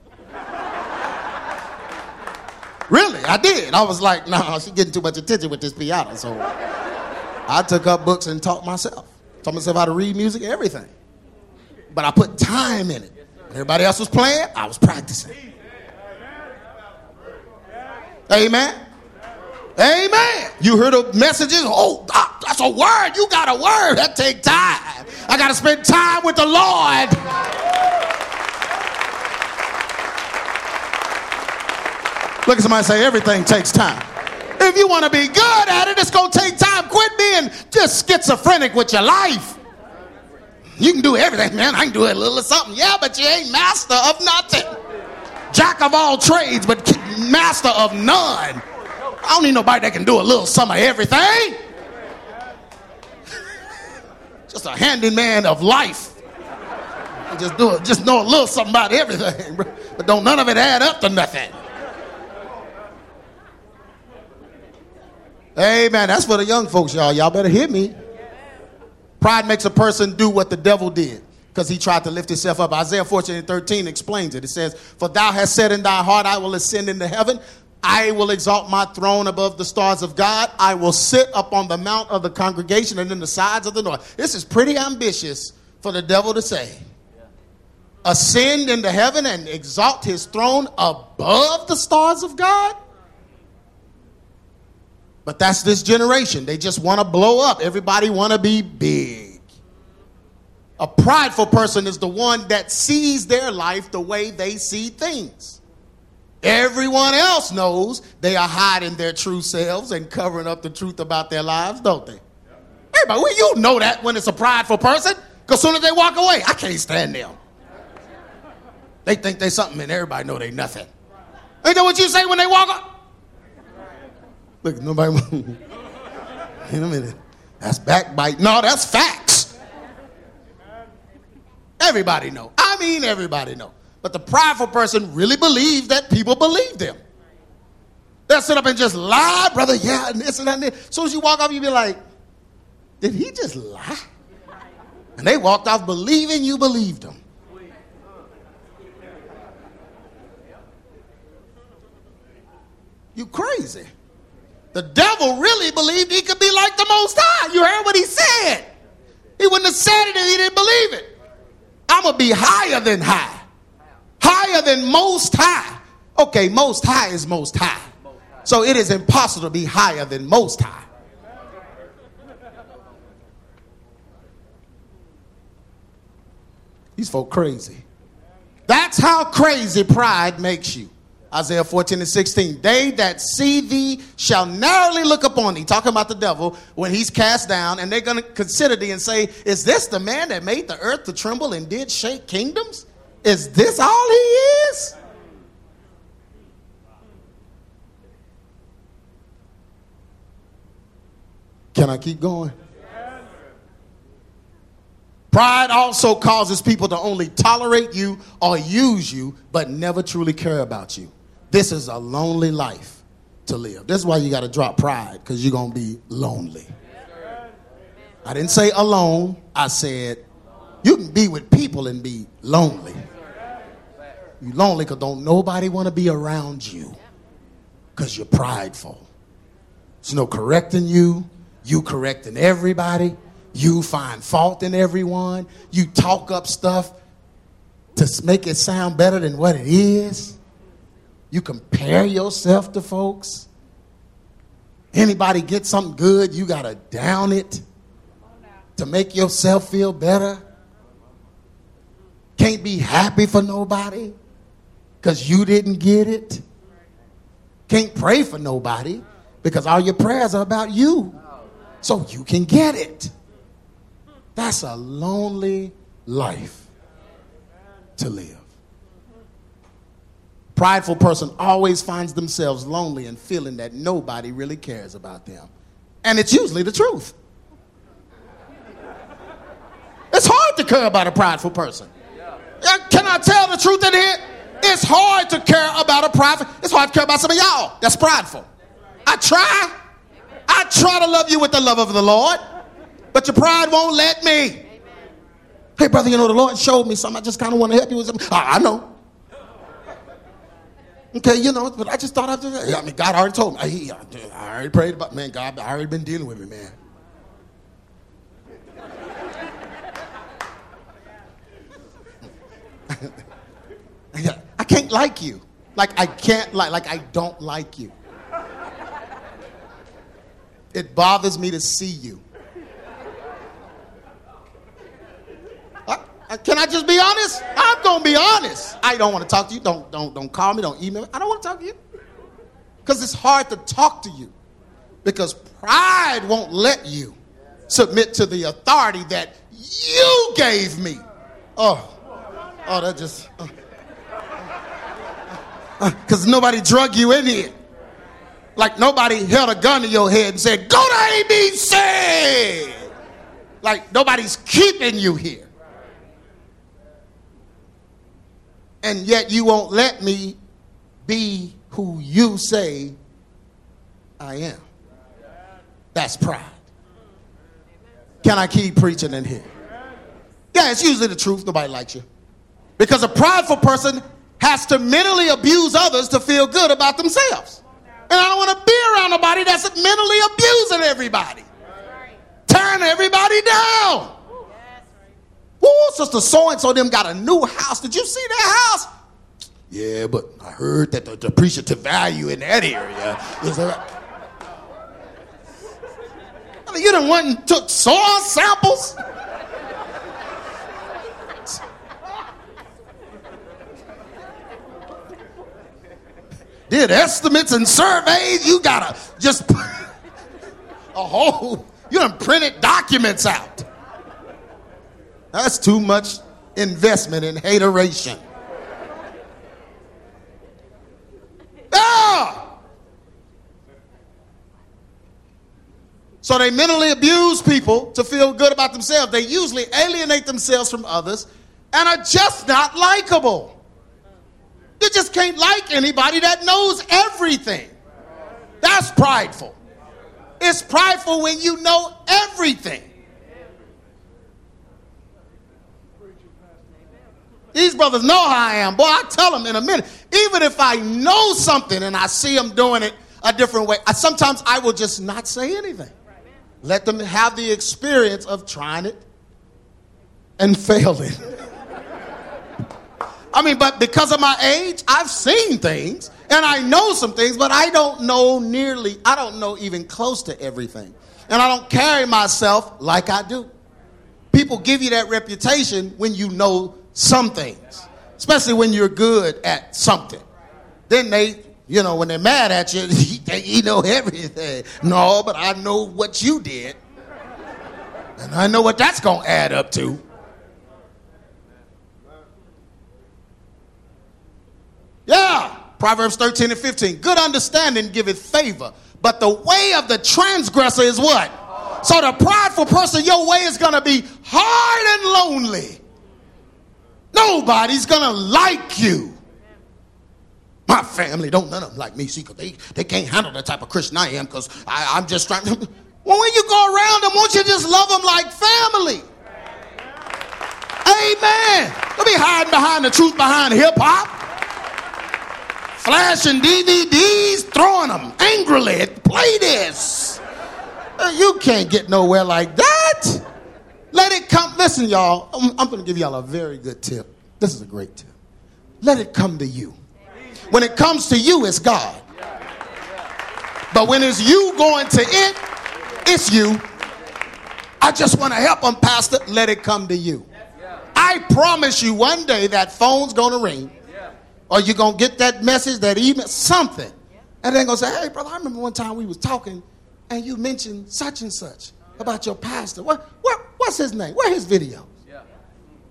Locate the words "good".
35.28-35.69, 245.96-246.34, 376.48-376.72, 428.34-428.52, 478.89-479.36, 496.97-497.17, 536.58-536.82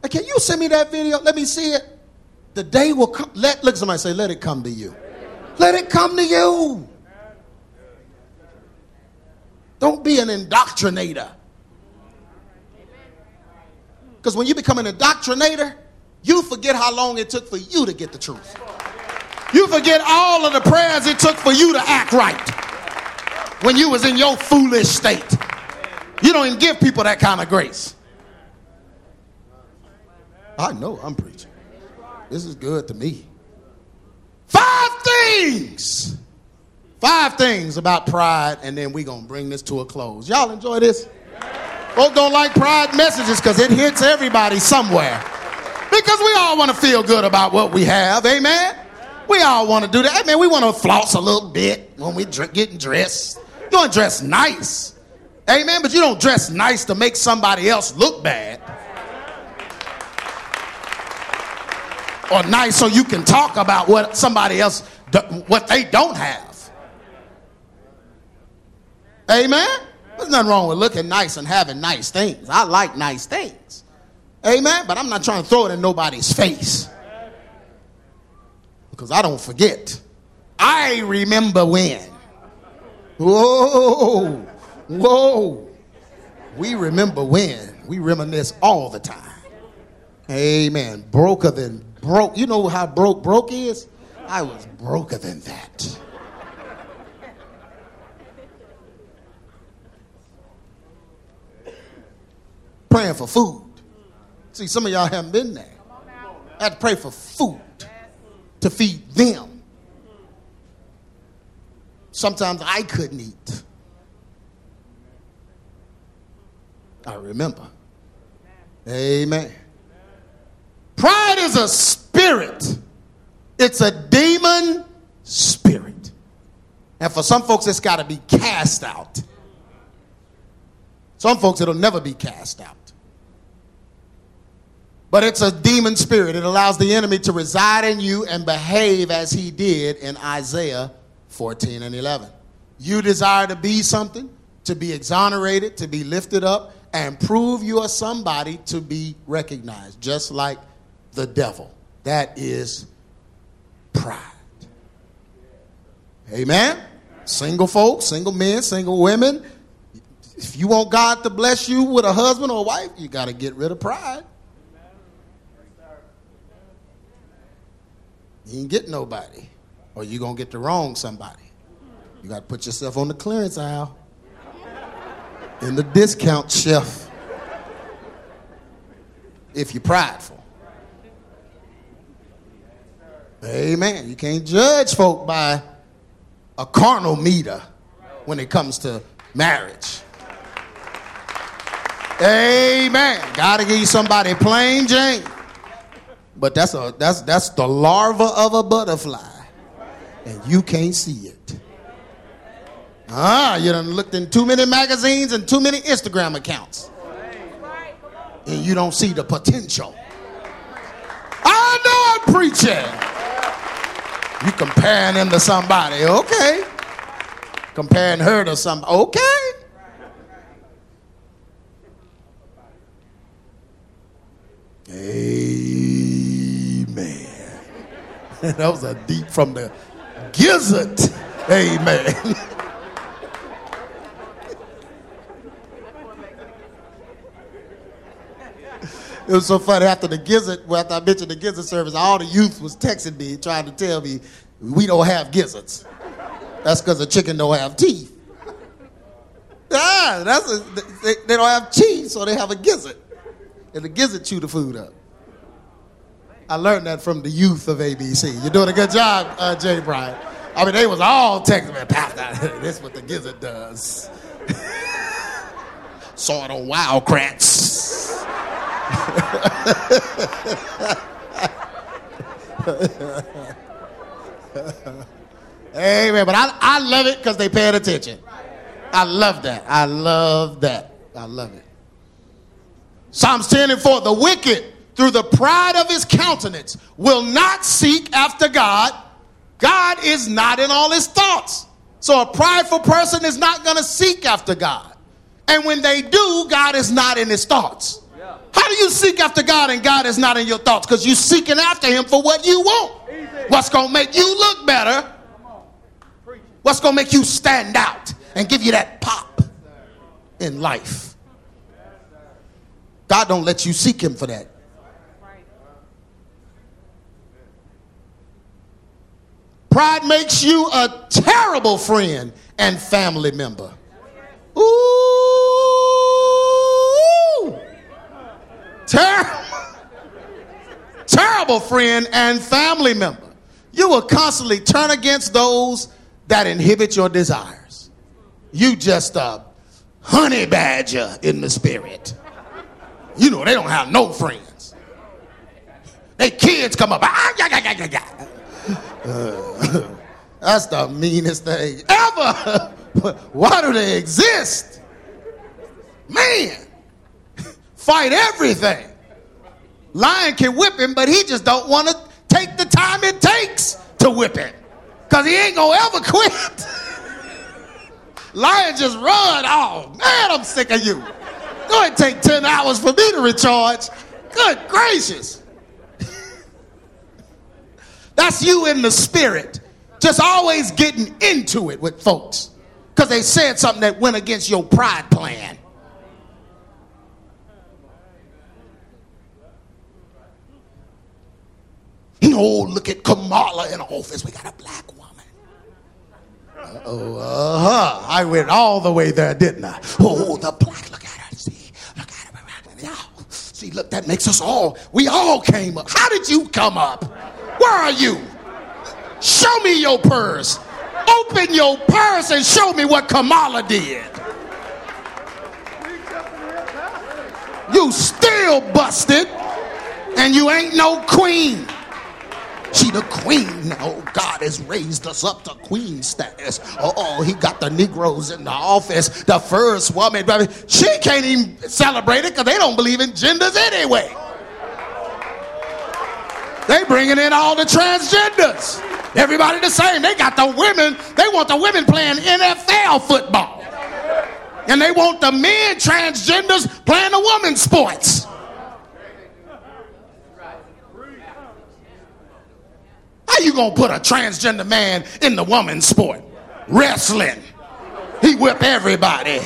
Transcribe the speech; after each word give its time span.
can 0.08 0.24
you 0.24 0.38
send 0.38 0.60
me 0.60 0.66
that 0.68 0.90
video? 0.90 1.20
Let 1.20 1.36
me 1.36 1.44
see 1.44 1.70
it. 1.70 1.98
The 2.54 2.64
day 2.64 2.92
will 2.92 3.06
come. 3.06 3.30
Let, 3.34 3.62
look, 3.62 3.76
somebody 3.76 3.98
say, 3.98 4.12
let 4.12 4.30
it 4.30 4.40
come 4.40 4.64
to 4.64 4.70
you. 4.70 4.94
Let 5.58 5.76
it 5.76 5.88
come 5.88 6.16
to 6.16 6.24
you. 6.24 6.88
Don't 9.78 10.02
be 10.04 10.18
an 10.18 10.28
indoctrinator. 10.28 11.30
Because 14.16 14.36
when 14.36 14.48
you 14.48 14.54
become 14.54 14.78
an 14.78 14.86
indoctrinator, 14.86 15.74
you 16.22 16.42
forget 16.42 16.74
how 16.74 16.94
long 16.94 17.18
it 17.18 17.30
took 17.30 17.48
for 17.48 17.56
you 17.56 17.86
to 17.86 17.94
get 17.94 18.10
the 18.10 18.18
truth. 18.18 18.56
You 19.54 19.68
forget 19.68 20.02
all 20.04 20.44
of 20.44 20.52
the 20.52 20.60
prayers 20.60 21.06
it 21.06 21.18
took 21.20 21.36
for 21.36 21.52
you 21.52 21.72
to 21.72 21.82
act 21.86 22.12
right 22.12 22.50
when 23.62 23.76
you 23.76 23.90
was 23.90 24.04
in 24.04 24.16
your 24.16 24.36
foolish 24.36 24.88
state. 24.88 25.36
You 26.22 26.32
don't 26.32 26.46
even 26.46 26.58
give 26.58 26.80
people 26.80 27.04
that 27.04 27.18
kind 27.20 27.40
of 27.40 27.48
grace. 27.48 27.94
I 30.58 30.72
know 30.72 30.98
I'm 31.02 31.14
preaching. 31.14 31.50
This 32.28 32.44
is 32.44 32.54
good 32.54 32.86
to 32.88 32.94
me. 32.94 33.24
Five 34.46 34.90
things. 35.02 36.16
Five 37.00 37.34
things 37.36 37.78
about 37.78 38.06
pride, 38.06 38.58
and 38.62 38.76
then 38.76 38.92
we're 38.92 39.04
going 39.04 39.22
to 39.22 39.28
bring 39.28 39.48
this 39.48 39.62
to 39.62 39.80
a 39.80 39.86
close. 39.86 40.28
Y'all 40.28 40.50
enjoy 40.50 40.80
this? 40.80 41.08
Folks 41.94 42.14
don't 42.14 42.32
like 42.32 42.52
pride 42.52 42.94
messages 42.94 43.40
because 43.40 43.58
it 43.58 43.70
hits 43.70 44.02
everybody 44.02 44.58
somewhere. 44.58 45.18
Because 45.90 46.20
we 46.20 46.34
all 46.36 46.56
want 46.56 46.70
to 46.70 46.76
feel 46.76 47.02
good 47.02 47.24
about 47.24 47.52
what 47.52 47.72
we 47.72 47.84
have. 47.84 48.24
Amen? 48.26 48.76
We 49.28 49.40
all 49.42 49.66
want 49.66 49.84
to 49.86 49.90
do 49.90 50.02
that. 50.02 50.22
Amen. 50.22 50.38
We 50.38 50.46
want 50.46 50.64
to 50.64 50.72
floss 50.72 51.14
a 51.14 51.20
little 51.20 51.50
bit 51.50 51.92
when 51.96 52.14
we 52.14 52.24
are 52.24 52.46
getting 52.46 52.78
dressed. 52.78 53.38
You 53.72 53.78
want 53.78 53.92
to 53.92 53.98
dress 53.98 54.22
nice. 54.22 54.94
Amen. 55.50 55.82
But 55.82 55.92
you 55.92 56.00
don't 56.00 56.20
dress 56.20 56.50
nice 56.50 56.84
to 56.86 56.94
make 56.94 57.16
somebody 57.16 57.68
else 57.68 57.96
look 57.96 58.22
bad. 58.22 58.60
Or 62.30 62.44
nice 62.44 62.76
so 62.76 62.86
you 62.86 63.02
can 63.02 63.24
talk 63.24 63.56
about 63.56 63.88
what 63.88 64.16
somebody 64.16 64.60
else, 64.60 64.86
what 65.48 65.66
they 65.66 65.82
don't 65.84 66.16
have. 66.16 66.70
Amen. 69.30 69.80
There's 70.16 70.30
nothing 70.30 70.48
wrong 70.48 70.68
with 70.68 70.78
looking 70.78 71.08
nice 71.08 71.36
and 71.36 71.46
having 71.46 71.80
nice 71.80 72.10
things. 72.10 72.48
I 72.48 72.64
like 72.64 72.96
nice 72.96 73.26
things. 73.26 73.84
Amen. 74.46 74.84
But 74.86 74.98
I'm 74.98 75.08
not 75.08 75.24
trying 75.24 75.42
to 75.42 75.48
throw 75.48 75.66
it 75.66 75.72
in 75.72 75.80
nobody's 75.80 76.32
face. 76.32 76.88
Because 78.90 79.10
I 79.10 79.22
don't 79.22 79.40
forget. 79.40 80.00
I 80.58 81.00
remember 81.00 81.64
when. 81.64 82.00
Whoa. 83.18 84.46
Whoa. 84.90 85.68
We 86.56 86.74
remember 86.74 87.22
when. 87.22 87.76
We 87.86 88.00
reminisce 88.00 88.54
all 88.60 88.90
the 88.90 88.98
time. 88.98 89.40
Amen. 90.28 91.04
Broker 91.12 91.52
than 91.52 91.84
broke. 92.00 92.36
You 92.36 92.46
know 92.48 92.66
how 92.66 92.88
broke 92.88 93.22
broke 93.22 93.52
is? 93.52 93.86
I 94.26 94.42
was 94.42 94.66
broker 94.78 95.16
than 95.16 95.40
that. 95.40 95.98
Praying 102.88 103.14
for 103.14 103.28
food. 103.28 103.64
See, 104.52 104.66
some 104.66 104.86
of 104.86 104.92
y'all 104.92 105.06
haven't 105.06 105.30
been 105.30 105.54
there. 105.54 105.72
I 106.58 106.64
had 106.64 106.72
to 106.72 106.78
pray 106.78 106.96
for 106.96 107.12
food 107.12 107.60
to 108.58 108.70
feed 108.70 109.08
them. 109.12 109.62
Sometimes 112.10 112.60
I 112.64 112.82
couldn't 112.82 113.20
eat. 113.20 113.62
I 117.06 117.14
remember. 117.14 117.66
Amen. 118.88 119.50
Pride 120.96 121.36
is 121.38 121.56
a 121.56 121.68
spirit, 121.68 122.78
it's 123.58 123.80
a 123.80 123.90
demon 124.08 124.84
spirit. 125.22 126.10
And 127.00 127.10
for 127.10 127.22
some 127.22 127.42
folks, 127.42 127.66
it's 127.66 127.80
got 127.80 127.96
to 127.96 128.04
be 128.04 128.18
cast 128.28 128.84
out. 128.84 129.22
Some 131.16 131.38
folks, 131.38 131.60
it'll 131.60 131.74
never 131.74 132.00
be 132.00 132.12
cast 132.12 132.60
out. 132.60 132.76
But 135.10 135.24
it's 135.24 135.42
a 135.42 135.50
demon 135.50 135.96
spirit. 135.96 136.36
It 136.36 136.44
allows 136.44 136.78
the 136.78 136.94
enemy 136.94 137.18
to 137.20 137.32
reside 137.32 137.84
in 137.84 138.00
you 138.00 138.24
and 138.26 138.46
behave 138.46 139.10
as 139.10 139.32
he 139.32 139.50
did 139.50 139.96
in 139.96 140.16
Isaiah 140.18 140.92
14 141.28 141.82
and 141.82 141.94
11. 141.94 142.28
You 142.78 143.02
desire 143.02 143.46
to 143.48 143.56
be 143.56 143.82
something, 143.82 144.30
to 144.70 144.76
be 144.76 144.92
exonerated, 144.92 145.76
to 145.76 145.88
be 145.88 146.04
lifted 146.04 146.44
up, 146.44 146.72
and 146.92 147.18
prove 147.18 147.62
you 147.64 147.80
are 147.80 147.88
somebody 147.88 148.56
to 148.66 148.80
be 148.80 149.16
recognized, 149.26 150.00
just 150.00 150.30
like 150.30 150.58
the 151.12 151.26
devil. 151.26 151.74
That 152.04 152.38
is 152.38 152.86
pride. 153.92 154.16
Amen? 156.32 156.80
Single 157.24 157.66
folks, 157.66 158.04
single 158.04 158.32
men, 158.32 158.62
single 158.62 159.02
women. 159.02 159.44
If 160.36 160.56
you 160.56 160.68
want 160.68 160.92
God 160.92 161.24
to 161.24 161.30
bless 161.30 161.68
you 161.68 161.82
with 161.82 162.04
a 162.04 162.12
husband 162.12 162.52
or 162.52 162.60
a 162.60 162.62
wife, 162.62 162.90
you 162.96 163.08
got 163.08 163.26
to 163.26 163.34
get 163.34 163.54
rid 163.56 163.72
of 163.72 163.80
pride. 163.80 164.22
You 168.46 168.60
ain't 168.60 168.68
get 168.68 168.88
nobody, 168.88 169.48
or 169.96 170.04
you're 170.04 170.20
going 170.20 170.36
to 170.36 170.40
get 170.40 170.52
the 170.52 170.58
wrong 170.58 170.94
somebody. 170.94 171.42
You 172.22 172.28
got 172.28 172.36
to 172.36 172.42
put 172.42 172.66
yourself 172.66 172.96
on 172.96 173.08
the 173.08 173.14
clearance 173.14 173.58
aisle 173.58 173.96
in 175.62 175.74
the 175.74 175.82
discount 175.82 176.50
shelf 176.50 177.10
if 179.54 179.74
you're 179.74 179.80
prideful. 179.80 180.42
Amen. 183.44 184.08
You 184.08 184.16
can't 184.16 184.46
judge 184.46 184.94
folk 184.94 185.26
by 185.26 185.62
a 186.58 186.66
carnal 186.66 187.16
meter 187.16 187.62
when 188.26 188.38
it 188.38 188.50
comes 188.50 188.78
to 188.78 189.02
marriage. 189.34 190.00
Amen. 192.20 193.26
Gotta 193.34 193.64
give 193.64 193.78
you 193.78 193.86
somebody 193.86 194.34
plain 194.34 194.86
Jane. 194.86 195.22
But 196.36 196.54
that's 196.54 196.74
a 196.74 196.94
that's 196.98 197.22
that's 197.22 197.48
the 197.50 197.66
larva 197.66 198.24
of 198.36 198.52
a 198.52 198.62
butterfly. 198.62 199.26
And 200.26 200.46
you 200.46 200.60
can't 200.60 200.94
see 200.94 201.28
it. 201.28 201.39
Ah, 203.12 203.56
you 203.56 203.72
done 203.72 203.90
looked 203.90 204.14
in 204.14 204.30
too 204.30 204.46
many 204.46 204.64
magazines 204.66 205.32
and 205.32 205.48
too 205.48 205.60
many 205.60 205.80
Instagram 205.80 206.36
accounts. 206.36 206.90
And 208.46 208.64
you 208.64 208.74
don't 208.74 208.94
see 208.94 209.12
the 209.12 209.24
potential. 209.24 209.96
I 211.44 211.78
know 211.84 212.04
I'm 212.14 212.20
preaching. 212.34 212.86
You 214.46 214.52
comparing 214.52 215.16
him 215.16 215.28
to 215.30 215.40
somebody, 215.40 216.04
okay. 216.04 216.62
Comparing 217.74 218.20
her 218.20 218.44
to 218.44 218.56
some, 218.56 218.84
okay. 218.84 219.18
Amen. 224.88 225.56
that 228.40 228.58
was 228.58 228.84
a 228.84 228.94
deep 229.06 229.28
from 229.28 229.54
the 229.54 229.72
gizzard. 230.32 230.98
Amen. 231.50 232.36
it 239.30 239.34
was 239.34 239.46
so 239.46 239.60
funny 239.60 239.86
after 239.86 240.08
the 240.08 240.18
gizzard, 240.18 240.66
well, 240.66 240.80
after 240.80 240.94
I 240.94 241.00
mentioned 241.00 241.30
the 241.30 241.36
gizzard 241.36 241.64
service, 241.64 241.94
all 241.94 242.18
the 242.18 242.24
youth 242.24 242.60
was 242.60 242.76
texting 242.76 243.16
me 243.16 243.36
trying 243.36 243.64
to 243.64 243.70
tell 243.70 244.00
me 244.00 244.18
we 244.60 244.86
don't 244.86 245.06
have 245.06 245.30
gizzards. 245.30 245.84
That's 246.64 246.80
because 246.80 246.98
the 246.98 247.06
chicken 247.06 247.36
don't 247.36 247.56
have 247.56 247.76
teeth. 247.76 248.12
Ah, 249.72 250.22
that's 250.24 250.52
a, 250.52 250.58
they, 251.04 251.12
they, 251.28 251.36
don't 251.36 251.48
have 251.48 251.70
teeth, 251.70 252.10
so 252.10 252.24
they 252.24 252.34
have 252.34 252.50
a 252.50 252.56
gizzard, 252.56 252.96
and 253.72 253.84
the 253.84 253.88
gizzard 253.88 254.24
chew 254.24 254.40
the 254.40 254.48
food 254.48 254.74
up. 254.74 254.92
I 256.48 256.56
learned 256.56 256.88
that 256.88 257.00
from 257.00 257.22
the 257.22 257.30
youth 257.30 257.68
of 257.68 257.78
ABC. 257.78 258.42
You're 258.42 258.50
doing 258.50 258.68
a 258.68 258.72
good 258.72 258.90
job, 258.90 259.32
uh, 259.38 259.54
Jay 259.54 259.78
Bryant. 259.78 260.18
I 260.56 260.64
mean, 260.64 260.74
they 260.74 260.88
was 260.88 260.98
all 260.98 261.40
texting 261.40 261.68
me, 261.68 262.60
this 262.60 262.78
is 262.78 262.82
what 262.82 262.94
the 262.94 263.02
gizzard 263.02 263.38
does. 263.38 264.10
Saw 266.16 266.44
it 266.46 266.50
on 266.50 266.66
Wild 266.66 267.04
Kratts. 267.04 267.80
Amen. 275.74 276.26
But 276.26 276.34
I, 276.34 276.56
I 276.60 276.78
love 276.80 277.06
it 277.06 277.18
because 277.18 277.36
they 277.36 277.48
paid 277.48 277.74
attention. 277.74 278.18
I 278.92 279.04
love 279.04 279.42
that. 279.44 279.64
I 279.68 279.84
love 279.84 280.60
that. 280.62 280.92
I 281.14 281.24
love 281.24 281.54
it. 281.54 281.64
Psalms 283.12 283.48
10 283.48 283.70
and 283.70 283.80
4 283.80 284.02
The 284.02 284.12
wicked, 284.12 284.64
through 284.94 285.12
the 285.12 285.22
pride 285.22 285.76
of 285.76 285.88
his 285.88 286.04
countenance, 286.04 286.76
will 286.96 287.22
not 287.22 287.64
seek 287.64 288.12
after 288.12 288.48
God. 288.48 288.92
God 289.58 290.04
is 290.04 290.28
not 290.28 290.58
in 290.58 290.70
all 290.70 290.90
his 290.90 291.06
thoughts. 291.06 291.66
So 292.00 292.22
a 292.22 292.26
prideful 292.26 292.80
person 292.80 293.24
is 293.24 293.36
not 293.36 293.64
going 293.64 293.76
to 293.76 293.84
seek 293.84 294.24
after 294.24 294.54
God. 294.54 294.96
And 295.48 295.64
when 295.64 295.82
they 295.82 296.02
do, 296.02 296.46
God 296.48 296.74
is 296.74 296.90
not 296.90 297.18
in 297.18 297.28
his 297.28 297.44
thoughts. 297.44 298.00
How 298.52 298.68
do 298.68 298.74
you 298.74 298.90
seek 298.90 299.20
after 299.20 299.42
God 299.42 299.70
and 299.70 299.82
God 299.82 300.06
is 300.06 300.18
not 300.18 300.36
in 300.36 300.46
your 300.46 300.58
thoughts? 300.58 300.86
Because 300.86 301.06
you're 301.06 301.14
seeking 301.14 301.58
after 301.58 301.86
Him 301.86 302.04
for 302.04 302.22
what 302.22 302.46
you 302.46 302.60
want. 302.60 303.00
What's 303.48 303.68
going 303.68 303.88
to 303.88 303.92
make 303.92 304.14
you 304.14 304.26
look 304.38 304.66
better? 304.66 305.12
What's 306.62 306.80
going 306.80 306.96
to 306.96 307.02
make 307.02 307.12
you 307.12 307.24
stand 307.24 307.76
out 307.76 308.12
and 308.34 308.48
give 308.48 308.62
you 308.62 308.72
that 308.72 309.00
pop 309.00 309.42
in 310.38 310.60
life? 310.60 311.14
God 313.08 313.28
don't 313.28 313.44
let 313.44 313.66
you 313.66 313.72
seek 313.72 314.00
Him 314.02 314.14
for 314.14 314.26
that. 314.26 314.46
Pride 319.70 320.04
makes 320.04 320.42
you 320.42 320.68
a 320.72 321.06
terrible 321.08 321.78
friend 321.78 322.32
and 322.58 322.78
family 322.78 323.30
member. 323.30 323.72
Ooh. 324.58 325.39
Terrible, 328.90 329.44
terrible 331.06 331.60
friend 331.60 332.08
and 332.12 332.40
family 332.40 332.92
member. 332.92 333.36
you 333.72 333.88
will 333.88 334.02
constantly 334.02 334.58
turn 334.58 334.90
against 334.90 335.32
those 335.32 335.94
that 336.26 336.48
inhibit 336.48 336.96
your 336.96 337.08
desires. 337.08 337.88
You 338.50 338.74
just 338.74 339.14
a 339.14 339.44
honey 340.00 340.44
badger 340.44 341.16
in 341.22 341.40
the 341.40 341.48
spirit. 341.48 342.14
You 343.16 343.30
know, 343.30 343.44
they 343.44 343.54
don't 343.54 343.70
have 343.70 343.92
no 343.92 344.10
friends. 344.10 344.74
They 346.16 346.32
kids 346.32 346.74
come 346.74 346.90
up. 346.92 347.02
Ah, 347.04 347.32
yeah, 347.38 347.46
yeah, 347.48 347.72
yeah, 347.78 347.88
yeah. 347.92 349.12
Uh, 349.12 349.96
that's 350.40 350.66
the 350.66 350.88
meanest 350.88 351.44
thing 351.44 351.82
ever. 351.88 352.72
Why 353.32 353.60
do 353.62 353.72
they 353.72 353.96
exist? 353.96 354.80
Man, 356.08 356.66
fight 357.80 358.12
everything. 358.12 358.86
Lion 359.94 360.36
can 360.36 360.54
whip 360.54 360.78
him, 360.78 360.94
but 360.94 361.08
he 361.08 361.24
just 361.24 361.44
don't 361.44 361.68
want 361.68 361.88
to 361.88 361.96
take 362.28 362.56
the 362.56 362.66
time 362.66 363.02
it 363.02 363.20
takes 363.20 363.76
to 363.98 364.10
whip 364.10 364.36
him. 364.36 364.54
Because 365.08 365.26
he 365.26 365.34
ain't 365.34 365.56
gonna 365.56 365.78
ever 365.82 366.00
quit. 366.04 366.66
Lion 368.34 368.76
just 368.76 368.96
run. 368.96 369.44
Oh 369.46 369.92
man, 369.98 370.30
I'm 370.30 370.44
sick 370.44 370.70
of 370.70 370.82
you. 370.82 371.02
Go 371.68 371.80
ahead 371.80 371.96
take 371.96 372.20
10 372.20 372.44
hours 372.44 372.78
for 372.78 372.92
me 372.92 373.12
to 373.12 373.20
recharge. 373.20 373.88
Good 374.32 374.58
gracious. 374.68 375.42
That's 378.14 378.44
you 378.44 378.66
in 378.66 378.82
the 378.82 378.90
spirit. 378.90 379.60
Just 380.00 380.20
always 380.20 380.70
getting 380.72 381.14
into 381.20 381.70
it 381.70 381.80
with 381.80 382.02
folks. 382.02 382.50
Because 382.94 383.08
they 383.08 383.22
said 383.22 383.58
something 383.58 383.80
that 383.80 384.00
went 384.00 384.16
against 384.16 384.50
your 384.50 384.62
pride 384.62 385.10
plan. 385.10 385.56
Oh, 392.22 392.62
look 392.68 392.88
at 392.88 393.02
Kamala 393.02 393.72
in 393.72 393.80
office. 393.80 394.24
We 394.24 394.30
got 394.30 394.46
a 394.46 394.52
black 394.52 394.86
woman. 394.96 395.24
Oh, 396.84 397.16
uh 397.16 397.58
huh. 397.58 398.06
I 398.08 398.24
went 398.24 398.48
all 398.48 398.80
the 398.80 398.92
way 398.92 399.10
there, 399.10 399.34
didn't 399.34 399.64
I? 399.64 399.80
Oh, 399.98 400.36
the 400.36 400.52
black. 400.52 400.90
Look 400.90 401.04
at 401.04 401.10
her. 401.10 401.36
See, 401.36 401.72
look 401.96 402.08
at 402.08 402.14
her. 402.14 402.70
Yeah. 402.78 402.96
See, 403.28 403.70
look, 403.70 403.90
that 403.90 404.06
makes 404.06 404.28
us 404.28 404.40
all. 404.40 404.78
We 404.92 405.08
all 405.08 405.40
came 405.40 405.76
up. 405.78 405.90
How 405.90 406.08
did 406.08 406.28
you 406.28 406.48
come 406.48 406.78
up? 406.78 407.04
Where 407.60 407.70
are 407.70 407.92
you? 407.92 408.20
Show 409.20 409.58
me 409.60 409.80
your 409.80 409.98
purse. 409.98 410.58
Open 411.08 411.52
your 411.52 411.76
purse 411.88 412.30
and 412.30 412.44
show 412.44 412.72
me 412.72 412.84
what 412.84 413.08
Kamala 413.08 413.62
did. 413.62 414.04
You 417.72 417.92
still 417.92 418.60
busted, 418.72 419.26
and 420.16 420.34
you 420.34 420.50
ain't 420.50 420.74
no 420.74 421.04
queen. 421.06 421.66
She 422.72 422.90
the 422.90 423.02
queen. 423.02 423.74
Oh, 423.80 424.02
God 424.12 424.42
has 424.42 424.60
raised 424.62 425.06
us 425.06 425.24
up 425.24 425.42
to 425.44 425.50
queen 425.50 426.02
status. 426.02 426.60
Oh, 426.78 427.22
he 427.22 427.34
got 427.34 427.60
the 427.60 427.68
Negroes 427.70 428.30
in 428.30 428.44
the 428.44 428.50
office. 428.50 429.24
The 429.24 429.38
first 429.38 429.94
woman. 429.94 430.26
She 430.68 430.86
can't 430.98 431.24
even 431.24 431.58
celebrate 431.68 432.24
it 432.24 432.32
because 432.32 432.44
they 432.44 432.56
don't 432.56 432.76
believe 432.76 433.00
in 433.00 433.14
genders 433.14 433.56
anyway. 433.56 434.14
They 436.68 436.84
bringing 436.84 437.18
in 437.18 437.32
all 437.32 437.56
the 437.56 437.64
transgenders. 437.64 438.80
Everybody 439.16 439.58
the 439.58 439.70
same. 439.70 440.02
They 440.02 440.14
got 440.14 440.36
the 440.36 440.46
women. 440.46 440.96
They 441.16 441.26
want 441.28 441.48
the 441.48 441.56
women 441.56 441.84
playing 441.84 442.16
NFL 442.16 443.02
football. 443.08 443.60
And 444.68 444.80
they 444.80 444.92
want 444.92 445.20
the 445.20 445.32
men 445.32 445.76
transgenders 445.76 446.68
playing 446.84 447.10
the 447.10 447.18
women's 447.18 447.62
sports. 447.62 448.26
How 453.30 453.38
you 453.44 453.52
gonna 453.54 453.74
put 453.74 453.92
a 453.92 454.00
transgender 454.00 454.66
man 454.66 455.04
in 455.22 455.36
the 455.36 455.44
woman's 455.44 455.86
sport? 455.86 456.20
Wrestling. 456.66 457.40
He 458.20 458.34
whip 458.34 458.60
everybody. 458.60 459.38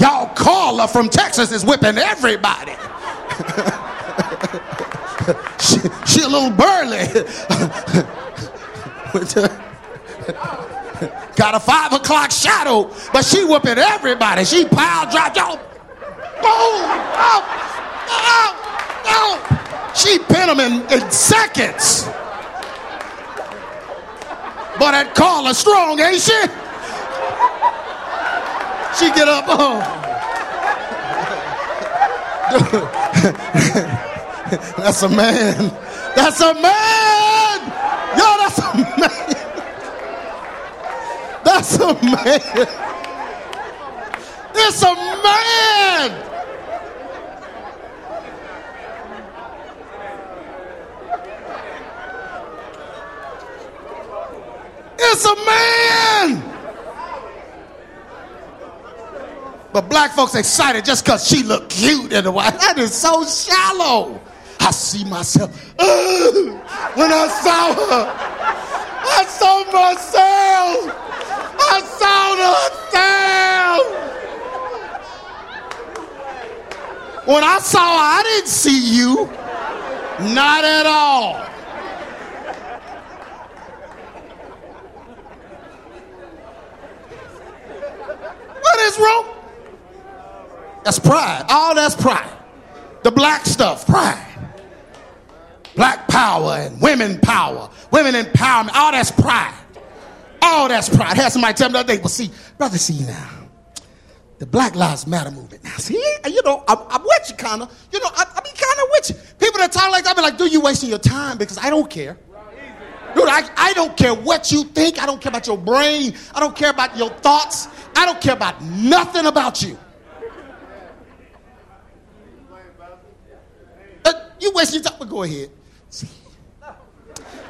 Y'all 0.00 0.34
Carla 0.34 0.88
from 0.88 1.08
Texas 1.08 1.52
is 1.52 1.64
whipping 1.64 1.96
everybody. 1.96 2.72
she, 5.60 5.78
she 6.06 6.22
a 6.22 6.28
little 6.28 6.50
burly. 6.50 7.06
Got 11.36 11.54
a 11.54 11.60
five 11.60 11.92
o'clock 11.92 12.32
shadow, 12.32 12.90
but 13.12 13.24
she 13.24 13.44
whipping 13.44 13.78
everybody. 13.78 14.44
She 14.44 14.64
pile 14.64 15.08
drive 15.08 15.36
y'all. 15.36 15.56
Boom! 15.56 15.66
Oh, 16.42 17.44
oh, 18.08 18.56
oh. 19.06 19.69
She 19.94 20.18
pin 20.18 20.48
him 20.48 20.60
in, 20.60 20.82
in 20.92 21.10
seconds. 21.10 22.04
But 24.78 24.92
that 24.92 25.14
Carla 25.14 25.52
strong, 25.52 26.00
ain't 26.00 26.20
she? 26.20 26.40
She 28.98 29.10
get 29.12 29.28
up. 29.28 29.44
Oh. 29.46 30.00
that's 34.76 35.02
a 35.02 35.08
man. 35.08 35.70
That's 36.16 36.40
a 36.40 36.52
man. 36.54 37.60
Yo, 38.16 38.36
that's 38.40 38.58
a 38.58 38.74
man. 38.98 39.36
That's 41.44 41.78
a 41.78 41.94
man. 42.02 42.40
It's 44.54 44.82
a 44.82 44.94
man. 45.22 46.29
It's 55.12 55.24
a 55.24 55.34
man. 55.44 56.50
But 59.72 59.88
black 59.88 60.12
folks 60.12 60.36
excited 60.36 60.84
just 60.84 61.04
because 61.04 61.26
she 61.26 61.42
looked 61.42 61.70
cute 61.70 62.12
in 62.12 62.24
the 62.24 62.30
white. 62.30 62.58
That 62.60 62.78
is 62.78 62.94
so 62.94 63.24
shallow. 63.24 64.20
I 64.60 64.70
see 64.70 65.04
myself. 65.04 65.50
Uh, 65.78 66.30
when 66.94 67.12
I 67.12 67.26
saw 67.42 67.74
her, 67.74 68.06
I 69.02 69.24
saw 69.26 69.64
myself. 69.72 70.94
I 71.58 71.80
saw 71.98 72.36
myself. 72.36 72.86
When 77.26 77.42
I 77.42 77.58
saw 77.58 77.78
her, 77.80 78.04
I 78.18 78.22
didn't 78.22 78.48
see 78.48 78.96
you. 78.96 79.28
Not 80.34 80.64
at 80.64 80.86
all. 80.86 81.49
What 88.70 88.78
is 88.82 88.98
wrong? 89.00 89.26
That's 90.84 91.00
pride. 91.00 91.44
All 91.48 91.74
that's 91.74 91.96
pride. 91.96 92.30
The 93.02 93.10
black 93.10 93.44
stuff, 93.44 93.84
pride. 93.84 94.24
Black 95.74 96.06
power 96.06 96.52
and 96.52 96.80
women 96.80 97.18
power, 97.20 97.68
women 97.90 98.14
empowerment, 98.14 98.70
all 98.74 98.92
that's 98.92 99.10
pride. 99.10 99.54
All 100.40 100.68
that's 100.68 100.88
pride. 100.88 101.18
I 101.18 101.22
had 101.22 101.32
somebody 101.32 101.54
tell 101.54 101.68
me 101.68 101.72
the 101.72 101.78
other 101.80 101.96
day, 101.96 102.02
see, 102.04 102.30
brother, 102.58 102.78
see 102.78 103.04
now, 103.04 103.30
the 104.38 104.46
Black 104.46 104.76
Lives 104.76 105.06
Matter 105.06 105.32
movement. 105.32 105.64
Now, 105.64 105.76
see, 105.76 105.94
you 106.26 106.42
know, 106.44 106.62
I'm, 106.68 106.78
I'm 106.90 107.02
with 107.02 107.26
you 107.28 107.34
kind 107.34 107.62
of. 107.62 107.88
You 107.92 107.98
know, 108.00 108.08
I, 108.14 108.24
I 108.36 108.40
be 108.40 108.50
kind 108.50 108.80
of 108.82 108.88
with 108.92 109.10
you. 109.10 109.16
People 109.38 109.58
that 109.60 109.72
talk 109.72 109.90
like 109.90 110.04
that, 110.04 110.12
I 110.12 110.14
be 110.14 110.22
like, 110.22 110.38
dude, 110.38 110.52
you 110.52 110.60
wasting 110.60 110.90
your 110.90 110.98
time 110.98 111.38
because 111.38 111.58
I 111.58 111.70
don't 111.70 111.90
care. 111.90 112.16
Dude, 113.14 113.28
I, 113.28 113.48
I 113.56 113.72
don't 113.74 113.96
care 113.96 114.14
what 114.14 114.52
you 114.52 114.64
think. 114.64 115.02
I 115.02 115.06
don't 115.06 115.20
care 115.20 115.30
about 115.30 115.46
your 115.46 115.58
brain. 115.58 116.14
I 116.34 116.40
don't 116.40 116.56
care 116.56 116.70
about 116.70 116.96
your 116.96 117.10
thoughts. 117.10 117.68
I 117.96 118.06
don't 118.06 118.20
care 118.20 118.34
about 118.34 118.62
nothing 118.62 119.26
about 119.26 119.62
you. 119.62 119.78
Uh, 124.04 124.12
you 124.40 124.52
waste 124.54 124.74
your 124.74 124.82
time. 124.82 124.96
But 124.98 125.08
go 125.08 125.22
ahead. 125.22 125.50
See, 125.90 126.08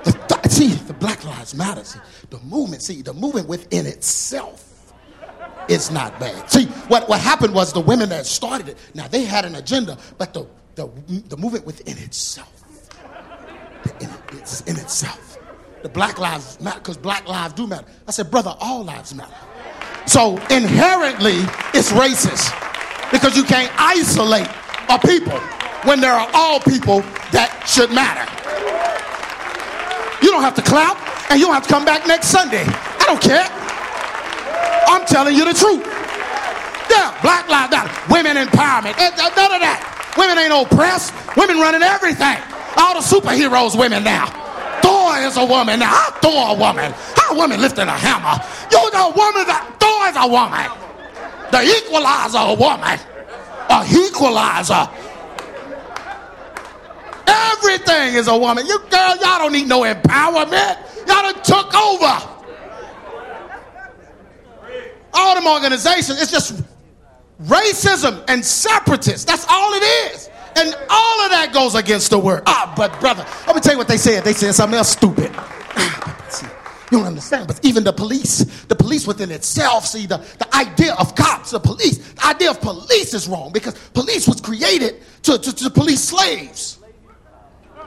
the, 0.04 0.12
th- 0.12 0.52
see, 0.52 0.68
the 0.68 0.94
Black 0.94 1.24
Lives 1.24 1.54
Matter. 1.54 1.84
See, 1.84 2.00
the 2.30 2.38
movement. 2.40 2.82
See, 2.82 3.02
the 3.02 3.14
movement 3.14 3.48
within 3.48 3.86
itself 3.86 4.92
is 5.68 5.90
not 5.90 6.18
bad. 6.18 6.50
See, 6.50 6.66
what, 6.88 7.08
what 7.08 7.20
happened 7.20 7.54
was 7.54 7.72
the 7.72 7.80
women 7.80 8.08
that 8.08 8.26
started 8.26 8.70
it. 8.70 8.78
Now 8.94 9.08
they 9.08 9.24
had 9.24 9.44
an 9.44 9.54
agenda, 9.56 9.98
but 10.18 10.34
the 10.34 10.46
the, 10.74 10.88
the 11.28 11.36
movement 11.36 11.66
within 11.66 11.98
itself, 11.98 12.52
in, 14.00 14.08
it's 14.38 14.62
in 14.62 14.76
itself. 14.76 15.29
The 15.82 15.88
Black 15.88 16.18
Lives 16.18 16.60
Matter, 16.60 16.78
because 16.78 16.96
Black 16.96 17.26
lives 17.26 17.54
do 17.54 17.66
matter. 17.66 17.86
I 18.06 18.10
said, 18.10 18.30
brother, 18.30 18.54
all 18.60 18.84
lives 18.84 19.14
matter. 19.14 19.34
So 20.06 20.36
inherently, 20.50 21.38
it's 21.72 21.92
racist 21.92 22.50
because 23.10 23.36
you 23.36 23.44
can't 23.44 23.72
isolate 23.78 24.48
a 24.88 24.98
people 24.98 25.38
when 25.84 26.00
there 26.00 26.12
are 26.12 26.28
all 26.34 26.60
people 26.60 27.00
that 27.32 27.64
should 27.66 27.90
matter. 27.92 28.26
You 30.24 30.30
don't 30.30 30.42
have 30.42 30.54
to 30.56 30.62
clap 30.62 30.98
and 31.30 31.40
you 31.40 31.46
don't 31.46 31.54
have 31.54 31.64
to 31.64 31.72
come 31.72 31.84
back 31.84 32.06
next 32.06 32.28
Sunday. 32.28 32.64
I 32.66 33.04
don't 33.06 33.22
care. 33.22 33.46
I'm 34.88 35.06
telling 35.06 35.36
you 35.36 35.44
the 35.44 35.54
truth. 35.54 35.86
Yeah, 36.90 37.16
Black 37.22 37.48
Lives 37.48 37.70
Matter, 37.70 38.12
women 38.12 38.36
empowerment, 38.36 38.98
eh, 38.98 39.10
none 39.16 39.54
of 39.54 39.62
that. 39.62 40.14
Women 40.18 40.36
ain't 40.38 40.52
oppressed. 40.52 41.14
Women 41.36 41.58
running 41.60 41.82
everything. 41.82 42.36
All 42.76 42.94
the 42.94 43.06
superheroes, 43.06 43.78
women 43.78 44.02
now. 44.02 44.39
Thor 44.82 45.16
is 45.18 45.36
a 45.36 45.44
woman. 45.44 45.80
Now, 45.80 45.86
how 45.88 46.10
Thor 46.20 46.54
a 46.54 46.54
woman? 46.54 46.92
How 47.16 47.34
a 47.34 47.36
woman 47.36 47.60
lifting 47.60 47.88
a 47.88 47.92
hammer? 47.92 48.42
You 48.70 48.78
a 48.78 49.10
woman 49.10 49.46
that 49.46 49.76
Thor 49.80 50.08
is 50.08 50.16
a 50.16 50.26
woman. 50.28 50.66
The 51.50 51.62
equalizer 51.62 52.38
a 52.38 52.54
woman. 52.54 52.98
A 53.70 53.84
equalizer. 54.06 54.88
Everything 57.26 58.14
is 58.14 58.28
a 58.28 58.36
woman. 58.36 58.66
You 58.66 58.78
girl, 58.90 59.16
y'all 59.16 59.38
don't 59.38 59.52
need 59.52 59.68
no 59.68 59.82
empowerment. 59.82 60.78
Y'all 61.06 61.32
done 61.32 61.42
took 61.42 61.74
over. 61.74 62.36
All 65.12 65.34
them 65.34 65.46
organizations, 65.46 66.20
it's 66.22 66.30
just 66.30 66.62
racism 67.44 68.22
and 68.28 68.44
separatists. 68.44 69.24
That's 69.24 69.44
all 69.48 69.72
it 69.74 70.12
is. 70.12 70.30
And 70.56 70.74
all 70.90 71.20
of 71.24 71.30
that 71.30 71.50
goes 71.52 71.74
against 71.74 72.10
the 72.10 72.18
word. 72.18 72.42
Ah, 72.46 72.72
but 72.76 72.98
brother, 73.00 73.26
let 73.46 73.54
me 73.54 73.62
tell 73.62 73.72
you 73.72 73.78
what 73.78 73.88
they 73.88 73.96
said. 73.96 74.24
They 74.24 74.32
said 74.32 74.54
something 74.54 74.76
else 74.76 74.90
stupid. 74.90 75.30
You 76.90 76.98
don't 76.98 77.06
understand, 77.06 77.46
but 77.46 77.64
even 77.64 77.84
the 77.84 77.92
police, 77.92 78.64
the 78.64 78.74
police 78.74 79.06
within 79.06 79.30
itself, 79.30 79.86
see, 79.86 80.06
the, 80.06 80.16
the 80.38 80.56
idea 80.56 80.94
of 80.94 81.14
cops, 81.14 81.52
the 81.52 81.60
police, 81.60 81.98
the 81.98 82.26
idea 82.26 82.50
of 82.50 82.60
police 82.60 83.14
is 83.14 83.28
wrong 83.28 83.52
because 83.52 83.74
police 83.90 84.26
was 84.26 84.40
created 84.40 85.00
to, 85.22 85.38
to, 85.38 85.54
to 85.54 85.70
police 85.70 86.02
slaves. 86.02 86.80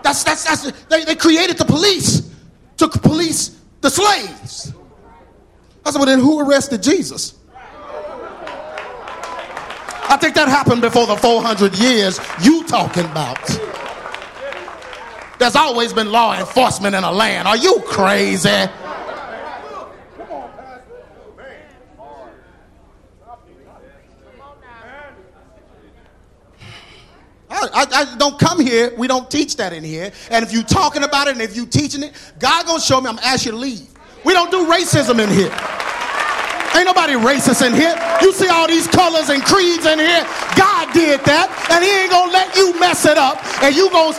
That's, 0.04 0.24
that's, 0.24 0.46
that's, 0.46 0.72
they, 0.84 1.04
they 1.04 1.16
created 1.16 1.58
the 1.58 1.66
police 1.66 2.32
to 2.78 2.88
police 2.88 3.60
the 3.82 3.90
slaves. 3.90 4.74
I 5.86 5.92
said, 5.92 5.98
well, 5.98 6.06
then 6.06 6.20
who 6.20 6.40
arrested 6.40 6.82
Jesus? 6.82 7.38
I 10.14 10.18
think 10.18 10.36
that 10.36 10.48
happened 10.48 10.80
before 10.82 11.08
the 11.08 11.16
400 11.16 11.76
years 11.76 12.20
you 12.44 12.64
talking 12.66 13.04
about. 13.06 13.44
There's 15.40 15.56
always 15.56 15.92
been 15.92 16.12
law 16.12 16.38
enforcement 16.38 16.94
in 16.94 17.04
a 17.04 17.12
land. 17.12 17.48
Are 17.48 17.58
you 17.58 17.82
crazy? 17.88 18.48
I, 18.48 18.70
I, 27.76 28.16
don't 28.20 28.38
come 28.38 28.60
here. 28.60 28.94
We 28.96 29.08
don't 29.08 29.32
teach 29.32 29.56
that 29.56 29.74
in 29.74 29.84
here. 29.84 30.12
And 30.30 30.46
if 30.46 30.54
you 30.54 30.62
talking 30.62 31.02
about 31.02 31.28
it 31.28 31.32
and 31.32 31.42
if 31.42 31.56
you 31.56 31.66
teaching 31.66 32.04
it, 32.04 32.14
God 32.38 32.68
gonna 32.68 32.80
show 32.80 33.02
me. 33.02 33.10
I'm 33.10 33.16
gonna 33.16 33.28
ask 33.28 33.48
you 33.48 33.52
to 33.54 33.58
leave. 33.58 33.88
We 34.24 34.34
don't 34.34 34.52
do 34.52 34.68
racism 34.68 35.20
in 35.20 35.30
here. 35.30 35.50
Ain't 36.76 36.86
nobody 36.86 37.14
racist 37.14 37.66
in 37.66 37.74
here. 37.74 37.94
You 38.22 38.34
see 38.34 38.48
all 38.48 38.68
these 38.68 38.88
colors 38.88 39.30
and 39.30 39.44
creeds 39.44 39.86
in 39.86 40.00
here. 40.00 40.26
God 40.58 40.90
did 40.94 41.22
that, 41.30 41.48
and 41.70 41.84
He 41.84 41.90
ain't 41.90 42.12
gonna 42.12 42.32
let 42.34 42.56
you 42.58 42.74
mess 42.80 43.06
it 43.06 43.18
up. 43.18 43.38
And 43.62 43.76
you 43.76 43.90
gonna 43.94 44.18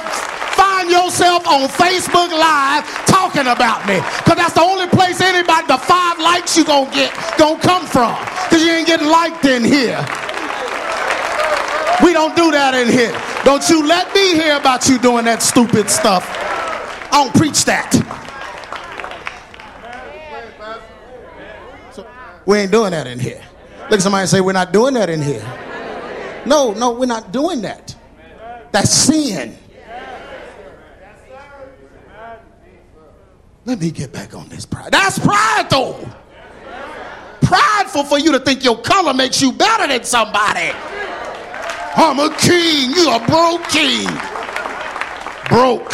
find 0.55 0.91
yourself 0.91 1.47
on 1.47 1.67
Facebook 1.69 2.31
Live 2.31 2.87
talking 3.11 3.51
about 3.51 3.87
me, 3.87 3.99
cause 4.23 4.39
that's 4.39 4.55
the 4.55 4.63
only 4.63 4.87
place 4.87 5.21
anybody 5.21 5.67
the 5.67 5.79
five 5.79 6.19
likes 6.19 6.57
you 6.57 6.65
gonna 6.65 6.91
get 6.95 7.11
gonna 7.39 7.61
come 7.61 7.87
from, 7.87 8.15
cause 8.49 8.63
you 8.63 8.71
ain't 8.71 8.87
getting 8.87 9.09
liked 9.09 9.45
in 9.45 9.65
here. 9.65 9.99
We 12.03 12.13
don't 12.13 12.37
do 12.37 12.51
that 12.51 12.75
in 12.75 12.89
here. 12.89 13.15
Don't 13.45 13.67
you 13.69 13.87
let 13.87 14.13
me 14.15 14.35
hear 14.35 14.57
about 14.57 14.89
you 14.89 14.99
doing 14.99 15.25
that 15.27 15.43
stupid 15.43 15.91
stuff. 15.91 16.27
I 17.11 17.23
don't 17.23 17.35
preach 17.35 17.65
that. 17.67 17.91
We 22.47 22.59
ain't 22.59 22.73
doing 22.73 22.91
that 22.93 23.07
in 23.07 23.19
here. 23.19 23.43
Look 23.85 23.93
at 23.93 24.03
somebody 24.03 24.23
and 24.23 24.31
say, 24.31 24.41
We're 24.41 24.53
not 24.53 24.73
doing 24.73 24.95
that 24.95 25.11
in 25.11 25.23
here. 25.23 25.45
No, 26.47 26.73
no, 26.73 26.93
we're 26.93 27.07
not 27.07 27.33
doing 27.33 27.63
that. 27.63 27.95
That's 28.73 28.91
sin. 28.91 29.57
Let 33.67 33.81
me 33.81 33.91
get 33.91 34.13
back 34.13 34.35
on 34.35 34.49
this 34.49 34.67
pride. 34.67 34.93
That's 34.93 35.19
pride, 35.19 35.69
though. 35.71 36.07
Prideful 37.41 38.05
for 38.05 38.19
you 38.19 38.33
to 38.33 38.39
think 38.39 38.63
your 38.63 38.81
color 38.81 39.15
makes 39.15 39.41
you 39.41 39.53
better 39.53 39.87
than 39.87 40.05
somebody. 40.05 40.71
I'm 41.97 42.19
a 42.19 42.35
king. 42.37 42.91
You 42.91 43.11
a 43.11 43.25
broke 43.27 43.67
king. 43.69 44.09
Broke. 45.49 45.93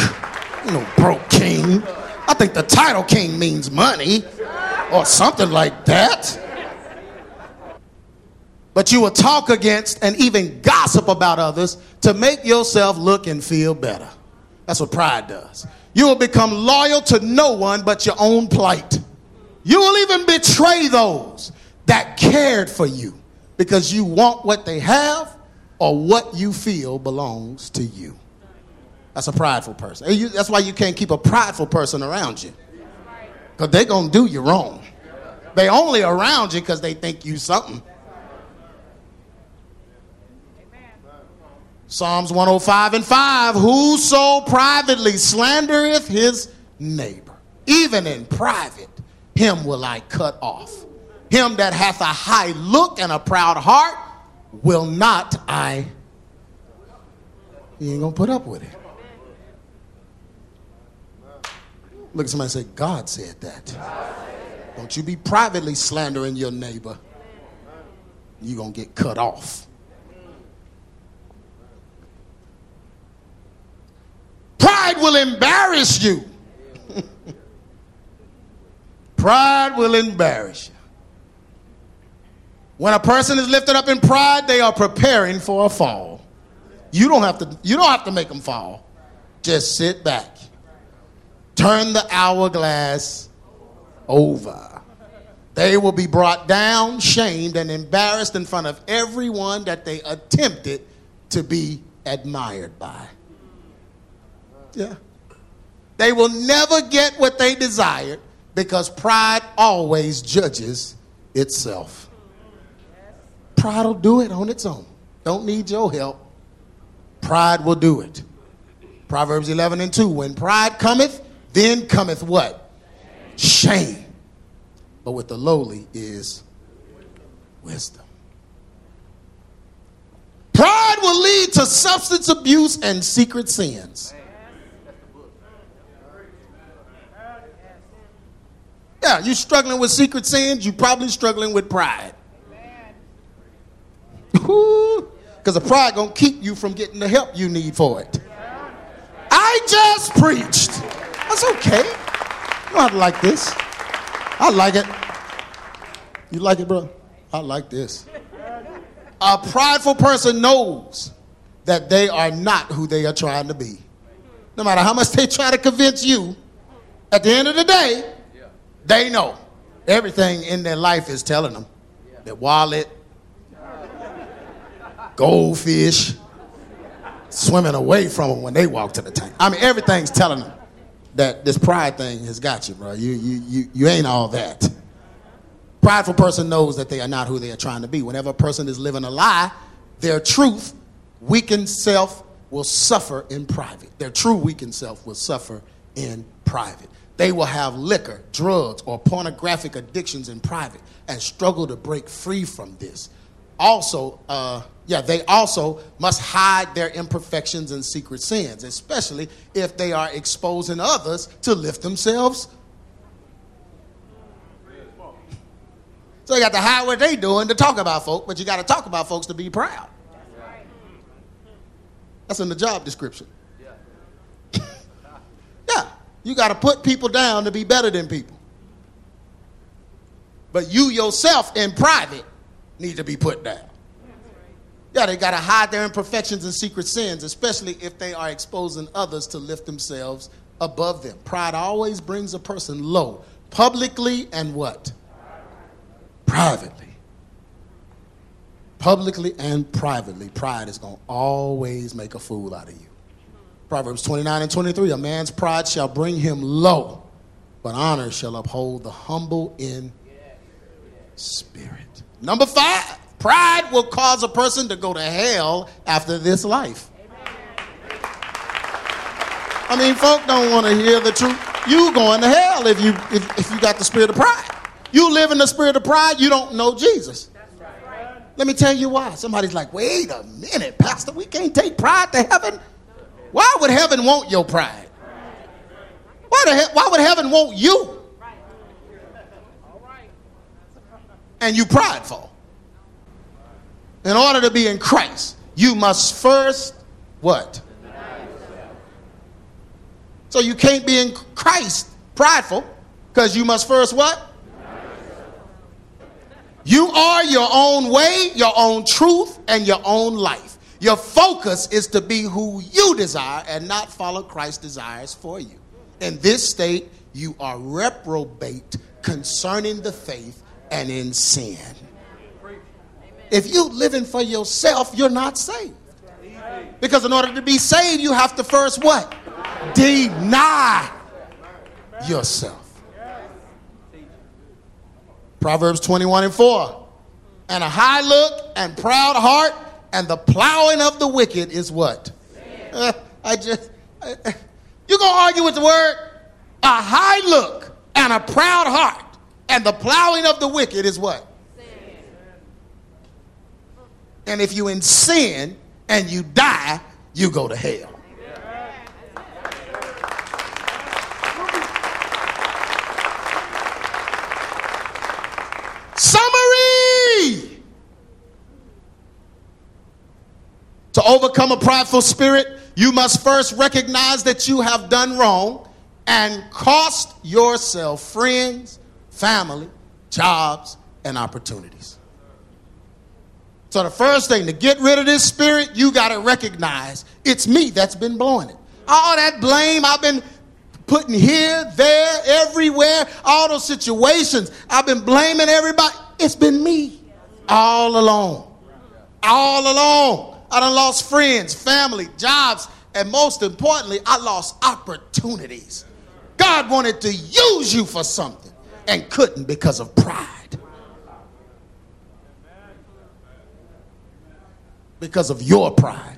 You 0.65 0.71
know, 0.71 0.87
broke 0.97 1.29
king. 1.29 1.81
I 2.27 2.33
think 2.33 2.53
the 2.53 2.63
title 2.63 3.03
king 3.03 3.39
means 3.39 3.71
money 3.71 4.23
or 4.91 5.05
something 5.05 5.49
like 5.49 5.85
that. 5.85 6.40
But 8.73 8.91
you 8.91 9.01
will 9.01 9.11
talk 9.11 9.49
against 9.49 10.03
and 10.03 10.15
even 10.15 10.61
gossip 10.61 11.07
about 11.07 11.39
others 11.39 11.77
to 12.01 12.13
make 12.13 12.45
yourself 12.45 12.97
look 12.97 13.27
and 13.27 13.43
feel 13.43 13.73
better. 13.73 14.07
That's 14.65 14.79
what 14.79 14.91
pride 14.91 15.27
does. 15.27 15.67
You 15.93 16.07
will 16.07 16.15
become 16.15 16.51
loyal 16.51 17.01
to 17.01 17.19
no 17.19 17.53
one 17.53 17.83
but 17.83 18.05
your 18.05 18.15
own 18.17 18.47
plight. 18.47 18.99
You 19.63 19.79
will 19.79 19.97
even 19.97 20.25
betray 20.25 20.87
those 20.87 21.51
that 21.85 22.17
cared 22.17 22.69
for 22.69 22.85
you 22.85 23.13
because 23.57 23.93
you 23.93 24.05
want 24.05 24.45
what 24.45 24.65
they 24.65 24.79
have 24.79 25.35
or 25.77 25.97
what 25.97 26.33
you 26.35 26.53
feel 26.53 26.97
belongs 26.97 27.69
to 27.71 27.83
you. 27.83 28.17
That's 29.13 29.27
a 29.27 29.33
prideful 29.33 29.73
person. 29.73 30.11
You, 30.13 30.29
that's 30.29 30.49
why 30.49 30.59
you 30.59 30.71
can't 30.71 30.95
keep 30.95 31.11
a 31.11 31.17
prideful 31.17 31.67
person 31.67 32.01
around 32.01 32.41
you. 32.41 32.53
Because 33.51 33.69
they're 33.71 33.85
going 33.85 34.09
to 34.09 34.11
do 34.11 34.25
you 34.25 34.41
wrong. 34.41 34.81
They 35.55 35.67
only 35.67 36.01
around 36.01 36.53
you 36.53 36.61
because 36.61 36.79
they 36.79 36.93
think 36.93 37.25
you 37.25 37.35
something. 37.35 37.83
Psalms 41.91 42.31
105 42.31 42.93
and 42.93 43.03
5 43.03 43.55
Whoso 43.55 44.39
privately 44.49 45.11
slandereth 45.11 46.07
his 46.07 46.49
neighbor, 46.79 47.35
even 47.67 48.07
in 48.07 48.25
private, 48.25 48.87
him 49.35 49.65
will 49.65 49.83
I 49.83 49.99
cut 49.99 50.39
off. 50.41 50.85
Him 51.29 51.57
that 51.57 51.73
hath 51.73 51.99
a 51.99 52.05
high 52.05 52.53
look 52.53 52.97
and 53.01 53.11
a 53.11 53.19
proud 53.19 53.57
heart, 53.57 53.97
will 54.63 54.85
not 54.85 55.35
I. 55.49 55.85
He 57.77 57.91
ain't 57.91 57.99
gonna 57.99 58.15
put 58.15 58.29
up 58.29 58.45
with 58.45 58.63
it. 58.63 58.77
Look 62.13 62.25
at 62.25 62.29
somebody 62.29 62.51
say, 62.51 62.63
God 62.73 63.09
said 63.09 63.35
that. 63.41 64.75
Don't 64.77 64.95
you 64.95 65.03
be 65.03 65.17
privately 65.17 65.75
slandering 65.75 66.37
your 66.37 66.51
neighbor. 66.51 66.97
You're 68.41 68.57
gonna 68.57 68.71
get 68.71 68.95
cut 68.95 69.17
off. 69.17 69.67
Pride 74.61 74.97
will 74.97 75.15
embarrass 75.15 76.03
you. 76.03 76.23
Pride 79.17 79.75
will 79.75 79.95
embarrass 79.95 80.69
you. 80.69 80.75
When 82.77 82.93
a 82.93 82.99
person 82.99 83.37
is 83.37 83.49
lifted 83.49 83.75
up 83.75 83.87
in 83.87 83.99
pride, 83.99 84.47
they 84.47 84.59
are 84.59 84.73
preparing 84.73 85.39
for 85.39 85.65
a 85.65 85.69
fall. 85.69 86.25
You 86.91 87.09
don't 87.09 87.21
have 87.21 87.37
to, 87.39 87.59
you 87.61 87.77
don't 87.77 87.89
have 87.89 88.05
to 88.05 88.11
make 88.11 88.27
them 88.27 88.39
fall. 88.39 88.87
Just 89.43 89.75
sit 89.75 90.03
back. 90.03 90.37
Turn 91.55 91.93
the 91.93 92.07
hourglass 92.09 93.29
over. 94.07 94.81
They 95.53 95.77
will 95.77 95.91
be 95.91 96.07
brought 96.07 96.47
down, 96.47 96.99
shamed, 96.99 97.55
and 97.55 97.69
embarrassed 97.69 98.35
in 98.35 98.45
front 98.45 98.67
of 98.67 98.79
everyone 98.87 99.65
that 99.65 99.85
they 99.85 100.01
attempted 100.01 100.81
to 101.29 101.43
be 101.43 101.83
admired 102.05 102.79
by. 102.79 103.07
Yeah. 104.73 104.95
They 105.97 106.13
will 106.13 106.29
never 106.29 106.81
get 106.81 107.13
what 107.19 107.37
they 107.37 107.55
desired 107.55 108.19
because 108.55 108.89
pride 108.89 109.41
always 109.57 110.21
judges 110.21 110.95
itself. 111.33 112.09
Pride 113.55 113.85
will 113.85 113.93
do 113.93 114.21
it 114.21 114.31
on 114.31 114.49
its 114.49 114.65
own. 114.65 114.85
Don't 115.23 115.45
need 115.45 115.69
your 115.69 115.91
help. 115.91 116.19
Pride 117.21 117.63
will 117.63 117.75
do 117.75 118.01
it. 118.01 118.23
Proverbs 119.07 119.49
11 119.49 119.81
and 119.81 119.93
2. 119.93 120.07
When 120.07 120.33
pride 120.33 120.79
cometh, 120.79 121.21
then 121.53 121.87
cometh 121.87 122.23
what? 122.23 122.71
Shame. 123.35 124.05
But 125.03 125.11
with 125.11 125.27
the 125.27 125.37
lowly 125.37 125.87
is 125.93 126.43
wisdom. 127.61 128.05
Pride 130.53 130.95
will 131.01 131.21
lead 131.21 131.53
to 131.53 131.65
substance 131.65 132.29
abuse 132.29 132.79
and 132.81 133.03
secret 133.03 133.49
sins. 133.49 134.13
Yeah, 139.11 139.19
you're 139.19 139.35
struggling 139.35 139.77
with 139.77 139.91
secret 139.91 140.25
sins, 140.25 140.65
you're 140.65 140.73
probably 140.73 141.09
struggling 141.09 141.53
with 141.53 141.69
pride. 141.69 142.13
Because 145.43 145.55
the 145.55 145.67
pride 145.67 145.95
gonna 145.95 146.11
keep 146.11 146.43
you 146.43 146.53
from 146.53 146.73
getting 146.73 146.99
the 146.99 147.07
help 147.07 147.31
you 147.33 147.49
need 147.49 147.75
for 147.75 147.99
it. 147.99 148.19
I 149.31 149.59
just 149.67 150.13
preached. 150.13 150.69
That's 151.27 151.43
okay. 151.55 151.79
You 151.79 152.73
don't 152.73 152.81
have 152.81 152.91
to 152.91 152.97
like 152.97 153.19
this. 153.21 153.51
I 154.39 154.51
like 154.51 154.75
it. 154.75 154.85
You 156.29 156.41
like 156.41 156.59
it, 156.59 156.67
bro? 156.67 156.87
I 157.33 157.39
like 157.39 157.71
this. 157.71 158.05
A 159.19 159.39
prideful 159.39 159.95
person 159.95 160.41
knows 160.41 161.11
that 161.65 161.89
they 161.89 162.07
are 162.07 162.29
not 162.29 162.67
who 162.67 162.85
they 162.85 163.07
are 163.07 163.13
trying 163.13 163.47
to 163.47 163.55
be. 163.55 163.79
No 164.55 164.63
matter 164.63 164.81
how 164.81 164.93
much 164.93 165.09
they 165.09 165.25
try 165.25 165.49
to 165.49 165.57
convince 165.57 166.05
you, 166.05 166.35
At 167.11 167.23
the 167.23 167.31
end 167.31 167.47
of 167.47 167.55
the 167.55 167.63
day, 167.63 168.13
they 168.85 169.09
know 169.09 169.37
everything 169.87 170.43
in 170.43 170.63
their 170.63 170.75
life 170.75 171.09
is 171.09 171.23
telling 171.23 171.53
them 171.53 171.65
their 172.23 172.35
wallet, 172.35 172.87
goldfish, 175.15 176.13
swimming 177.29 177.75
away 177.75 178.07
from 178.07 178.29
them 178.29 178.41
when 178.41 178.53
they 178.53 178.67
walk 178.67 178.93
to 178.93 179.01
the 179.01 179.11
tank. 179.11 179.33
I 179.39 179.49
mean, 179.49 179.61
everything's 179.61 180.11
telling 180.11 180.39
them 180.39 180.51
that 181.15 181.45
this 181.45 181.57
pride 181.57 181.97
thing 181.97 182.23
has 182.25 182.39
got 182.39 182.69
you, 182.69 182.75
bro. 182.75 182.93
You, 182.93 183.11
you, 183.13 183.41
you, 183.47 183.69
you 183.73 183.87
ain't 183.87 184.05
all 184.05 184.27
that. 184.29 184.69
Prideful 185.81 186.13
person 186.13 186.47
knows 186.47 186.77
that 186.77 186.89
they 186.89 187.01
are 187.01 187.07
not 187.07 187.27
who 187.27 187.39
they 187.39 187.51
are 187.51 187.57
trying 187.57 187.81
to 187.81 187.87
be. 187.87 188.01
Whenever 188.01 188.29
a 188.29 188.33
person 188.33 188.67
is 188.67 188.77
living 188.77 189.03
a 189.03 189.09
lie, 189.09 189.51
their 189.99 190.19
truth, 190.19 190.73
weakened 191.21 191.67
self, 191.67 192.23
will 192.51 192.63
suffer 192.63 193.25
in 193.29 193.45
private. 193.45 193.97
Their 193.97 194.11
true 194.11 194.35
weakened 194.35 194.75
self 194.75 195.05
will 195.07 195.15
suffer 195.15 195.61
in 195.95 196.25
private. 196.45 196.89
They 197.21 197.31
will 197.31 197.45
have 197.45 197.75
liquor, 197.75 198.23
drugs, 198.31 198.81
or 198.87 198.97
pornographic 198.97 199.75
addictions 199.75 200.27
in 200.27 200.39
private 200.39 200.81
and 201.07 201.21
struggle 201.21 201.67
to 201.67 201.75
break 201.75 202.09
free 202.09 202.45
from 202.45 202.75
this. 202.79 203.11
Also, 203.59 204.19
uh, 204.27 204.63
yeah, 204.87 205.01
they 205.01 205.23
also 205.25 205.81
must 205.99 206.19
hide 206.19 206.73
their 206.73 206.89
imperfections 206.89 207.69
and 207.69 207.85
secret 207.85 208.23
sins, 208.23 208.63
especially 208.63 209.29
if 209.53 209.77
they 209.77 209.93
are 209.93 210.09
exposing 210.11 210.79
others 210.79 211.27
to 211.43 211.53
lift 211.53 211.83
themselves. 211.83 212.47
So 216.25 216.33
you 216.33 216.41
got 216.41 216.53
to 216.53 216.59
hide 216.59 216.87
what 216.87 216.97
they 216.97 217.15
doing 217.15 217.49
to 217.49 217.53
talk 217.53 217.77
about 217.77 218.03
folk, 218.03 218.25
but 218.25 218.39
you 218.39 218.45
got 218.45 218.57
to 218.57 218.63
talk 218.63 218.87
about 218.87 219.07
folks 219.07 219.27
to 219.27 219.35
be 219.35 219.47
proud. 219.47 219.89
That's 222.27 222.39
in 222.39 222.49
the 222.49 222.55
job 222.55 222.83
description. 222.83 223.27
yeah, 225.69 225.85
you 226.23 226.35
got 226.35 226.49
to 226.49 226.55
put 226.55 226.83
people 226.83 227.09
down 227.09 227.43
to 227.45 227.51
be 227.51 227.63
better 227.63 227.89
than 227.89 228.07
people. 228.07 228.37
But 230.51 230.71
you 230.71 230.89
yourself 230.89 231.55
in 231.55 231.71
private 231.71 232.25
need 232.79 232.97
to 232.97 233.03
be 233.03 233.15
put 233.15 233.43
down. 233.43 233.69
Yeah, 234.93 235.05
they 235.05 235.15
got 235.15 235.31
to 235.31 235.37
hide 235.37 235.71
their 235.71 235.85
imperfections 235.85 236.43
and 236.43 236.53
secret 236.53 236.85
sins, 236.85 237.23
especially 237.23 237.77
if 237.81 237.97
they 237.97 238.13
are 238.13 238.29
exposing 238.29 238.89
others 238.93 239.25
to 239.27 239.37
lift 239.37 239.65
themselves 239.65 240.29
above 240.59 241.01
them. 241.01 241.17
Pride 241.23 241.55
always 241.55 242.01
brings 242.01 242.33
a 242.33 242.39
person 242.39 242.83
low, 242.83 243.23
publicly 243.49 244.27
and 244.33 244.53
what? 244.53 244.91
Privately 246.25 246.91
publicly 248.81 249.33
and 249.37 249.71
privately, 249.71 250.27
pride 250.29 250.67
is 250.67 250.79
going 250.79 250.95
to 250.95 251.01
always 251.07 251.93
make 251.93 252.15
a 252.15 252.19
fool 252.19 252.53
out 252.53 252.67
of 252.67 252.73
you. 252.73 252.87
Proverbs 253.71 254.01
29 254.01 254.41
and 254.41 254.51
23 254.51 254.91
A 254.91 254.97
man's 254.97 255.31
pride 255.31 255.65
shall 255.65 255.87
bring 255.87 256.17
him 256.17 256.41
low, 256.41 257.03
but 257.63 257.73
honor 257.73 258.11
shall 258.11 258.35
uphold 258.35 258.83
the 258.83 258.91
humble 258.91 259.55
in 259.59 259.93
spirit. 261.15 262.03
Number 262.21 262.45
five, 262.45 262.99
pride 263.17 263.71
will 263.71 263.85
cause 263.85 264.23
a 264.23 264.27
person 264.27 264.67
to 264.67 264.75
go 264.75 264.93
to 264.93 265.01
hell 265.01 265.69
after 265.87 266.17
this 266.17 266.43
life. 266.43 266.89
I 269.69 269.77
mean, 269.79 269.95
folk 269.95 270.21
don't 270.27 270.51
want 270.51 270.65
to 270.65 270.75
hear 270.75 270.99
the 270.99 271.13
truth. 271.13 271.39
You 271.65 271.93
going 271.93 272.19
to 272.19 272.27
hell 272.27 272.67
if 272.67 272.81
you 272.81 272.89
if, 272.89 273.39
if 273.39 273.49
you 273.51 273.61
got 273.61 273.77
the 273.77 273.85
spirit 273.85 274.09
of 274.09 274.17
pride. 274.17 274.49
You 274.91 275.13
live 275.13 275.31
in 275.31 275.37
the 275.37 275.47
spirit 275.47 275.77
of 275.77 275.85
pride, 275.85 276.19
you 276.19 276.27
don't 276.27 276.55
know 276.55 276.75
Jesus. 276.75 277.29
Let 278.35 278.47
me 278.47 278.53
tell 278.53 278.73
you 278.73 278.89
why. 278.89 279.15
Somebody's 279.15 279.53
like, 279.53 279.71
wait 279.71 280.09
a 280.09 280.23
minute, 280.23 280.77
Pastor, 280.77 281.13
we 281.13 281.25
can't 281.25 281.55
take 281.55 281.77
pride 281.77 282.11
to 282.11 282.23
heaven. 282.23 282.59
Why 283.31 283.55
would 283.59 283.69
heaven 283.69 284.05
want 284.05 284.29
your 284.29 284.43
pride? 284.45 284.89
Why, 286.29 286.43
the 286.45 286.55
he- 286.55 286.73
why 286.73 286.87
would 286.89 286.99
heaven 286.99 287.29
want 287.29 287.57
you? 287.57 287.97
And 291.39 291.57
you 291.57 291.65
prideful. 291.65 292.31
In 294.05 294.15
order 294.15 294.41
to 294.41 294.51
be 294.51 294.67
in 294.67 294.79
Christ, 294.79 295.37
you 295.55 295.75
must 295.75 296.15
first 296.21 296.75
what? 297.21 297.61
So 300.29 300.39
you 300.39 300.55
can't 300.55 300.85
be 300.85 300.97
in 300.97 301.13
Christ 301.35 301.89
prideful 302.15 302.63
because 303.11 303.35
you 303.35 303.43
must 303.43 303.67
first 303.67 303.93
what? 303.93 304.27
You 306.63 306.87
are 306.87 307.23
your 307.23 307.49
own 307.51 307.91
way, 307.91 308.31
your 308.35 308.53
own 308.55 308.85
truth, 308.85 309.39
and 309.47 309.65
your 309.65 309.81
own 309.83 310.15
life. 310.15 310.50
Your 310.81 310.97
focus 310.97 311.67
is 311.71 311.85
to 311.89 312.01
be 312.01 312.23
who 312.23 312.59
you 312.71 312.95
desire 312.95 313.43
and 313.47 313.67
not 313.67 313.93
follow 313.93 314.23
Christ's 314.23 314.57
desires 314.57 315.13
for 315.13 315.39
you. 315.39 315.59
In 315.99 316.17
this 316.21 316.49
state, 316.49 316.89
you 317.13 317.35
are 317.39 317.59
reprobate 317.59 318.77
concerning 319.03 319.83
the 319.83 319.91
faith 319.91 320.41
and 320.71 320.89
in 320.89 321.13
sin. 321.13 321.75
If 323.29 323.45
you're 323.53 323.69
living 323.69 324.05
for 324.05 324.23
yourself, 324.23 324.91
you're 324.95 325.09
not 325.11 325.37
saved. 325.37 325.75
Because 326.81 327.05
in 327.05 327.13
order 327.13 327.31
to 327.35 327.43
be 327.43 327.59
saved, 327.59 328.01
you 328.01 328.11
have 328.11 328.35
to 328.37 328.43
first 328.43 328.83
what? 328.83 329.13
Deny 329.75 330.91
yourself. 332.09 332.81
Proverbs 335.39 335.79
21 335.79 336.23
and 336.23 336.33
4. 336.33 336.87
And 337.49 337.63
a 337.63 337.69
high 337.69 338.01
look 338.01 338.51
and 338.55 338.75
proud 338.75 339.15
heart 339.15 339.53
and 339.93 340.07
the 340.07 340.17
plowing 340.17 340.81
of 340.81 340.99
the 340.99 341.07
wicked 341.07 341.51
is 341.51 341.71
what? 341.71 342.11
Uh, 342.73 342.93
I 343.23 343.35
just, 343.35 343.69
you 344.87 344.97
gonna 344.97 345.19
argue 345.19 345.43
with 345.43 345.55
the 345.55 345.63
word? 345.63 345.95
A 346.63 346.81
high 346.81 347.27
look 347.27 347.75
and 347.95 348.13
a 348.13 348.19
proud 348.19 348.67
heart 348.67 349.05
and 349.49 349.65
the 349.65 349.73
plowing 349.73 350.25
of 350.25 350.39
the 350.39 350.47
wicked 350.47 350.85
is 350.85 350.97
what? 350.97 351.27
And 354.27 354.39
if 354.39 354.55
you 354.55 354.67
in 354.69 354.81
sin 354.81 355.57
and 355.89 356.09
you 356.09 356.23
die, 356.23 356.79
you 357.13 357.29
go 357.31 357.47
to 357.47 357.55
hell. 357.55 358.00
To 370.93 371.03
overcome 371.03 371.51
a 371.51 371.57
prideful 371.57 372.01
spirit, 372.01 372.59
you 372.75 372.91
must 372.91 373.23
first 373.23 373.57
recognize 373.57 374.23
that 374.23 374.47
you 374.47 374.61
have 374.61 374.89
done 374.89 375.17
wrong 375.17 375.67
and 376.07 376.43
cost 376.51 377.15
yourself 377.23 378.01
friends, 378.01 378.79
family, 379.09 379.69
jobs, 380.09 380.77
and 381.03 381.17
opportunities. 381.17 381.97
So, 383.69 383.83
the 383.83 383.89
first 383.89 384.27
thing 384.27 384.45
to 384.47 384.53
get 384.53 384.79
rid 384.79 384.99
of 384.99 385.05
this 385.05 385.23
spirit, 385.23 385.71
you 385.75 385.93
got 385.93 386.09
to 386.09 386.19
recognize 386.19 387.05
it's 387.23 387.47
me 387.47 387.69
that's 387.69 387.95
been 387.95 388.17
blowing 388.17 388.49
it. 388.49 388.57
All 388.87 389.15
that 389.15 389.39
blame 389.39 389.85
I've 389.85 390.01
been 390.01 390.21
putting 390.87 391.13
here, 391.13 391.71
there, 391.77 392.17
everywhere, 392.25 393.07
all 393.23 393.47
those 393.47 393.65
situations. 393.65 394.51
I've 394.69 394.85
been 394.85 394.99
blaming 394.99 395.47
everybody. 395.47 395.95
It's 396.19 396.35
been 396.35 396.61
me 396.61 396.99
all 397.47 397.97
along. 397.97 398.53
All 399.23 399.71
along. 399.71 400.30
I 400.51 400.59
done 400.59 400.75
lost 400.75 401.09
friends, 401.09 401.53
family, 401.53 402.07
jobs, 402.17 402.67
and 402.93 403.09
most 403.09 403.41
importantly, 403.41 403.99
I 404.05 404.17
lost 404.17 404.55
opportunities. 404.63 405.85
God 406.37 406.69
wanted 406.69 406.99
to 407.01 407.13
use 407.13 407.73
you 407.73 407.85
for 407.85 408.03
something 408.03 408.51
and 408.87 409.09
couldn't 409.09 409.47
because 409.47 409.79
of 409.79 409.95
pride. 409.95 410.27
Because 414.99 415.29
of 415.29 415.41
your 415.41 415.71
pride. 415.71 416.17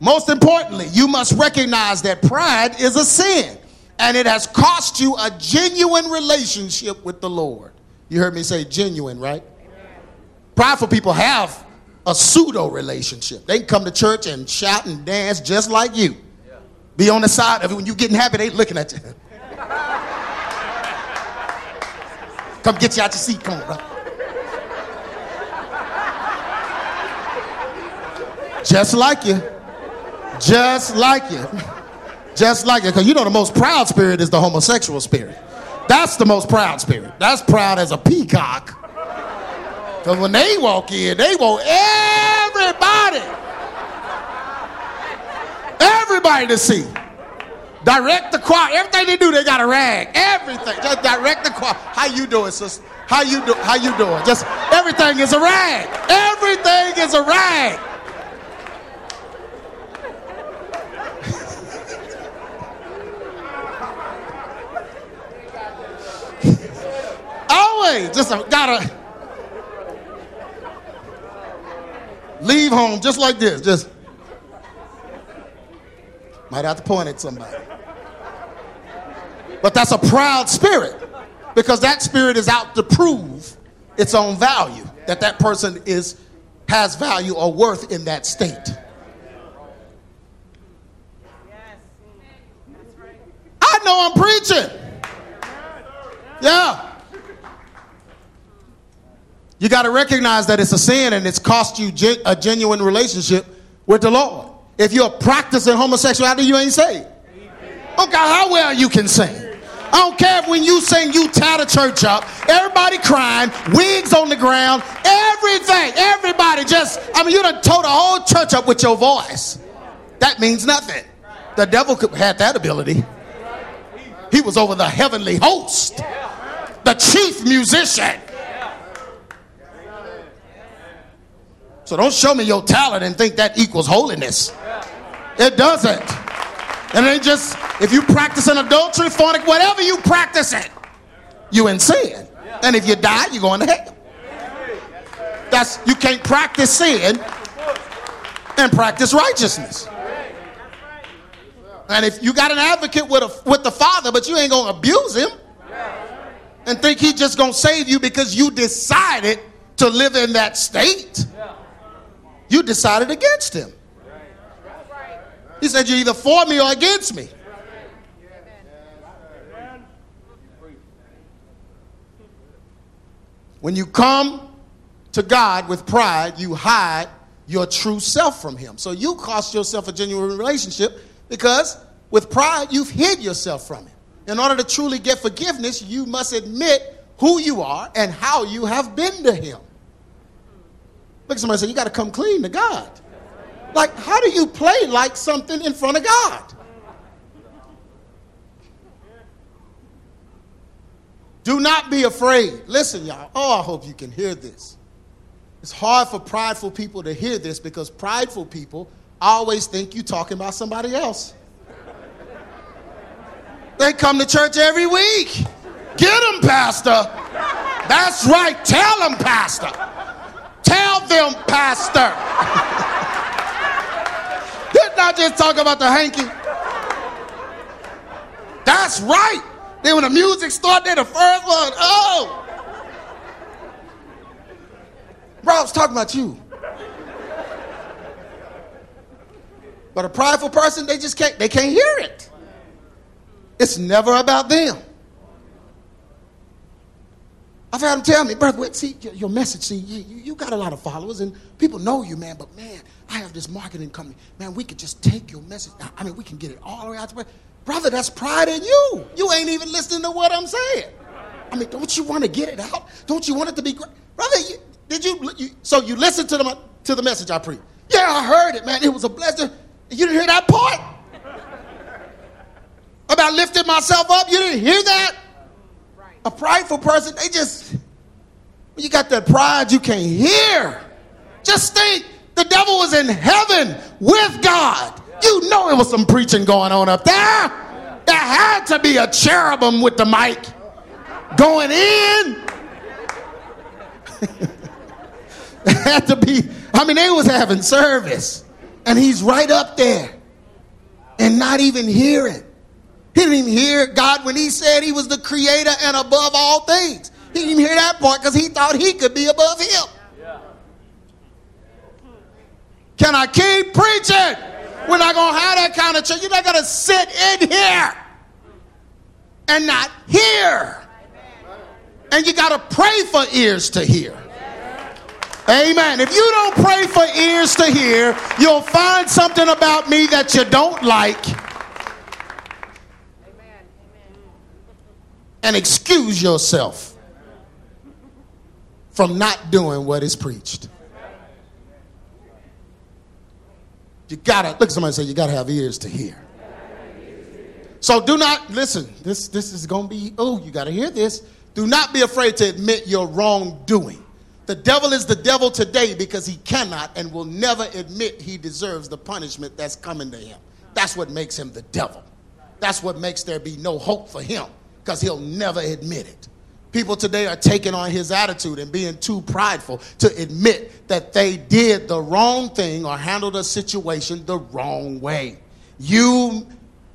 Most 0.00 0.28
importantly, 0.28 0.86
you 0.92 1.06
must 1.06 1.32
recognize 1.32 2.02
that 2.02 2.22
pride 2.22 2.80
is 2.80 2.96
a 2.96 3.04
sin 3.04 3.58
and 3.98 4.16
it 4.16 4.26
has 4.26 4.46
cost 4.46 5.00
you 5.00 5.16
a 5.16 5.30
genuine 5.38 6.06
relationship 6.06 7.04
with 7.04 7.20
the 7.20 7.30
Lord. 7.30 7.72
You 8.08 8.20
heard 8.20 8.34
me 8.34 8.42
say 8.42 8.64
genuine, 8.64 9.18
right? 9.18 9.42
Prideful 10.54 10.88
people 10.88 11.12
have 11.12 11.63
a 12.06 12.14
pseudo 12.14 12.68
relationship. 12.68 13.46
They 13.46 13.62
come 13.62 13.84
to 13.84 13.90
church 13.90 14.26
and 14.26 14.48
shout 14.48 14.86
and 14.86 15.04
dance 15.04 15.40
just 15.40 15.70
like 15.70 15.96
you. 15.96 16.16
Be 16.96 17.10
on 17.10 17.22
the 17.22 17.28
side 17.28 17.64
of 17.64 17.72
it 17.72 17.74
when 17.74 17.86
you're 17.86 17.96
getting 17.96 18.16
happy, 18.16 18.36
they 18.36 18.50
looking 18.50 18.78
at 18.78 18.92
you. 18.92 18.98
come 22.62 22.76
get 22.76 22.96
you 22.96 23.02
out 23.02 23.12
your 23.12 23.18
seat, 23.18 23.42
come 23.42 23.60
on, 23.60 23.66
bro. 23.66 23.76
Just 28.64 28.94
like 28.94 29.24
you. 29.24 29.42
Just 30.40 30.96
like 30.96 31.30
you. 31.30 31.46
Just 32.36 32.66
like 32.66 32.82
you. 32.82 32.90
Because 32.90 33.06
you 33.06 33.14
know 33.14 33.24
the 33.24 33.30
most 33.30 33.54
proud 33.54 33.88
spirit 33.88 34.20
is 34.20 34.30
the 34.30 34.40
homosexual 34.40 35.00
spirit. 35.00 35.38
That's 35.88 36.16
the 36.16 36.26
most 36.26 36.48
proud 36.48 36.80
spirit. 36.80 37.12
That's 37.18 37.42
proud 37.42 37.78
as 37.78 37.92
a 37.92 37.98
peacock. 37.98 38.83
Because 40.04 40.18
when 40.18 40.32
they 40.32 40.58
walk 40.58 40.92
in, 40.92 41.16
they 41.16 41.34
want 41.36 41.62
everybody, 41.64 43.24
everybody 45.80 46.46
to 46.48 46.58
see. 46.58 46.84
Direct 47.84 48.30
the 48.30 48.38
choir. 48.38 48.68
Everything 48.74 49.06
they 49.06 49.16
do, 49.16 49.32
they 49.32 49.42
got 49.44 49.62
a 49.62 49.66
rag. 49.66 50.08
Everything. 50.12 50.74
Just 50.82 51.02
direct 51.02 51.44
the 51.44 51.50
choir. 51.52 51.72
How 51.72 52.04
you 52.04 52.26
doing, 52.26 52.50
sister? 52.50 52.84
How 53.06 53.22
you 53.22 53.46
do? 53.46 53.54
How 53.54 53.76
you 53.76 53.96
doing? 53.96 54.22
Just 54.26 54.44
everything 54.70 55.20
is 55.20 55.32
a 55.32 55.40
rag. 55.40 55.88
Everything 56.10 57.02
is 57.02 57.14
a 57.14 57.22
rag. 57.22 57.80
Always 67.48 68.10
just 68.10 68.30
a, 68.30 68.46
gotta 68.50 69.03
leave 72.44 72.70
home 72.70 73.00
just 73.00 73.18
like 73.18 73.38
this. 73.38 73.60
Just 73.60 73.88
might 76.50 76.64
have 76.64 76.76
to 76.76 76.82
point 76.82 77.08
at 77.08 77.20
somebody. 77.20 77.56
But 79.62 79.74
that's 79.74 79.92
a 79.92 79.98
proud 79.98 80.48
spirit 80.48 81.02
because 81.54 81.80
that 81.80 82.02
spirit 82.02 82.36
is 82.36 82.48
out 82.48 82.74
to 82.74 82.82
prove 82.82 83.56
its 83.96 84.14
own 84.14 84.36
value 84.36 84.84
that 85.06 85.20
that 85.20 85.38
person 85.38 85.80
is 85.86 86.20
has 86.68 86.96
value 86.96 87.34
or 87.34 87.52
worth 87.52 87.90
in 87.92 88.04
that 88.04 88.26
state. 88.26 88.74
I 93.60 93.78
know 93.84 94.10
I'm 94.10 94.20
preaching. 94.20 94.70
Yeah. 96.40 96.93
You 99.64 99.70
got 99.70 99.84
to 99.84 99.90
recognize 99.90 100.46
that 100.48 100.60
it's 100.60 100.72
a 100.72 100.78
sin 100.78 101.14
and 101.14 101.26
it's 101.26 101.38
cost 101.38 101.78
you 101.78 101.90
a 102.26 102.36
genuine 102.36 102.82
relationship 102.82 103.46
with 103.86 104.02
the 104.02 104.10
Lord. 104.10 104.48
If 104.76 104.92
you're 104.92 105.08
practicing 105.08 105.74
homosexuality, 105.74 106.42
you 106.42 106.54
ain't 106.54 106.74
saved. 106.74 107.06
I 107.06 107.96
don't 107.96 108.10
care 108.10 108.20
how 108.20 108.52
well 108.52 108.74
you 108.74 108.90
can 108.90 109.08
sing. 109.08 109.34
I 109.90 110.00
don't 110.00 110.18
care 110.18 110.42
if 110.42 110.48
when 110.48 110.64
you 110.64 110.82
sing, 110.82 111.14
you 111.14 111.30
tie 111.30 111.56
the 111.56 111.64
church 111.64 112.04
up, 112.04 112.24
everybody 112.46 112.98
crying, 112.98 113.50
wigs 113.72 114.12
on 114.12 114.28
the 114.28 114.36
ground, 114.36 114.82
everything, 115.02 115.92
everybody 115.96 116.66
just, 116.66 117.00
I 117.14 117.24
mean, 117.24 117.32
you 117.32 117.40
done 117.40 117.62
tore 117.62 117.84
the 117.84 117.88
whole 117.88 118.22
church 118.22 118.52
up 118.52 118.66
with 118.66 118.82
your 118.82 118.98
voice. 118.98 119.58
That 120.18 120.40
means 120.40 120.66
nothing. 120.66 121.04
The 121.56 121.64
devil 121.64 121.96
could 121.96 122.12
had 122.12 122.36
that 122.36 122.54
ability. 122.54 123.02
He 124.30 124.42
was 124.42 124.58
over 124.58 124.74
the 124.74 124.90
heavenly 124.90 125.36
host, 125.36 125.96
the 126.84 126.92
chief 126.92 127.44
musician. 127.44 128.20
So 131.84 131.96
don't 131.96 132.12
show 132.12 132.34
me 132.34 132.44
your 132.44 132.62
talent 132.62 133.04
and 133.04 133.16
think 133.16 133.36
that 133.36 133.58
equals 133.58 133.86
holiness. 133.86 134.52
It 135.38 135.56
doesn't. 135.56 136.02
And 136.94 137.06
it 137.06 137.22
just, 137.22 137.56
if 137.80 137.92
you 137.92 138.02
practice 138.02 138.46
an 138.46 138.58
adultery, 138.58 139.08
fornic, 139.08 139.46
whatever 139.46 139.82
you 139.82 139.96
practice 139.98 140.52
it, 140.52 140.70
you 141.50 141.68
in 141.68 141.78
sin. 141.78 142.26
And 142.62 142.74
if 142.76 142.88
you 142.88 142.96
die, 142.96 143.26
you're 143.32 143.42
going 143.42 143.60
to 143.60 143.66
hell. 143.66 143.96
That's 145.50 145.78
you 145.86 145.94
can't 145.94 146.22
practice 146.24 146.78
sin 146.78 147.20
and 148.56 148.72
practice 148.72 149.12
righteousness. 149.12 149.88
And 151.88 152.04
if 152.04 152.22
you 152.22 152.32
got 152.32 152.50
an 152.50 152.58
advocate 152.58 153.08
with 153.08 153.22
a, 153.22 153.48
with 153.48 153.62
the 153.62 153.70
Father, 153.70 154.10
but 154.10 154.28
you 154.28 154.36
ain't 154.36 154.50
gonna 154.50 154.76
abuse 154.76 155.14
him 155.14 155.30
and 156.66 156.80
think 156.80 156.98
he's 156.98 157.14
just 157.14 157.36
gonna 157.36 157.52
save 157.52 157.88
you 157.88 158.00
because 158.00 158.34
you 158.34 158.50
decided 158.50 159.38
to 159.76 159.88
live 159.88 160.16
in 160.16 160.32
that 160.32 160.56
state, 160.56 161.26
you 162.48 162.62
decided 162.62 163.10
against 163.10 163.54
him. 163.54 163.72
He 165.60 165.68
said, 165.68 165.88
You're 165.88 165.98
either 165.98 166.14
for 166.14 166.44
me 166.46 166.60
or 166.60 166.70
against 166.72 167.14
me. 167.14 167.28
When 173.60 173.74
you 173.74 173.86
come 173.86 174.54
to 175.12 175.22
God 175.22 175.70
with 175.70 175.86
pride, 175.86 176.38
you 176.38 176.54
hide 176.54 177.08
your 177.46 177.64
true 177.66 177.98
self 177.98 178.42
from 178.42 178.58
Him. 178.58 178.76
So 178.76 178.90
you 178.90 179.14
cost 179.14 179.54
yourself 179.54 179.88
a 179.88 179.92
genuine 179.92 180.36
relationship 180.36 180.98
because 181.30 181.78
with 182.10 182.28
pride, 182.28 182.66
you've 182.70 182.90
hid 182.90 183.20
yourself 183.20 183.66
from 183.66 183.86
Him. 183.86 183.96
In 184.26 184.38
order 184.38 184.56
to 184.56 184.64
truly 184.64 184.98
get 184.98 185.18
forgiveness, 185.18 185.80
you 185.80 186.04
must 186.04 186.34
admit 186.34 187.06
who 187.18 187.40
you 187.40 187.62
are 187.62 187.90
and 187.94 188.12
how 188.12 188.44
you 188.44 188.66
have 188.66 188.94
been 188.94 189.22
to 189.22 189.32
Him. 189.32 189.60
Look 191.28 191.36
at 191.36 191.40
somebody 191.40 191.58
say, 191.58 191.66
You 191.68 191.74
got 191.74 191.84
to 191.84 191.90
come 191.90 192.10
clean 192.10 192.42
to 192.42 192.48
God. 192.48 192.90
Like, 193.74 193.94
how 193.96 194.20
do 194.20 194.30
you 194.30 194.46
play 194.46 194.86
like 194.88 195.16
something 195.16 195.60
in 195.62 195.72
front 195.72 195.96
of 195.96 196.04
God? 196.04 196.54
Do 201.42 201.60
not 201.60 201.90
be 201.90 202.04
afraid. 202.04 202.62
Listen, 202.66 203.04
y'all. 203.04 203.30
Oh, 203.34 203.60
I 203.60 203.62
hope 203.62 203.86
you 203.86 203.92
can 203.92 204.10
hear 204.10 204.34
this. 204.34 204.78
It's 205.62 205.72
hard 205.72 206.08
for 206.08 206.18
prideful 206.18 206.70
people 206.70 207.02
to 207.02 207.12
hear 207.12 207.38
this 207.38 207.58
because 207.60 207.90
prideful 207.90 208.46
people 208.46 208.90
always 209.20 209.66
think 209.66 209.94
you're 209.94 210.04
talking 210.04 210.36
about 210.36 210.54
somebody 210.54 210.94
else. 210.94 211.34
They 213.78 213.92
come 213.92 214.18
to 214.18 214.26
church 214.26 214.56
every 214.56 214.86
week. 214.86 215.42
Get 215.96 216.32
them, 216.32 216.40
Pastor. 216.42 217.10
That's 217.88 218.26
right. 218.26 218.62
Tell 218.64 218.98
them, 219.00 219.18
Pastor. 219.18 219.70
Tell 220.64 221.00
them, 221.06 221.34
Pastor. 221.46 222.10
Didn't 224.72 224.98
I 224.98 225.12
just 225.16 225.36
talk 225.36 225.56
about 225.56 225.78
the 225.78 225.88
hanky? 225.88 226.24
That's 228.64 229.00
right. 229.02 229.42
Then 229.82 229.94
when 229.96 230.04
the 230.04 230.10
music 230.10 230.50
started, 230.50 230.96
the 230.96 231.04
first 231.04 231.46
one, 231.46 231.72
oh. 231.76 232.40
Was 235.44 235.72
talking 235.72 235.92
about 235.92 236.14
you. 236.14 236.40
But 239.94 240.06
a 240.06 240.08
prideful 240.08 240.50
person, 240.50 240.86
they 240.86 240.98
just 240.98 241.16
can't, 241.16 241.38
they 241.38 241.48
can't 241.48 241.70
hear 241.70 241.98
it. 241.98 242.30
It's 243.60 243.78
never 243.78 244.16
about 244.16 244.48
them. 244.48 244.76
I've 247.74 247.80
had 247.80 247.96
them 247.96 248.02
tell 248.04 248.24
me, 248.24 248.36
brother, 248.36 248.60
wait, 248.60 248.76
see, 248.76 248.94
your, 249.14 249.28
message, 249.28 249.62
see, 249.62 249.74
you, 249.74 250.04
you 250.16 250.34
got 250.36 250.52
a 250.52 250.56
lot 250.56 250.72
of 250.72 250.80
followers 250.80 251.18
and 251.18 251.34
people 251.58 251.80
know 251.80 252.04
you, 252.04 252.16
man, 252.16 252.36
but 252.38 252.54
man, 252.54 252.80
I 253.10 253.18
have 253.18 253.32
this 253.32 253.48
marketing 253.48 253.90
company. 253.90 254.16
Man, 254.38 254.54
we 254.54 254.62
could 254.62 254.78
just 254.78 255.02
take 255.02 255.32
your 255.32 255.42
message. 255.42 255.72
I 255.98 256.04
mean, 256.04 256.14
we 256.14 256.22
can 256.22 256.36
get 256.36 256.52
it 256.52 256.60
all 256.62 256.84
the 256.84 256.92
way 256.92 256.98
out 256.98 257.08
to 257.08 257.26
Brother, 257.64 257.90
that's 257.90 258.08
pride 258.08 258.46
in 258.46 258.62
you. 258.62 259.04
You 259.16 259.32
ain't 259.32 259.48
even 259.48 259.72
listening 259.72 260.02
to 260.02 260.12
what 260.12 260.30
I'm 260.30 260.46
saying. 260.46 260.84
I 261.50 261.56
mean, 261.56 261.68
don't 261.68 261.96
you 261.96 262.04
want 262.04 262.22
to 262.22 262.30
get 262.30 262.48
it 262.48 262.60
out? 262.60 262.88
Don't 263.06 263.26
you 263.26 263.34
want 263.34 263.48
it 263.48 263.56
to 263.56 263.62
be 263.62 263.72
great? 263.72 263.90
Brother, 264.14 264.38
you, 264.38 264.56
did 264.88 265.04
you, 265.04 265.30
you, 265.36 265.48
so 265.64 265.82
you 265.82 265.96
listened 265.96 266.28
to 266.28 266.36
the, 266.36 266.56
to 266.84 266.94
the 266.94 267.02
message 267.02 267.32
I 267.32 267.40
preached? 267.40 267.62
Yeah, 267.88 268.06
I 268.06 268.24
heard 268.24 268.54
it, 268.54 268.64
man. 268.64 268.84
It 268.84 268.94
was 268.94 269.02
a 269.02 269.08
blessing. 269.08 269.50
You 269.90 270.06
didn't 270.06 270.12
hear 270.12 270.26
that 270.28 270.46
part? 270.46 270.80
About 273.08 273.34
lifting 273.34 273.66
myself 273.66 274.06
up? 274.10 274.30
You 274.30 274.38
didn't 274.38 274.60
hear 274.60 274.80
that? 274.80 275.16
A 276.24 276.30
prideful 276.30 276.78
person, 276.78 277.14
they 277.16 277.28
just, 277.28 277.74
you 278.76 278.88
got 278.88 279.10
that 279.10 279.26
pride 279.26 279.70
you 279.70 279.80
can't 279.80 280.02
hear. 280.02 280.80
Just 281.42 281.74
think 281.74 282.06
the 282.34 282.44
devil 282.44 282.78
was 282.78 282.94
in 282.94 283.08
heaven 283.08 283.76
with 284.00 284.42
God. 284.42 285.00
You 285.22 285.48
know 285.48 285.68
it 285.70 285.76
was 285.76 285.90
some 285.90 286.06
preaching 286.06 286.44
going 286.44 286.72
on 286.72 286.88
up 286.88 287.04
there. 287.04 287.52
There 288.06 288.16
had 288.16 288.64
to 288.66 288.78
be 288.78 288.96
a 288.96 289.10
cherubim 289.10 289.80
with 289.80 289.96
the 289.96 290.04
mic 290.04 290.38
going 291.36 291.70
in. 291.70 292.42
there 295.64 295.82
had 295.82 296.06
to 296.08 296.16
be, 296.16 296.48
I 296.72 296.84
mean, 296.84 296.96
they 296.96 297.10
was 297.10 297.26
having 297.26 297.62
service. 297.62 298.44
And 298.86 298.98
he's 298.98 299.22
right 299.22 299.50
up 299.50 299.76
there 299.76 300.14
and 301.18 301.38
not 301.38 301.60
even 301.60 301.88
hearing. 301.88 302.42
He 303.14 303.20
didn't 303.20 303.48
hear 303.48 303.86
God 303.86 304.24
when 304.24 304.36
he 304.36 304.50
said 304.50 304.82
he 304.82 304.92
was 304.92 305.08
the 305.08 305.18
creator 305.18 305.70
and 305.82 305.96
above 305.96 306.32
all 306.34 306.60
things. 306.60 307.12
He 307.32 307.40
didn't 307.40 307.58
hear 307.58 307.74
that 307.74 307.98
part 308.00 308.20
because 308.20 308.34
he 308.34 308.48
thought 308.48 308.76
he 308.76 308.92
could 308.94 309.14
be 309.14 309.26
above 309.26 309.60
him. 309.60 309.84
Can 312.96 313.14
I 313.14 313.26
keep 313.26 313.74
preaching? 313.74 314.36
We're 314.88 314.98
not 314.98 315.14
going 315.14 315.34
to 315.34 315.40
have 315.40 315.56
that 315.56 315.74
kind 315.74 315.96
of 315.96 316.04
church. 316.04 316.20
You're 316.22 316.30
not 316.30 316.44
going 316.44 316.56
to 316.56 316.64
sit 316.64 317.08
in 317.40 317.50
here 317.50 317.94
and 319.48 319.66
not 319.66 319.90
hear. 320.08 320.80
And 322.12 322.26
you 322.26 322.32
got 322.34 322.50
to 322.50 322.74
pray 322.74 323.02
for 323.10 323.24
ears 323.32 323.70
to 323.70 323.84
hear. 323.84 324.16
Amen. 325.48 326.00
If 326.00 326.14
you 326.14 326.30
don't 326.30 326.54
pray 326.54 326.86
for 326.86 327.04
ears 327.18 327.54
to 327.56 327.66
hear, 327.66 328.16
you'll 328.38 328.62
find 328.62 329.08
something 329.08 329.48
about 329.48 329.90
me 329.90 330.06
that 330.06 330.34
you 330.34 330.44
don't 330.44 330.82
like. 330.82 331.24
And 335.44 335.54
excuse 335.54 336.22
yourself 336.22 336.96
from 338.92 339.18
not 339.18 339.50
doing 339.50 339.84
what 339.84 340.02
is 340.02 340.16
preached. 340.16 340.68
You 344.08 344.16
gotta 344.16 344.52
look 344.52 344.62
at 344.62 344.72
somebody 344.72 344.94
say 344.94 345.02
you 345.02 345.12
gotta 345.12 345.32
have 345.32 345.50
ears 345.50 345.76
to 345.78 345.88
hear. 345.88 346.16
So 347.80 348.00
do 348.00 348.16
not 348.16 348.48
listen. 348.48 348.90
This 349.02 349.28
this 349.28 349.52
is 349.52 349.66
to 349.66 349.86
be 349.86 350.14
oh, 350.16 350.42
you 350.42 350.50
got 350.50 350.64
to 350.64 350.70
hear 350.70 350.88
this. 350.88 351.20
Do 351.52 351.66
not 351.66 351.92
be 351.92 352.00
afraid 352.00 352.38
to 352.38 352.48
admit 352.48 352.86
your 352.86 353.06
wrongdoing. 353.06 354.02
The 354.46 354.54
devil 354.54 354.94
is 354.94 355.04
the 355.04 355.14
devil 355.14 355.50
today 355.50 355.94
because 355.94 356.24
he 356.24 356.36
cannot 356.38 356.96
and 356.96 357.12
will 357.12 357.26
never 357.26 357.68
admit 357.74 358.22
he 358.22 358.38
deserves 358.38 358.88
the 358.88 358.96
punishment 358.96 359.58
that's 359.58 359.76
coming 359.76 360.10
to 360.10 360.16
him. 360.16 360.38
That's 360.72 360.96
what 360.96 361.10
makes 361.10 361.38
him 361.38 361.52
the 361.52 361.62
devil. 361.62 362.02
That's 362.60 362.82
what 362.82 362.98
makes 362.98 363.24
there 363.24 363.38
be 363.38 363.58
no 363.58 363.78
hope 363.78 364.08
for 364.08 364.22
him 364.22 364.46
because 364.84 365.00
he'll 365.00 365.18
never 365.18 365.60
admit 365.60 366.06
it. 366.06 366.28
People 366.72 366.96
today 366.96 367.26
are 367.26 367.36
taking 367.36 367.72
on 367.72 367.90
his 367.90 368.10
attitude 368.10 368.58
and 368.58 368.70
being 368.70 368.98
too 368.98 369.22
prideful 369.22 369.78
to 369.98 370.14
admit 370.20 370.88
that 370.88 371.12
they 371.12 371.36
did 371.36 371.88
the 371.88 372.00
wrong 372.00 372.50
thing 372.50 372.84
or 372.84 372.98
handled 372.98 373.36
a 373.36 373.44
situation 373.44 374.26
the 374.26 374.38
wrong 374.38 375.00
way. 375.00 375.38
You 375.78 376.46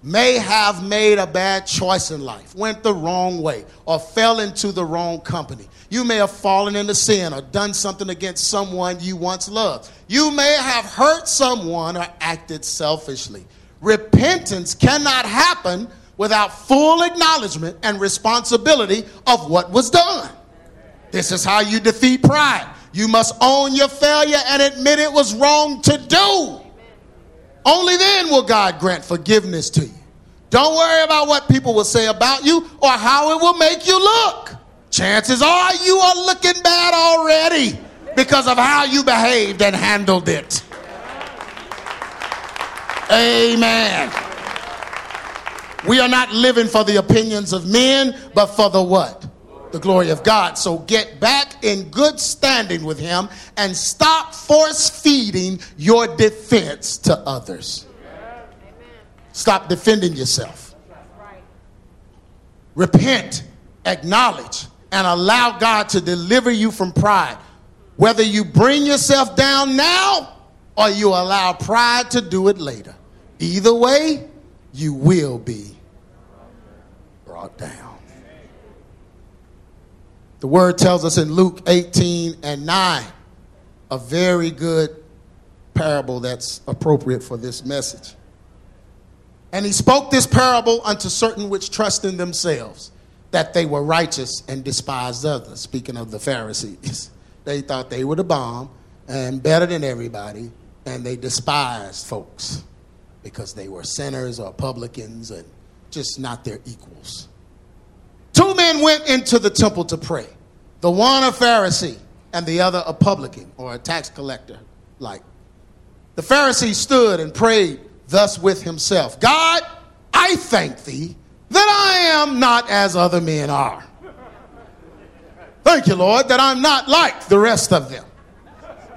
may 0.03 0.33
have 0.33 0.85
made 0.87 1.17
a 1.17 1.25
bad 1.25 1.65
choice 1.65 2.11
in 2.11 2.21
life, 2.21 2.53
went 2.55 2.83
the 2.83 2.93
wrong 2.93 3.41
way, 3.41 3.65
or 3.85 3.99
fell 3.99 4.39
into 4.41 4.71
the 4.71 4.83
wrong 4.83 5.21
company. 5.21 5.67
You 5.89 6.03
may 6.03 6.17
have 6.17 6.31
fallen 6.31 6.75
into 6.75 6.93
sin 6.93 7.33
or 7.33 7.41
done 7.41 7.73
something 7.73 8.09
against 8.09 8.49
someone 8.49 8.97
you 8.99 9.15
once 9.15 9.49
loved. 9.49 9.89
You 10.07 10.29
may 10.29 10.57
have 10.59 10.85
hurt 10.85 11.27
someone 11.27 11.97
or 11.97 12.07
acted 12.21 12.63
selfishly. 12.63 13.45
Repentance 13.81 14.75
cannot 14.75 15.25
happen 15.25 15.87
without 16.19 16.49
full 16.49 17.01
acknowledgement 17.01 17.77
and 17.81 17.99
responsibility 17.99 19.05
of 19.25 19.49
what 19.49 19.71
was 19.71 19.89
done. 19.89 20.29
This 21.11 21.31
is 21.31 21.45
how 21.45 21.61
you 21.61 21.79
defeat 21.79 22.21
pride. 22.21 22.69
You 22.91 23.07
must 23.07 23.35
own 23.39 23.73
your 23.73 23.87
failure 23.87 24.37
and 24.47 24.61
admit 24.61 24.99
it 24.99 25.11
was 25.11 25.33
wrong 25.33 25.81
to 25.83 25.97
do. 25.97 26.59
Only 27.65 27.95
then 27.95 28.27
will 28.27 28.43
God 28.43 28.79
grant 28.79 29.05
forgiveness 29.05 29.69
to 29.71 29.85
you. 29.85 29.93
Don't 30.49 30.75
worry 30.75 31.03
about 31.05 31.29
what 31.29 31.47
people 31.47 31.73
will 31.73 31.85
say 31.85 32.07
about 32.07 32.43
you 32.43 32.69
or 32.81 32.89
how 32.89 33.37
it 33.37 33.41
will 33.41 33.57
make 33.57 33.87
you 33.87 33.97
look. 33.97 34.55
Chances 34.91 35.41
are 35.41 35.75
you 35.85 35.95
are 35.95 36.15
looking 36.15 36.61
bad 36.61 36.93
already 36.93 37.79
because 38.17 38.45
of 38.45 38.57
how 38.57 38.83
you 38.83 39.05
behaved 39.05 39.61
and 39.61 39.73
handled 39.73 40.27
it. 40.27 40.63
Amen. 43.09 44.28
We 45.87 45.99
are 45.99 46.09
not 46.09 46.31
living 46.33 46.67
for 46.67 46.83
the 46.83 46.97
opinions 46.97 47.53
of 47.53 47.67
men, 47.67 48.17
but 48.33 48.47
for 48.47 48.69
the 48.69 48.83
what? 48.83 49.25
The 49.71 49.79
glory 49.79 50.09
of 50.09 50.23
God. 50.23 50.57
So 50.57 50.79
get 50.79 51.19
back 51.19 51.63
in 51.63 51.89
good 51.89 52.19
standing 52.19 52.83
with 52.83 52.99
Him 52.99 53.29
and 53.55 53.75
stop 53.75 54.33
force 54.33 54.89
feeding 54.89 55.59
your 55.77 56.15
defense 56.15 56.97
to 56.99 57.17
others. 57.19 57.85
Stop 59.31 59.69
defending 59.69 60.13
yourself. 60.13 60.75
Repent, 62.75 63.43
acknowledge, 63.85 64.65
and 64.91 65.05
allow 65.05 65.57
God 65.59 65.89
to 65.89 66.01
deliver 66.01 66.51
you 66.51 66.71
from 66.71 66.91
pride. 66.91 67.37
Whether 67.95 68.23
you 68.23 68.43
bring 68.43 68.85
yourself 68.85 69.35
down 69.35 69.75
now 69.75 70.37
or 70.75 70.89
you 70.89 71.09
allow 71.09 71.53
pride 71.53 72.11
to 72.11 72.21
do 72.21 72.47
it 72.47 72.57
later. 72.57 72.95
Either 73.39 73.73
way, 73.73 74.27
you 74.73 74.93
will 74.93 75.37
be 75.39 75.75
brought 77.25 77.57
down. 77.57 77.97
The 80.39 80.47
word 80.47 80.77
tells 80.77 81.03
us 81.03 81.17
in 81.17 81.33
Luke 81.33 81.61
18 81.67 82.37
and 82.43 82.65
9 82.65 83.03
a 83.91 83.97
very 83.97 84.51
good 84.51 85.03
parable 85.73 86.19
that's 86.19 86.61
appropriate 86.67 87.23
for 87.23 87.35
this 87.35 87.65
message. 87.65 88.15
And 89.51 89.65
he 89.65 89.71
spoke 89.71 90.11
this 90.11 90.27
parable 90.27 90.81
unto 90.85 91.09
certain 91.09 91.49
which 91.49 91.71
trust 91.71 92.05
in 92.05 92.17
themselves 92.17 92.91
that 93.31 93.53
they 93.53 93.65
were 93.65 93.83
righteous 93.83 94.43
and 94.47 94.63
despised 94.63 95.25
others. 95.25 95.59
Speaking 95.59 95.97
of 95.97 96.11
the 96.11 96.19
Pharisees, 96.19 97.09
they 97.45 97.61
thought 97.61 97.89
they 97.89 98.03
were 98.03 98.15
the 98.15 98.23
bomb 98.23 98.69
and 99.07 99.41
better 99.41 99.65
than 99.65 99.83
everybody, 99.83 100.51
and 100.85 101.03
they 101.03 101.15
despised 101.15 102.05
folks 102.05 102.63
because 103.23 103.53
they 103.53 103.67
were 103.67 103.83
sinners 103.83 104.39
or 104.39 104.53
publicans 104.53 105.31
and 105.31 105.45
just 105.91 106.19
not 106.19 106.43
their 106.43 106.59
equals. 106.65 107.27
Two 108.33 108.53
men 108.55 108.81
went 108.81 109.09
into 109.09 109.39
the 109.39 109.49
temple 109.49 109.85
to 109.85 109.97
pray 109.97 110.27
the 110.81 110.89
one 110.89 111.23
a 111.23 111.31
Pharisee 111.31 111.97
and 112.33 112.45
the 112.45 112.61
other 112.61 112.83
a 112.85 112.93
publican 112.93 113.51
or 113.57 113.73
a 113.73 113.77
tax 113.77 114.09
collector 114.09 114.59
like. 114.99 115.21
The 116.15 116.21
Pharisee 116.21 116.73
stood 116.73 117.19
and 117.19 117.33
prayed 117.33 117.79
thus 118.07 118.39
with 118.39 118.61
himself 118.61 119.19
God, 119.19 119.63
I 120.13 120.35
thank 120.35 120.83
thee 120.83 121.15
that 121.49 121.67
I 121.67 122.21
am 122.21 122.39
not 122.39 122.69
as 122.69 122.95
other 122.95 123.21
men 123.21 123.49
are. 123.49 123.83
Thank 125.63 125.87
you, 125.87 125.95
Lord, 125.95 126.27
that 126.29 126.39
I'm 126.39 126.61
not 126.61 126.87
like 126.87 127.27
the 127.27 127.37
rest 127.37 127.73
of 127.73 127.89
them, 127.89 128.05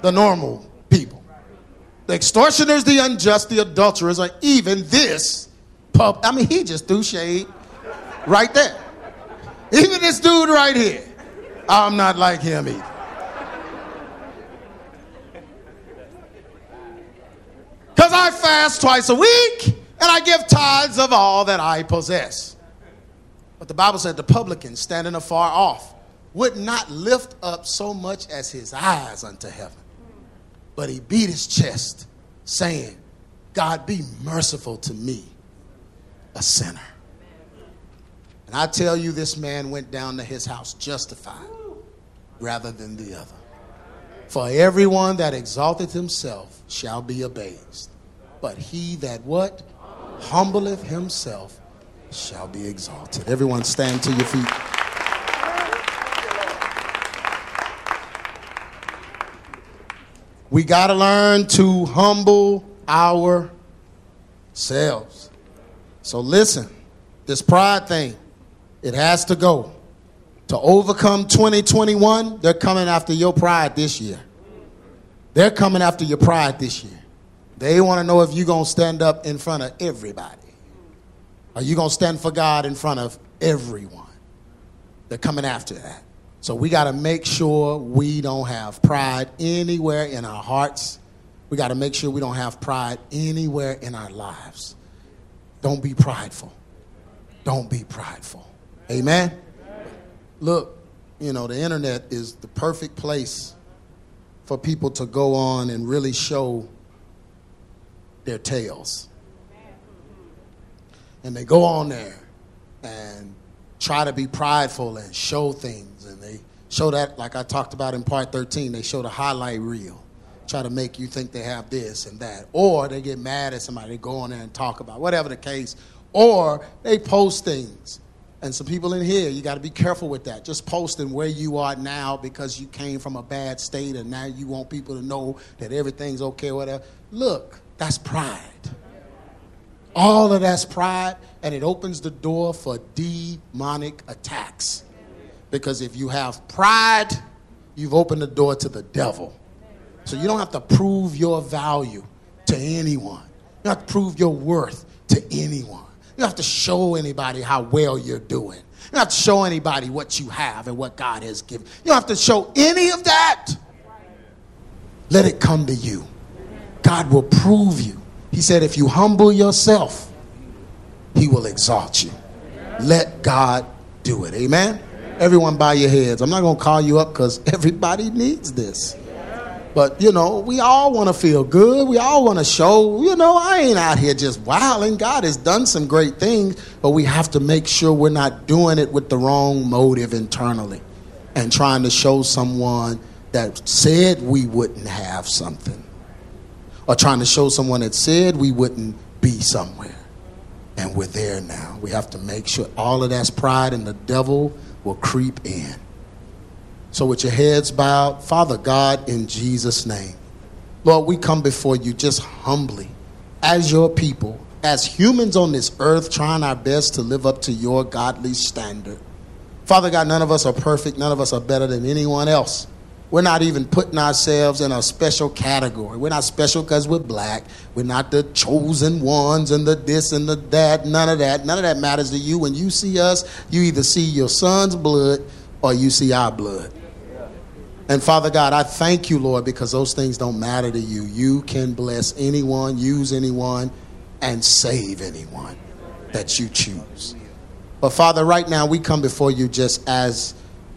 the 0.01 0.11
normal. 0.11 0.69
The 2.07 2.15
extortioners, 2.15 2.83
the 2.83 2.99
unjust, 2.99 3.49
the 3.49 3.59
adulterers, 3.59 4.19
or 4.19 4.29
even 4.41 4.87
this 4.87 5.49
pub. 5.93 6.19
I 6.23 6.31
mean, 6.31 6.47
he 6.47 6.63
just 6.63 6.87
threw 6.87 7.03
shade 7.03 7.47
right 8.27 8.53
there. 8.53 8.77
Even 9.71 10.01
this 10.01 10.19
dude 10.19 10.49
right 10.49 10.75
here. 10.75 11.03
I'm 11.67 11.95
not 11.95 12.17
like 12.17 12.41
him 12.41 12.67
either. 12.67 12.85
Because 17.95 18.11
I 18.11 18.31
fast 18.31 18.81
twice 18.81 19.09
a 19.09 19.15
week 19.15 19.67
and 19.67 19.75
I 20.01 20.19
give 20.19 20.45
tithes 20.47 20.99
of 20.99 21.13
all 21.13 21.45
that 21.45 21.59
I 21.59 21.83
possess. 21.83 22.55
But 23.59 23.67
the 23.69 23.73
Bible 23.73 23.97
said 23.97 24.17
the 24.17 24.23
publican 24.23 24.75
standing 24.75 25.15
afar 25.15 25.49
off 25.49 25.95
would 26.33 26.57
not 26.57 26.91
lift 26.91 27.35
up 27.41 27.65
so 27.65 27.93
much 27.93 28.27
as 28.29 28.51
his 28.51 28.73
eyes 28.73 29.23
unto 29.23 29.47
heaven, 29.47 29.77
but 30.75 30.89
he 30.89 30.99
beat 30.99 31.29
his 31.29 31.47
chest, 31.47 32.07
saying, 32.45 32.97
God, 33.53 33.85
be 33.85 34.01
merciful 34.23 34.77
to 34.77 34.93
me, 34.93 35.23
a 36.35 36.41
sinner. 36.41 36.79
And 38.47 38.55
I 38.55 38.67
tell 38.67 38.97
you, 38.97 39.11
this 39.11 39.37
man 39.37 39.71
went 39.71 39.91
down 39.91 40.17
to 40.17 40.23
his 40.23 40.45
house 40.45 40.73
justified 40.73 41.47
rather 42.39 42.71
than 42.71 42.95
the 42.95 43.19
other. 43.19 43.35
For 44.27 44.49
everyone 44.49 45.17
that 45.17 45.33
exalteth 45.33 45.93
himself 45.93 46.61
shall 46.67 47.01
be 47.01 47.21
abased. 47.21 47.91
But 48.41 48.57
he 48.57 48.95
that 48.97 49.23
what? 49.23 49.61
Humbleth 50.19 50.83
himself 50.83 51.59
shall 52.11 52.47
be 52.47 52.67
exalted. 52.67 53.27
Everyone 53.27 53.63
stand 53.63 54.03
to 54.03 54.11
your 54.11 54.25
feet. 54.25 54.72
We 60.53 60.63
got 60.63 60.87
to 60.87 60.93
learn 60.93 61.47
to 61.47 61.85
humble 61.85 62.63
ourselves. 62.87 63.49
So 66.03 66.19
listen, 66.19 66.69
this 67.25 67.41
pride 67.41 67.87
thing, 67.87 68.15
it 68.83 68.93
has 68.93 69.25
to 69.25 69.35
go. 69.35 69.73
To 70.49 70.59
overcome 70.59 71.27
2021, 71.27 72.39
they're 72.41 72.53
coming 72.53 72.87
after 72.87 73.13
your 73.13 73.33
pride 73.33 73.75
this 73.75 73.99
year. 73.99 74.19
They're 75.33 75.49
coming 75.49 75.81
after 75.81 76.05
your 76.05 76.19
pride 76.19 76.59
this 76.59 76.83
year. 76.83 76.99
They 77.57 77.81
want 77.81 78.01
to 78.01 78.03
know 78.03 78.21
if 78.21 78.31
you're 78.33 78.45
going 78.45 78.65
to 78.65 78.69
stand 78.69 79.01
up 79.01 79.25
in 79.25 79.39
front 79.39 79.63
of 79.63 79.73
everybody. 79.79 80.37
Are 81.55 81.63
you 81.63 81.75
going 81.75 81.89
to 81.89 81.95
stand 81.95 82.19
for 82.19 82.29
God 82.29 82.67
in 82.67 82.75
front 82.75 82.99
of 82.99 83.17
everyone? 83.41 84.05
They're 85.09 85.17
coming 85.17 85.45
after 85.45 85.73
that. 85.73 86.03
So 86.43 86.55
we 86.55 86.67
got 86.67 86.83
to 86.83 86.93
make 86.93 87.25
sure 87.25 87.77
we 87.77 88.19
don't 88.19 88.49
have 88.49 88.81
pride 88.81 89.29
anywhere 89.39 90.03
in 90.03 90.25
our 90.25 90.43
hearts. 90.43 90.99
We 91.49 91.55
got 91.55 91.69
to 91.69 91.75
make 91.75 91.95
sure 91.95 92.09
we 92.09 92.19
don't 92.19 92.35
have 92.35 92.59
pride 92.59 92.99
anywhere 93.13 93.71
in 93.81 93.95
our 93.95 94.09
lives. 94.09 94.75
Don't 95.61 95.81
be 95.81 95.93
prideful. 95.93 96.53
Don't 97.45 97.69
be 97.69 97.85
prideful. 97.85 98.45
Amen? 98.91 99.39
Look, 100.41 100.77
you 101.17 101.31
know, 101.31 101.47
the 101.47 101.57
internet 101.57 102.11
is 102.11 102.35
the 102.35 102.49
perfect 102.49 102.97
place 102.97 103.55
for 104.43 104.57
people 104.57 104.91
to 104.91 105.05
go 105.05 105.35
on 105.35 105.69
and 105.69 105.87
really 105.87 106.11
show 106.11 106.67
their 108.25 108.37
tails. 108.37 109.07
And 111.23 111.37
they 111.37 111.45
go 111.45 111.63
on 111.63 111.87
there 111.87 112.19
and 112.83 113.33
try 113.79 114.03
to 114.03 114.11
be 114.11 114.27
prideful 114.27 114.97
and 114.97 115.15
show 115.15 115.53
things. 115.53 115.92
Show 116.73 116.89
that, 116.89 117.19
like 117.19 117.35
I 117.35 117.43
talked 117.43 117.75
about 117.75 117.93
in 117.93 118.03
part 118.03 118.31
13, 118.31 118.71
they 118.71 118.81
show 118.81 119.03
the 119.03 119.09
highlight 119.09 119.59
reel. 119.59 120.03
Try 120.47 120.63
to 120.63 120.71
make 120.71 120.97
you 120.97 121.05
think 121.05 121.31
they 121.31 121.43
have 121.43 121.69
this 121.69 122.07
and 122.07 122.19
that. 122.19 122.47
Or 122.51 122.87
they 122.87 122.99
get 122.99 123.19
mad 123.19 123.53
at 123.53 123.61
somebody, 123.61 123.89
they 123.89 123.97
go 123.97 124.17
on 124.17 124.31
there 124.31 124.41
and 124.41 124.51
talk 124.55 124.79
about 124.79 124.99
whatever 124.99 125.29
the 125.29 125.37
case. 125.37 125.75
Or 126.13 126.65
they 126.81 126.97
post 126.97 127.45
things. 127.45 127.99
And 128.41 128.55
some 128.55 128.65
people 128.65 128.95
in 128.95 129.05
here, 129.05 129.29
you 129.29 129.43
got 129.43 129.53
to 129.53 129.59
be 129.59 129.69
careful 129.69 130.09
with 130.09 130.23
that. 130.23 130.45
Just 130.45 130.65
posting 130.65 131.11
where 131.11 131.27
you 131.27 131.57
are 131.57 131.75
now 131.75 132.17
because 132.17 132.59
you 132.59 132.65
came 132.65 132.97
from 132.97 133.17
a 133.17 133.23
bad 133.23 133.59
state 133.59 133.95
and 133.95 134.09
now 134.09 134.25
you 134.25 134.47
want 134.47 134.71
people 134.71 134.95
to 134.95 135.05
know 135.05 135.37
that 135.59 135.71
everything's 135.71 136.23
okay, 136.23 136.51
whatever. 136.51 136.83
Look, 137.11 137.61
that's 137.77 137.99
pride. 137.99 138.41
All 139.95 140.33
of 140.33 140.41
that's 140.41 140.65
pride, 140.65 141.17
and 141.43 141.53
it 141.53 141.61
opens 141.61 142.01
the 142.01 142.09
door 142.09 142.51
for 142.51 142.79
demonic 142.95 144.01
attacks. 144.07 144.85
Because 145.53 145.81
if 145.81 145.95
you 145.95 146.09
have 146.09 146.45
pride, 146.47 147.09
you've 147.75 147.93
opened 147.93 148.23
the 148.23 148.27
door 148.27 148.55
to 148.55 148.67
the 148.67 148.81
devil. 148.81 149.39
So 150.03 150.17
you 150.17 150.23
don't 150.23 150.39
have 150.39 150.49
to 150.49 150.59
prove 150.59 151.15
your 151.15 151.43
value 151.43 152.03
to 152.47 152.57
anyone. 152.57 153.21
You 153.23 153.65
don't 153.65 153.77
have 153.77 153.85
to 153.85 153.93
prove 153.93 154.17
your 154.17 154.33
worth 154.33 154.83
to 155.09 155.23
anyone. 155.29 155.85
You 156.17 156.21
don't 156.21 156.29
have 156.29 156.35
to 156.37 156.43
show 156.43 156.95
anybody 156.95 157.43
how 157.43 157.61
well 157.61 157.99
you're 157.99 158.17
doing. 158.17 158.57
You 158.57 158.91
don't 158.93 159.01
have 159.01 159.09
to 159.09 159.15
show 159.15 159.43
anybody 159.43 159.91
what 159.91 160.19
you 160.19 160.27
have 160.29 160.67
and 160.67 160.75
what 160.75 160.95
God 160.97 161.21
has 161.21 161.43
given. 161.43 161.67
You 161.67 161.89
don't 161.89 161.95
have 161.97 162.07
to 162.07 162.15
show 162.15 162.51
any 162.55 162.89
of 162.89 163.03
that. 163.03 163.49
Let 165.11 165.25
it 165.25 165.39
come 165.39 165.67
to 165.67 165.75
you. 165.75 166.03
God 166.81 167.11
will 167.11 167.21
prove 167.21 167.79
you. 167.79 168.01
He 168.31 168.41
said, 168.41 168.63
if 168.63 168.75
you 168.75 168.87
humble 168.87 169.31
yourself, 169.31 170.11
He 171.13 171.27
will 171.27 171.45
exalt 171.45 172.03
you. 172.03 172.09
Let 172.79 173.21
God 173.21 173.67
do 174.01 174.25
it. 174.25 174.33
Amen? 174.33 174.81
Everyone, 175.19 175.57
bow 175.57 175.71
your 175.71 175.89
heads. 175.89 176.21
I'm 176.21 176.29
not 176.29 176.41
going 176.41 176.57
to 176.57 176.63
call 176.63 176.81
you 176.81 176.99
up 176.99 177.13
because 177.13 177.39
everybody 177.53 178.09
needs 178.09 178.53
this. 178.53 178.97
But, 179.75 179.99
you 179.99 180.11
know, 180.11 180.39
we 180.39 180.59
all 180.59 180.93
want 180.93 181.09
to 181.09 181.13
feel 181.13 181.43
good. 181.43 181.87
We 181.87 181.97
all 181.97 182.25
want 182.25 182.37
to 182.37 182.45
show, 182.45 183.01
you 183.01 183.15
know, 183.15 183.35
I 183.37 183.59
ain't 183.59 183.77
out 183.77 183.97
here 183.97 184.13
just 184.13 184.39
wilding. 184.41 184.97
God 184.97 185.23
has 185.23 185.35
done 185.35 185.65
some 185.65 185.87
great 185.87 186.19
things, 186.19 186.63
but 186.81 186.91
we 186.91 187.03
have 187.05 187.31
to 187.31 187.39
make 187.39 187.67
sure 187.67 187.91
we're 187.91 188.09
not 188.09 188.45
doing 188.45 188.77
it 188.77 188.91
with 188.91 189.09
the 189.09 189.17
wrong 189.17 189.67
motive 189.67 190.13
internally 190.13 190.79
and 191.35 191.51
trying 191.51 191.81
to 191.83 191.89
show 191.89 192.21
someone 192.21 192.99
that 193.31 193.67
said 193.67 194.21
we 194.21 194.45
wouldn't 194.45 194.87
have 194.87 195.27
something 195.27 195.83
or 196.87 196.95
trying 196.95 197.19
to 197.19 197.25
show 197.25 197.49
someone 197.49 197.81
that 197.81 197.95
said 197.95 198.35
we 198.35 198.51
wouldn't 198.51 198.95
be 199.21 199.31
somewhere. 199.31 199.95
And 200.77 200.95
we're 200.95 201.07
there 201.07 201.41
now. 201.41 201.79
We 201.81 201.91
have 201.91 202.09
to 202.11 202.17
make 202.19 202.47
sure 202.47 202.67
all 202.77 203.03
of 203.03 203.09
that's 203.09 203.29
pride 203.29 203.73
and 203.73 203.85
the 203.87 203.93
devil 203.93 204.55
will 204.83 204.95
creep 204.95 205.39
in. 205.45 205.75
So, 206.91 207.05
with 207.05 207.23
your 207.23 207.33
heads 207.33 207.71
bowed, 207.71 208.23
Father 208.23 208.57
God, 208.57 209.09
in 209.09 209.27
Jesus' 209.27 209.85
name, 209.85 210.15
Lord, 210.83 211.07
we 211.07 211.17
come 211.17 211.41
before 211.41 211.75
you 211.75 211.93
just 211.93 212.21
humbly 212.21 212.87
as 213.41 213.71
your 213.71 213.89
people, 213.89 214.39
as 214.63 214.85
humans 214.85 215.35
on 215.35 215.51
this 215.51 215.71
earth, 215.79 216.11
trying 216.11 216.43
our 216.43 216.55
best 216.55 216.95
to 216.95 217.01
live 217.01 217.25
up 217.25 217.41
to 217.43 217.51
your 217.51 217.83
godly 217.83 218.33
standard. 218.33 218.99
Father 219.65 219.89
God, 219.89 220.07
none 220.07 220.21
of 220.21 220.31
us 220.31 220.45
are 220.45 220.53
perfect, 220.53 220.97
none 220.97 221.11
of 221.11 221.19
us 221.19 221.33
are 221.33 221.41
better 221.41 221.67
than 221.67 221.85
anyone 221.85 222.27
else. 222.27 222.67
We're 223.13 223.21
not 223.21 223.43
even 223.43 223.65
putting 223.65 223.99
ourselves 223.99 224.59
in 224.59 224.71
a 224.71 224.81
special 224.81 225.29
category. 225.29 225.99
We're 225.99 226.09
not 226.09 226.23
special 226.23 226.63
because 226.63 226.87
we're 226.87 226.97
black. 226.97 227.43
We're 227.75 227.85
not 227.85 228.09
the 228.09 228.23
chosen 228.33 229.01
ones 229.01 229.51
and 229.51 229.67
the 229.67 229.75
this 229.75 230.13
and 230.13 230.27
the 230.27 230.35
that. 230.35 230.87
None 230.87 231.09
of 231.09 231.19
that. 231.19 231.45
None 231.45 231.59
of 231.59 231.63
that 231.63 231.77
matters 231.77 232.09
to 232.09 232.17
you. 232.17 232.39
When 232.39 232.55
you 232.55 232.71
see 232.71 232.99
us, 232.99 233.23
you 233.51 233.61
either 233.61 233.83
see 233.83 234.01
your 234.01 234.29
son's 234.29 234.75
blood 234.75 235.19
or 235.61 235.75
you 235.75 235.91
see 235.91 236.11
our 236.11 236.31
blood. 236.31 236.73
And 237.87 238.01
Father 238.01 238.31
God, 238.31 238.51
I 238.51 238.63
thank 238.63 239.11
you, 239.11 239.19
Lord, 239.19 239.45
because 239.45 239.71
those 239.71 239.93
things 239.93 240.17
don't 240.17 240.39
matter 240.39 240.71
to 240.71 240.79
you. 240.79 241.03
You 241.03 241.43
can 241.43 241.75
bless 241.75 242.15
anyone, 242.17 242.79
use 242.79 243.13
anyone, 243.13 243.69
and 244.23 244.43
save 244.43 245.01
anyone 245.03 245.55
that 246.13 246.39
you 246.39 246.49
choose. 246.49 247.13
But 247.79 247.91
Father, 247.91 248.25
right 248.25 248.49
now 248.49 248.65
we 248.65 248.79
come 248.79 249.03
before 249.03 249.29
you 249.29 249.47
just 249.47 249.87
as 249.87 250.33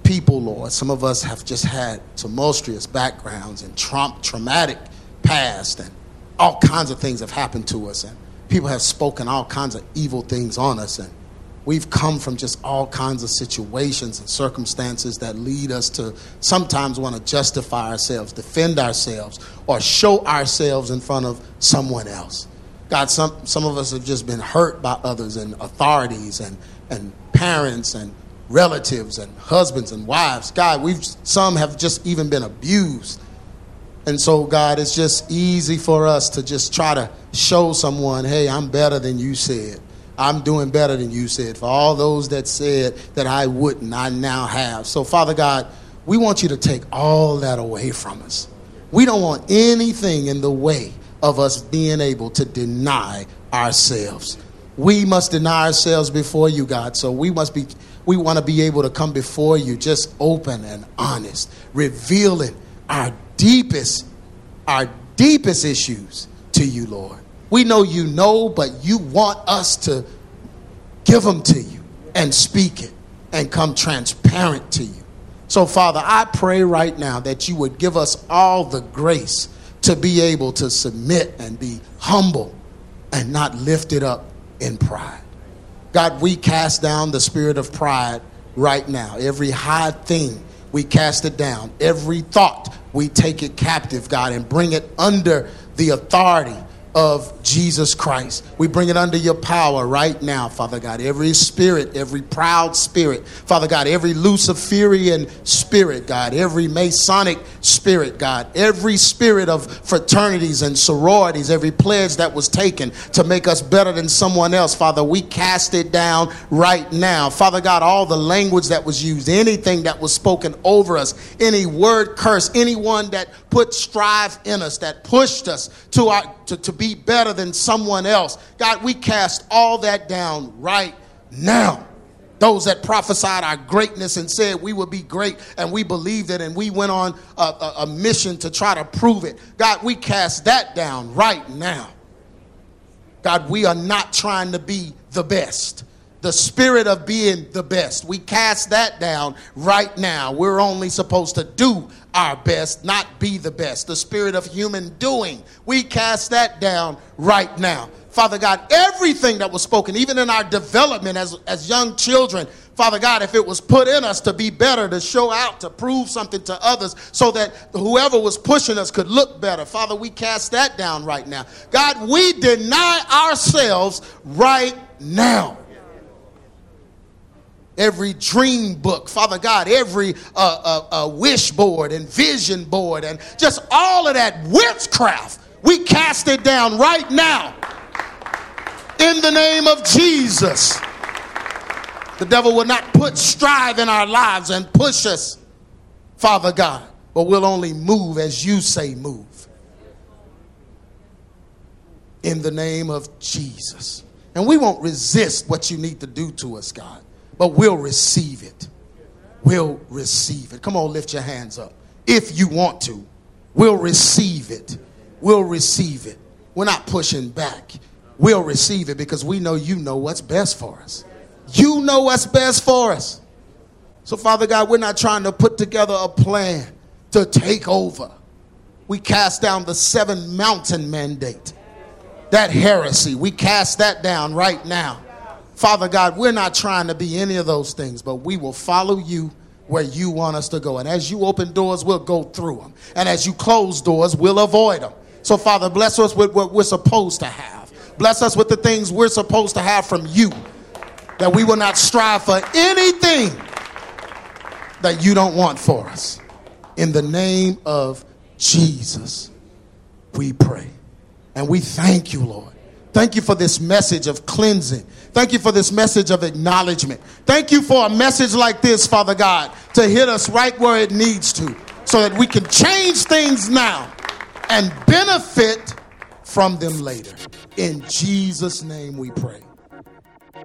people, 0.07 0.41
Lord. 0.41 0.73
Some 0.73 0.91
of 0.91 1.03
us 1.03 1.23
have 1.23 1.45
just 1.45 1.65
had 1.65 2.01
tumultuous 2.17 2.87
backgrounds 2.87 3.63
and 3.63 3.77
tra- 3.77 4.15
traumatic 4.23 4.79
past, 5.23 5.81
and 5.81 5.91
all 6.39 6.59
kinds 6.61 6.91
of 6.91 7.01
things 7.01 7.21
have 7.21 7.31
happened 7.31 7.67
to 7.69 7.89
us, 7.89 8.05
and 8.05 8.17
people 8.49 8.69
have 8.69 8.83
spoken 8.83 9.27
all 9.27 9.45
kinds 9.45 9.75
of 9.75 9.83
evil 9.95 10.23
things 10.23 10.59
on 10.59 10.79
us, 10.79 10.99
and 11.01 11.11
we've 11.65 11.91
come 11.91 12.19
from 12.21 12.37
just 12.37 12.63
all 12.63 12.87
kinds 12.87 13.25
of 13.25 13.31
situations 13.31 14.21
and 14.21 14.29
circumstances 14.29 15.17
that 15.17 15.37
lead 15.37 15.73
us 15.73 15.91
to 15.91 16.15
sometimes 16.41 17.01
want 17.01 17.17
to 17.17 17.23
justify 17.25 17.91
ourselves, 17.91 18.33
defend 18.33 18.79
ourselves, 18.79 19.41
or 19.67 19.81
show 19.81 20.25
ourselves 20.25 20.91
in 20.91 21.01
front 21.01 21.27
of 21.27 21.45
someone 21.59 22.07
else. 22.07 22.47
God, 22.89 23.11
some, 23.11 23.45
some 23.45 23.65
of 23.65 23.77
us 23.77 23.91
have 23.91 24.05
just 24.05 24.27
been 24.27 24.39
hurt 24.39 24.81
by 24.81 24.93
others 25.03 25.37
and 25.37 25.55
authorities 25.55 26.39
and, 26.39 26.57
and 26.89 27.13
parents 27.33 27.97
and 27.97 28.15
relatives 28.49 29.19
and 29.19 29.37
husbands 29.39 29.93
and 29.93 30.07
wives. 30.07 30.51
God, 30.51 30.83
we've 30.83 31.05
some 31.23 31.57
have 31.57 31.77
just 31.77 32.07
even 32.07 32.31
been 32.31 32.43
abused. 32.43 33.21
And 34.07 34.21
so, 34.21 34.45
God, 34.45 34.79
it's 34.79 34.95
just 34.95 35.31
easy 35.31 35.79
for 35.79 36.07
us 36.07 36.31
to 36.31 36.43
just 36.43 36.73
try 36.73 36.95
to 36.95 37.11
show 37.33 37.73
someone, 37.73 38.25
hey, 38.25 38.49
I'm 38.49 38.71
better 38.71 39.01
than 39.01 39.19
you 39.19 39.35
said. 39.35 39.81
I'm 40.17 40.43
doing 40.43 40.71
better 40.71 40.97
than 40.97 41.11
you 41.11 41.29
said. 41.29 41.59
For 41.59 41.67
all 41.67 41.95
those 41.95 42.29
that 42.29 42.47
said 42.47 42.97
that 43.15 43.27
I 43.27 43.47
wouldn't, 43.47 43.93
I 43.93 44.09
now 44.11 44.47
have. 44.47 44.87
So, 44.87 45.03
Father 45.03 45.35
God, 45.35 45.67
we 46.07 46.17
want 46.17 46.43
you 46.43 46.49
to 46.51 46.57
take 46.57 46.83
all 46.93 47.39
that 47.39 47.59
away 47.59 47.91
from 47.91 48.23
us. 48.23 48.49
We 48.93 49.05
don't 49.05 49.21
want 49.21 49.51
anything 49.51 50.29
in 50.29 50.41
the 50.41 50.51
way 50.51 50.93
of 51.23 51.41
us 51.41 51.61
being 51.61 52.01
able 52.01 52.31
to 52.31 52.45
deny 52.45 53.27
ourselves. 53.53 54.39
We 54.77 55.05
must 55.05 55.33
deny 55.33 55.67
ourselves 55.67 56.11
before 56.11 56.49
you, 56.49 56.65
God. 56.65 56.97
So 56.97 57.11
we 57.11 57.31
must 57.31 57.55
be 57.55 57.67
we 58.07 58.17
want 58.17 58.39
to 58.39 58.45
be 58.45 58.63
able 58.63 58.83
to 58.83 58.91
come 58.91 59.13
before 59.13 59.59
you 59.59 59.77
just 59.77 60.15
open 60.19 60.65
and 60.65 60.87
honest, 60.97 61.53
revealing 61.75 62.57
our 62.89 63.13
deepest 63.37 64.07
our 64.67 64.89
deepest 65.17 65.65
issues 65.65 66.29
to 66.53 66.65
you, 66.65 66.87
Lord. 66.87 67.19
We 67.51 67.63
know 67.63 67.83
you 67.83 68.05
know, 68.05 68.49
but 68.49 68.71
you 68.83 68.99
want 68.99 69.39
us 69.49 69.77
to 69.79 70.05
give 71.05 71.23
them 71.23 71.43
to 71.45 71.61
you 71.61 71.81
and 72.15 72.35
speak 72.35 72.83
it 72.83 72.93
and 73.33 73.51
come 73.51 73.75
transparent 73.75 74.73
to 74.73 74.83
you. 74.83 75.05
So, 75.49 75.65
Father, 75.67 76.03
I 76.05 76.25
pray 76.25 76.63
right 76.63 76.99
now 76.99 77.21
that 77.21 77.49
you 77.49 77.55
would 77.57 77.79
give 77.79 77.97
us 77.97 78.25
all 78.29 78.65
the 78.65 78.81
grace 78.81 79.49
to 79.83 79.95
be 79.95 80.21
able 80.21 80.53
to 80.55 80.69
submit 80.69 81.35
and 81.39 81.59
be 81.59 81.81
humble 81.99 82.53
and 83.13 83.33
not 83.33 83.55
lifted 83.55 84.03
up 84.03 84.25
in 84.59 84.77
pride. 84.77 85.23
God, 85.97 86.21
we 86.21 86.37
cast 86.37 86.83
down 86.83 87.11
the 87.11 87.21
spirit 87.21 87.57
of 87.57 87.73
pride 87.73 88.21
right 88.55 88.87
now. 88.87 89.17
Every 89.17 89.51
high 89.51 89.93
thing, 89.93 90.45
we 90.71 90.85
cast 90.85 91.25
it 91.25 91.39
down. 91.39 91.73
Every 91.81 92.21
thought, 92.21 92.77
we 92.93 93.09
take 93.09 93.43
it 93.43 93.57
captive, 93.57 94.11
God, 94.11 94.33
and 94.33 94.47
bring 94.47 94.73
it 94.73 94.87
under 94.99 95.49
the 95.77 95.89
authority 95.89 96.55
of 96.95 97.36
Jesus 97.47 97.95
Christ. 97.95 98.45
We 98.59 98.67
bring 98.67 98.89
it 98.89 98.97
under 98.97 99.17
your 99.17 99.35
power 99.35 99.87
right 99.87 100.21
now, 100.21 100.49
Father 100.49 100.81
God. 100.81 101.01
Every 101.01 101.33
spirit, 101.33 101.97
every 101.97 102.21
proud 102.21 102.75
spirit, 102.75 103.27
Father 103.27 103.69
God, 103.69 103.87
every 103.87 104.15
Luciferian 104.15 105.29
spirit, 105.45 106.09
God, 106.09 106.35
every 106.35 106.67
Masonic 106.67 107.39
spirit, 107.61 108.19
God, 108.19 108.49
every 108.57 108.97
spirit 108.97 109.49
of 109.49 109.71
fraternities 109.87 110.63
and 110.63 110.77
sororities, 110.77 111.49
every 111.49 111.71
pledge 111.71 112.17
that 112.17 112.35
was 112.35 112.49
taken 112.49 112.91
to 113.13 113.23
make 113.23 113.47
us 113.47 113.63
better 113.63 113.93
than 113.93 114.09
someone 114.09 114.53
else, 114.53 114.75
Father, 114.75 115.05
we 115.05 115.23
cast 115.23 115.73
it 115.73 115.93
down 115.93 116.35
right 116.51 116.91
now. 116.91 117.31
Father 117.31 117.61
God, 117.61 117.81
all 117.81 118.07
the 118.07 118.17
language 118.17 118.67
that 118.69 118.85
was 118.85 119.05
used, 119.05 119.29
anything 119.29 119.85
that 119.85 120.01
was 120.01 120.13
spoken 120.13 120.53
over 120.65 120.99
us, 120.99 121.15
any 121.39 121.65
word 121.65 122.17
curse, 122.17 122.51
anyone 122.57 123.09
that 123.11 123.29
put 123.51 123.73
strive 123.73 124.37
in 124.45 124.63
us, 124.63 124.79
that 124.79 125.05
pushed 125.05 125.47
us 125.47 125.71
to 125.93 126.09
our 126.09 126.35
to, 126.47 126.57
to 126.57 126.73
be 126.73 126.95
better 126.95 127.33
than 127.37 127.53
someone 127.53 128.07
else. 128.07 128.39
God, 128.59 128.83
we 128.83 128.95
cast 128.95 129.47
all 129.51 129.79
that 129.79 130.09
down 130.09 130.61
right 130.61 130.95
now. 131.31 131.87
Those 132.39 132.67
that 132.67 132.83
prophesied 132.83 133.45
our 133.45 133.57
greatness 133.57 134.19
and 134.19 134.31
said 134.31 134.61
we 134.61 134.73
would 134.73 134.91
be 134.91 135.03
great, 135.03 135.39
and 135.57 135.73
we 135.73 135.85
believed 135.85 136.31
it, 136.31 136.41
and 136.41 136.55
we 136.55 136.71
went 136.71 136.91
on 136.91 137.19
a, 137.39 137.43
a, 137.43 137.75
a 137.79 137.87
mission 137.87 138.37
to 138.39 138.51
try 138.51 138.75
to 138.75 138.85
prove 138.85 139.25
it. 139.25 139.39
God, 139.57 139.83
we 139.83 139.95
cast 139.95 140.45
that 140.45 140.75
down 140.75 141.15
right 141.15 141.49
now. 141.49 141.89
God, 143.23 143.49
we 143.49 143.65
are 143.65 143.75
not 143.75 144.13
trying 144.13 144.53
to 144.53 144.59
be 144.59 144.93
the 145.13 145.23
best 145.23 145.85
the 146.27 146.33
spirit 146.33 146.89
of 146.89 147.07
being 147.07 147.47
the 147.53 147.63
best. 147.63 148.05
We 148.05 148.19
cast 148.19 148.71
that 148.71 148.99
down 148.99 149.37
right 149.55 149.97
now. 149.97 150.33
We're 150.33 150.61
only 150.61 150.89
supposed 150.89 151.37
to 151.37 151.45
do 151.45 151.89
our 152.17 152.35
best, 152.37 152.85
not 152.85 153.21
be 153.21 153.37
the 153.37 153.51
best. 153.51 153.87
The 153.87 153.95
spirit 153.95 154.35
of 154.35 154.47
human 154.47 154.89
doing, 154.99 155.43
we 155.67 155.83
cast 155.83 156.31
that 156.31 156.61
down 156.61 156.97
right 157.19 157.57
now. 157.59 157.91
Father 158.09 158.39
God, 158.39 158.61
everything 158.73 159.37
that 159.39 159.53
was 159.53 159.63
spoken, 159.63 159.95
even 159.95 160.17
in 160.17 160.31
our 160.31 160.43
development 160.43 161.19
as, 161.19 161.39
as 161.47 161.69
young 161.69 161.95
children, 161.97 162.47
Father 162.75 162.99
God, 162.99 163.23
if 163.23 163.35
it 163.35 163.47
was 163.47 163.61
put 163.61 163.89
in 163.89 164.05
us 164.05 164.23
to 164.23 164.33
be 164.33 164.49
better, 164.49 164.89
to 164.89 165.01
show 165.01 165.31
out, 165.31 165.61
to 165.61 165.69
prove 165.69 166.09
something 166.09 166.43
to 166.45 166.59
others, 166.65 166.97
so 167.13 167.31
that 167.33 167.69
whoever 167.73 168.19
was 168.19 168.39
pushing 168.39 168.79
us 168.79 168.91
could 168.91 169.09
look 169.09 169.39
better, 169.39 169.67
Father, 169.67 169.95
we 169.95 170.09
cast 170.09 170.53
that 170.53 170.79
down 170.79 171.05
right 171.05 171.27
now. 171.27 171.45
God, 171.71 172.09
we 172.09 172.33
deny 172.35 173.03
ourselves 173.13 174.01
right 174.25 174.75
now 174.99 175.59
every 177.79 178.15
dream 178.15 178.75
book, 178.75 179.09
Father 179.09 179.39
God, 179.39 179.69
every 179.69 180.15
uh, 180.35 180.83
uh, 180.91 181.05
uh, 181.05 181.09
wish 181.09 181.51
board 181.51 181.93
and 181.93 182.09
vision 182.09 182.65
board, 182.65 183.05
and 183.05 183.19
just 183.39 183.61
all 183.71 184.09
of 184.09 184.15
that 184.15 184.43
witchcraft. 184.49 185.41
We 185.63 185.85
cast 185.85 186.29
it 186.29 186.45
down 186.45 186.79
right 186.79 187.11
now 187.11 187.55
In 188.99 189.21
the 189.21 189.31
name 189.31 189.67
of 189.67 189.85
Jesus. 189.85 190.79
The 192.19 192.25
devil 192.25 192.55
will 192.55 192.65
not 192.65 192.83
put 192.95 193.19
strive 193.19 193.79
in 193.79 193.89
our 193.89 194.07
lives 194.07 194.51
and 194.51 194.73
push 194.73 195.05
us, 195.05 195.37
Father 196.17 196.51
God, 196.53 196.89
but 197.13 197.25
we'll 197.25 197.45
only 197.45 197.75
move 197.75 198.17
as 198.17 198.45
you 198.45 198.61
say 198.63 198.95
move. 198.95 199.27
In 202.23 202.41
the 202.41 202.51
name 202.51 202.89
of 202.89 203.19
Jesus. 203.19 204.03
And 204.35 204.47
we 204.47 204.57
won't 204.57 204.81
resist 204.83 205.49
what 205.49 205.71
you 205.71 205.77
need 205.77 206.01
to 206.01 206.07
do 206.07 206.31
to 206.33 206.57
us, 206.57 206.73
God, 206.73 207.03
but 207.39 207.49
we'll 207.49 207.77
receive 207.77 208.43
it. 208.43 208.69
We'll 209.45 209.81
receive 209.89 210.53
it. 210.53 210.63
Come 210.63 210.77
on, 210.77 210.93
lift 210.93 211.13
your 211.13 211.23
hands 211.23 211.59
up. 211.59 211.73
If 212.07 212.39
you 212.39 212.49
want 212.49 212.81
to, 212.83 213.07
we'll 213.55 213.77
receive 213.77 214.51
it. 214.51 214.79
We'll 215.21 215.45
receive 215.45 216.07
it. 216.07 216.19
We're 216.55 216.65
not 216.65 216.87
pushing 216.87 217.29
back. 217.29 217.73
We'll 218.19 218.43
receive 218.43 218.89
it 218.89 218.97
because 218.97 219.25
we 219.25 219.41
know 219.41 219.55
you 219.55 219.77
know 219.77 219.97
what's 219.97 220.21
best 220.21 220.59
for 220.59 220.81
us. 220.81 221.05
You 221.53 221.83
know 221.83 222.03
what's 222.03 222.27
best 222.27 222.65
for 222.65 222.93
us. 222.93 223.21
So, 224.05 224.17
Father 224.17 224.47
God, 224.47 224.69
we're 224.69 224.79
not 224.79 224.97
trying 224.97 225.25
to 225.25 225.33
put 225.33 225.59
together 225.59 225.95
a 225.99 226.09
plan 226.09 226.67
to 227.11 227.27
take 227.27 227.69
over. 227.69 228.11
We 228.89 228.99
cast 228.99 229.43
down 229.43 229.65
the 229.65 229.75
seven 229.75 230.37
mountain 230.37 230.91
mandate, 230.91 231.53
that 232.31 232.51
heresy. 232.51 233.15
We 233.15 233.31
cast 233.31 233.79
that 233.79 234.03
down 234.03 234.33
right 234.33 234.65
now. 234.65 235.03
Father 235.57 235.89
God, 235.89 236.17
we're 236.19 236.33
not 236.33 236.55
trying 236.55 236.87
to 236.89 236.95
be 236.95 237.19
any 237.19 237.37
of 237.37 237.47
those 237.47 237.73
things, 237.73 238.03
but 238.03 238.17
we 238.17 238.37
will 238.37 238.53
follow 238.53 238.99
you 238.99 239.31
where 239.67 239.83
you 239.83 240.11
want 240.11 240.37
us 240.37 240.49
to 240.51 240.61
go. 240.61 240.79
And 240.79 240.87
as 240.87 241.11
you 241.11 241.25
open 241.25 241.53
doors, 241.53 241.85
we'll 241.85 241.99
go 241.99 242.25
through 242.25 242.59
them. 242.59 242.75
And 242.95 243.09
as 243.09 243.27
you 243.27 243.33
close 243.33 243.81
doors, 243.81 244.15
we'll 244.15 244.39
avoid 244.39 244.83
them. 244.83 244.93
So, 245.23 245.37
Father, 245.37 245.71
bless 245.71 245.99
us 245.99 246.15
with 246.15 246.35
what 246.35 246.53
we're 246.53 246.63
supposed 246.63 247.21
to 247.21 247.27
have. 247.27 247.73
Bless 247.99 248.21
us 248.21 248.37
with 248.37 248.49
the 248.49 248.57
things 248.57 248.93
we're 248.93 249.09
supposed 249.09 249.55
to 249.57 249.63
have 249.63 249.87
from 249.87 250.07
you 250.07 250.31
that 251.19 251.35
we 251.35 251.43
will 251.43 251.57
not 251.57 251.79
strive 251.79 252.23
for 252.23 252.41
anything 252.55 253.31
that 254.83 254.99
you 255.01 255.15
don't 255.15 255.35
want 255.35 255.59
for 255.59 255.89
us. 255.89 256.21
In 256.77 256.93
the 256.93 257.01
name 257.01 257.57
of 257.65 258.05
Jesus, 258.37 259.31
we 260.13 260.35
pray. 260.35 260.69
And 261.35 261.49
we 261.49 261.61
thank 261.61 262.13
you, 262.13 262.21
Lord. 262.21 262.53
Thank 262.93 263.15
you 263.15 263.23
for 263.23 263.35
this 263.35 263.61
message 263.61 264.07
of 264.07 264.27
cleansing. 264.27 264.87
Thank 265.17 265.33
you 265.33 265.39
for 265.39 265.51
this 265.51 265.73
message 265.73 266.11
of 266.11 266.23
acknowledgement. 266.23 267.01
Thank 267.25 267.51
you 267.51 267.63
for 267.63 267.87
a 267.87 267.89
message 267.89 268.35
like 268.35 268.61
this, 268.61 268.87
Father 268.87 269.15
God, 269.15 269.51
to 269.73 269.89
hit 269.89 270.11
us 270.11 270.29
right 270.29 270.57
where 270.61 270.79
it 270.79 270.91
needs 270.91 271.33
to 271.33 271.57
so 271.87 272.07
that 272.07 272.19
we 272.19 272.27
can 272.27 272.45
change 272.49 272.99
things 273.05 273.49
now 273.49 273.91
and 274.51 274.71
benefit 274.85 275.75
from 276.23 276.59
them 276.59 276.83
later. 276.83 277.17
In 277.57 277.81
Jesus' 277.89 278.63
name 278.63 278.99
we 278.99 279.11
pray. 279.11 279.46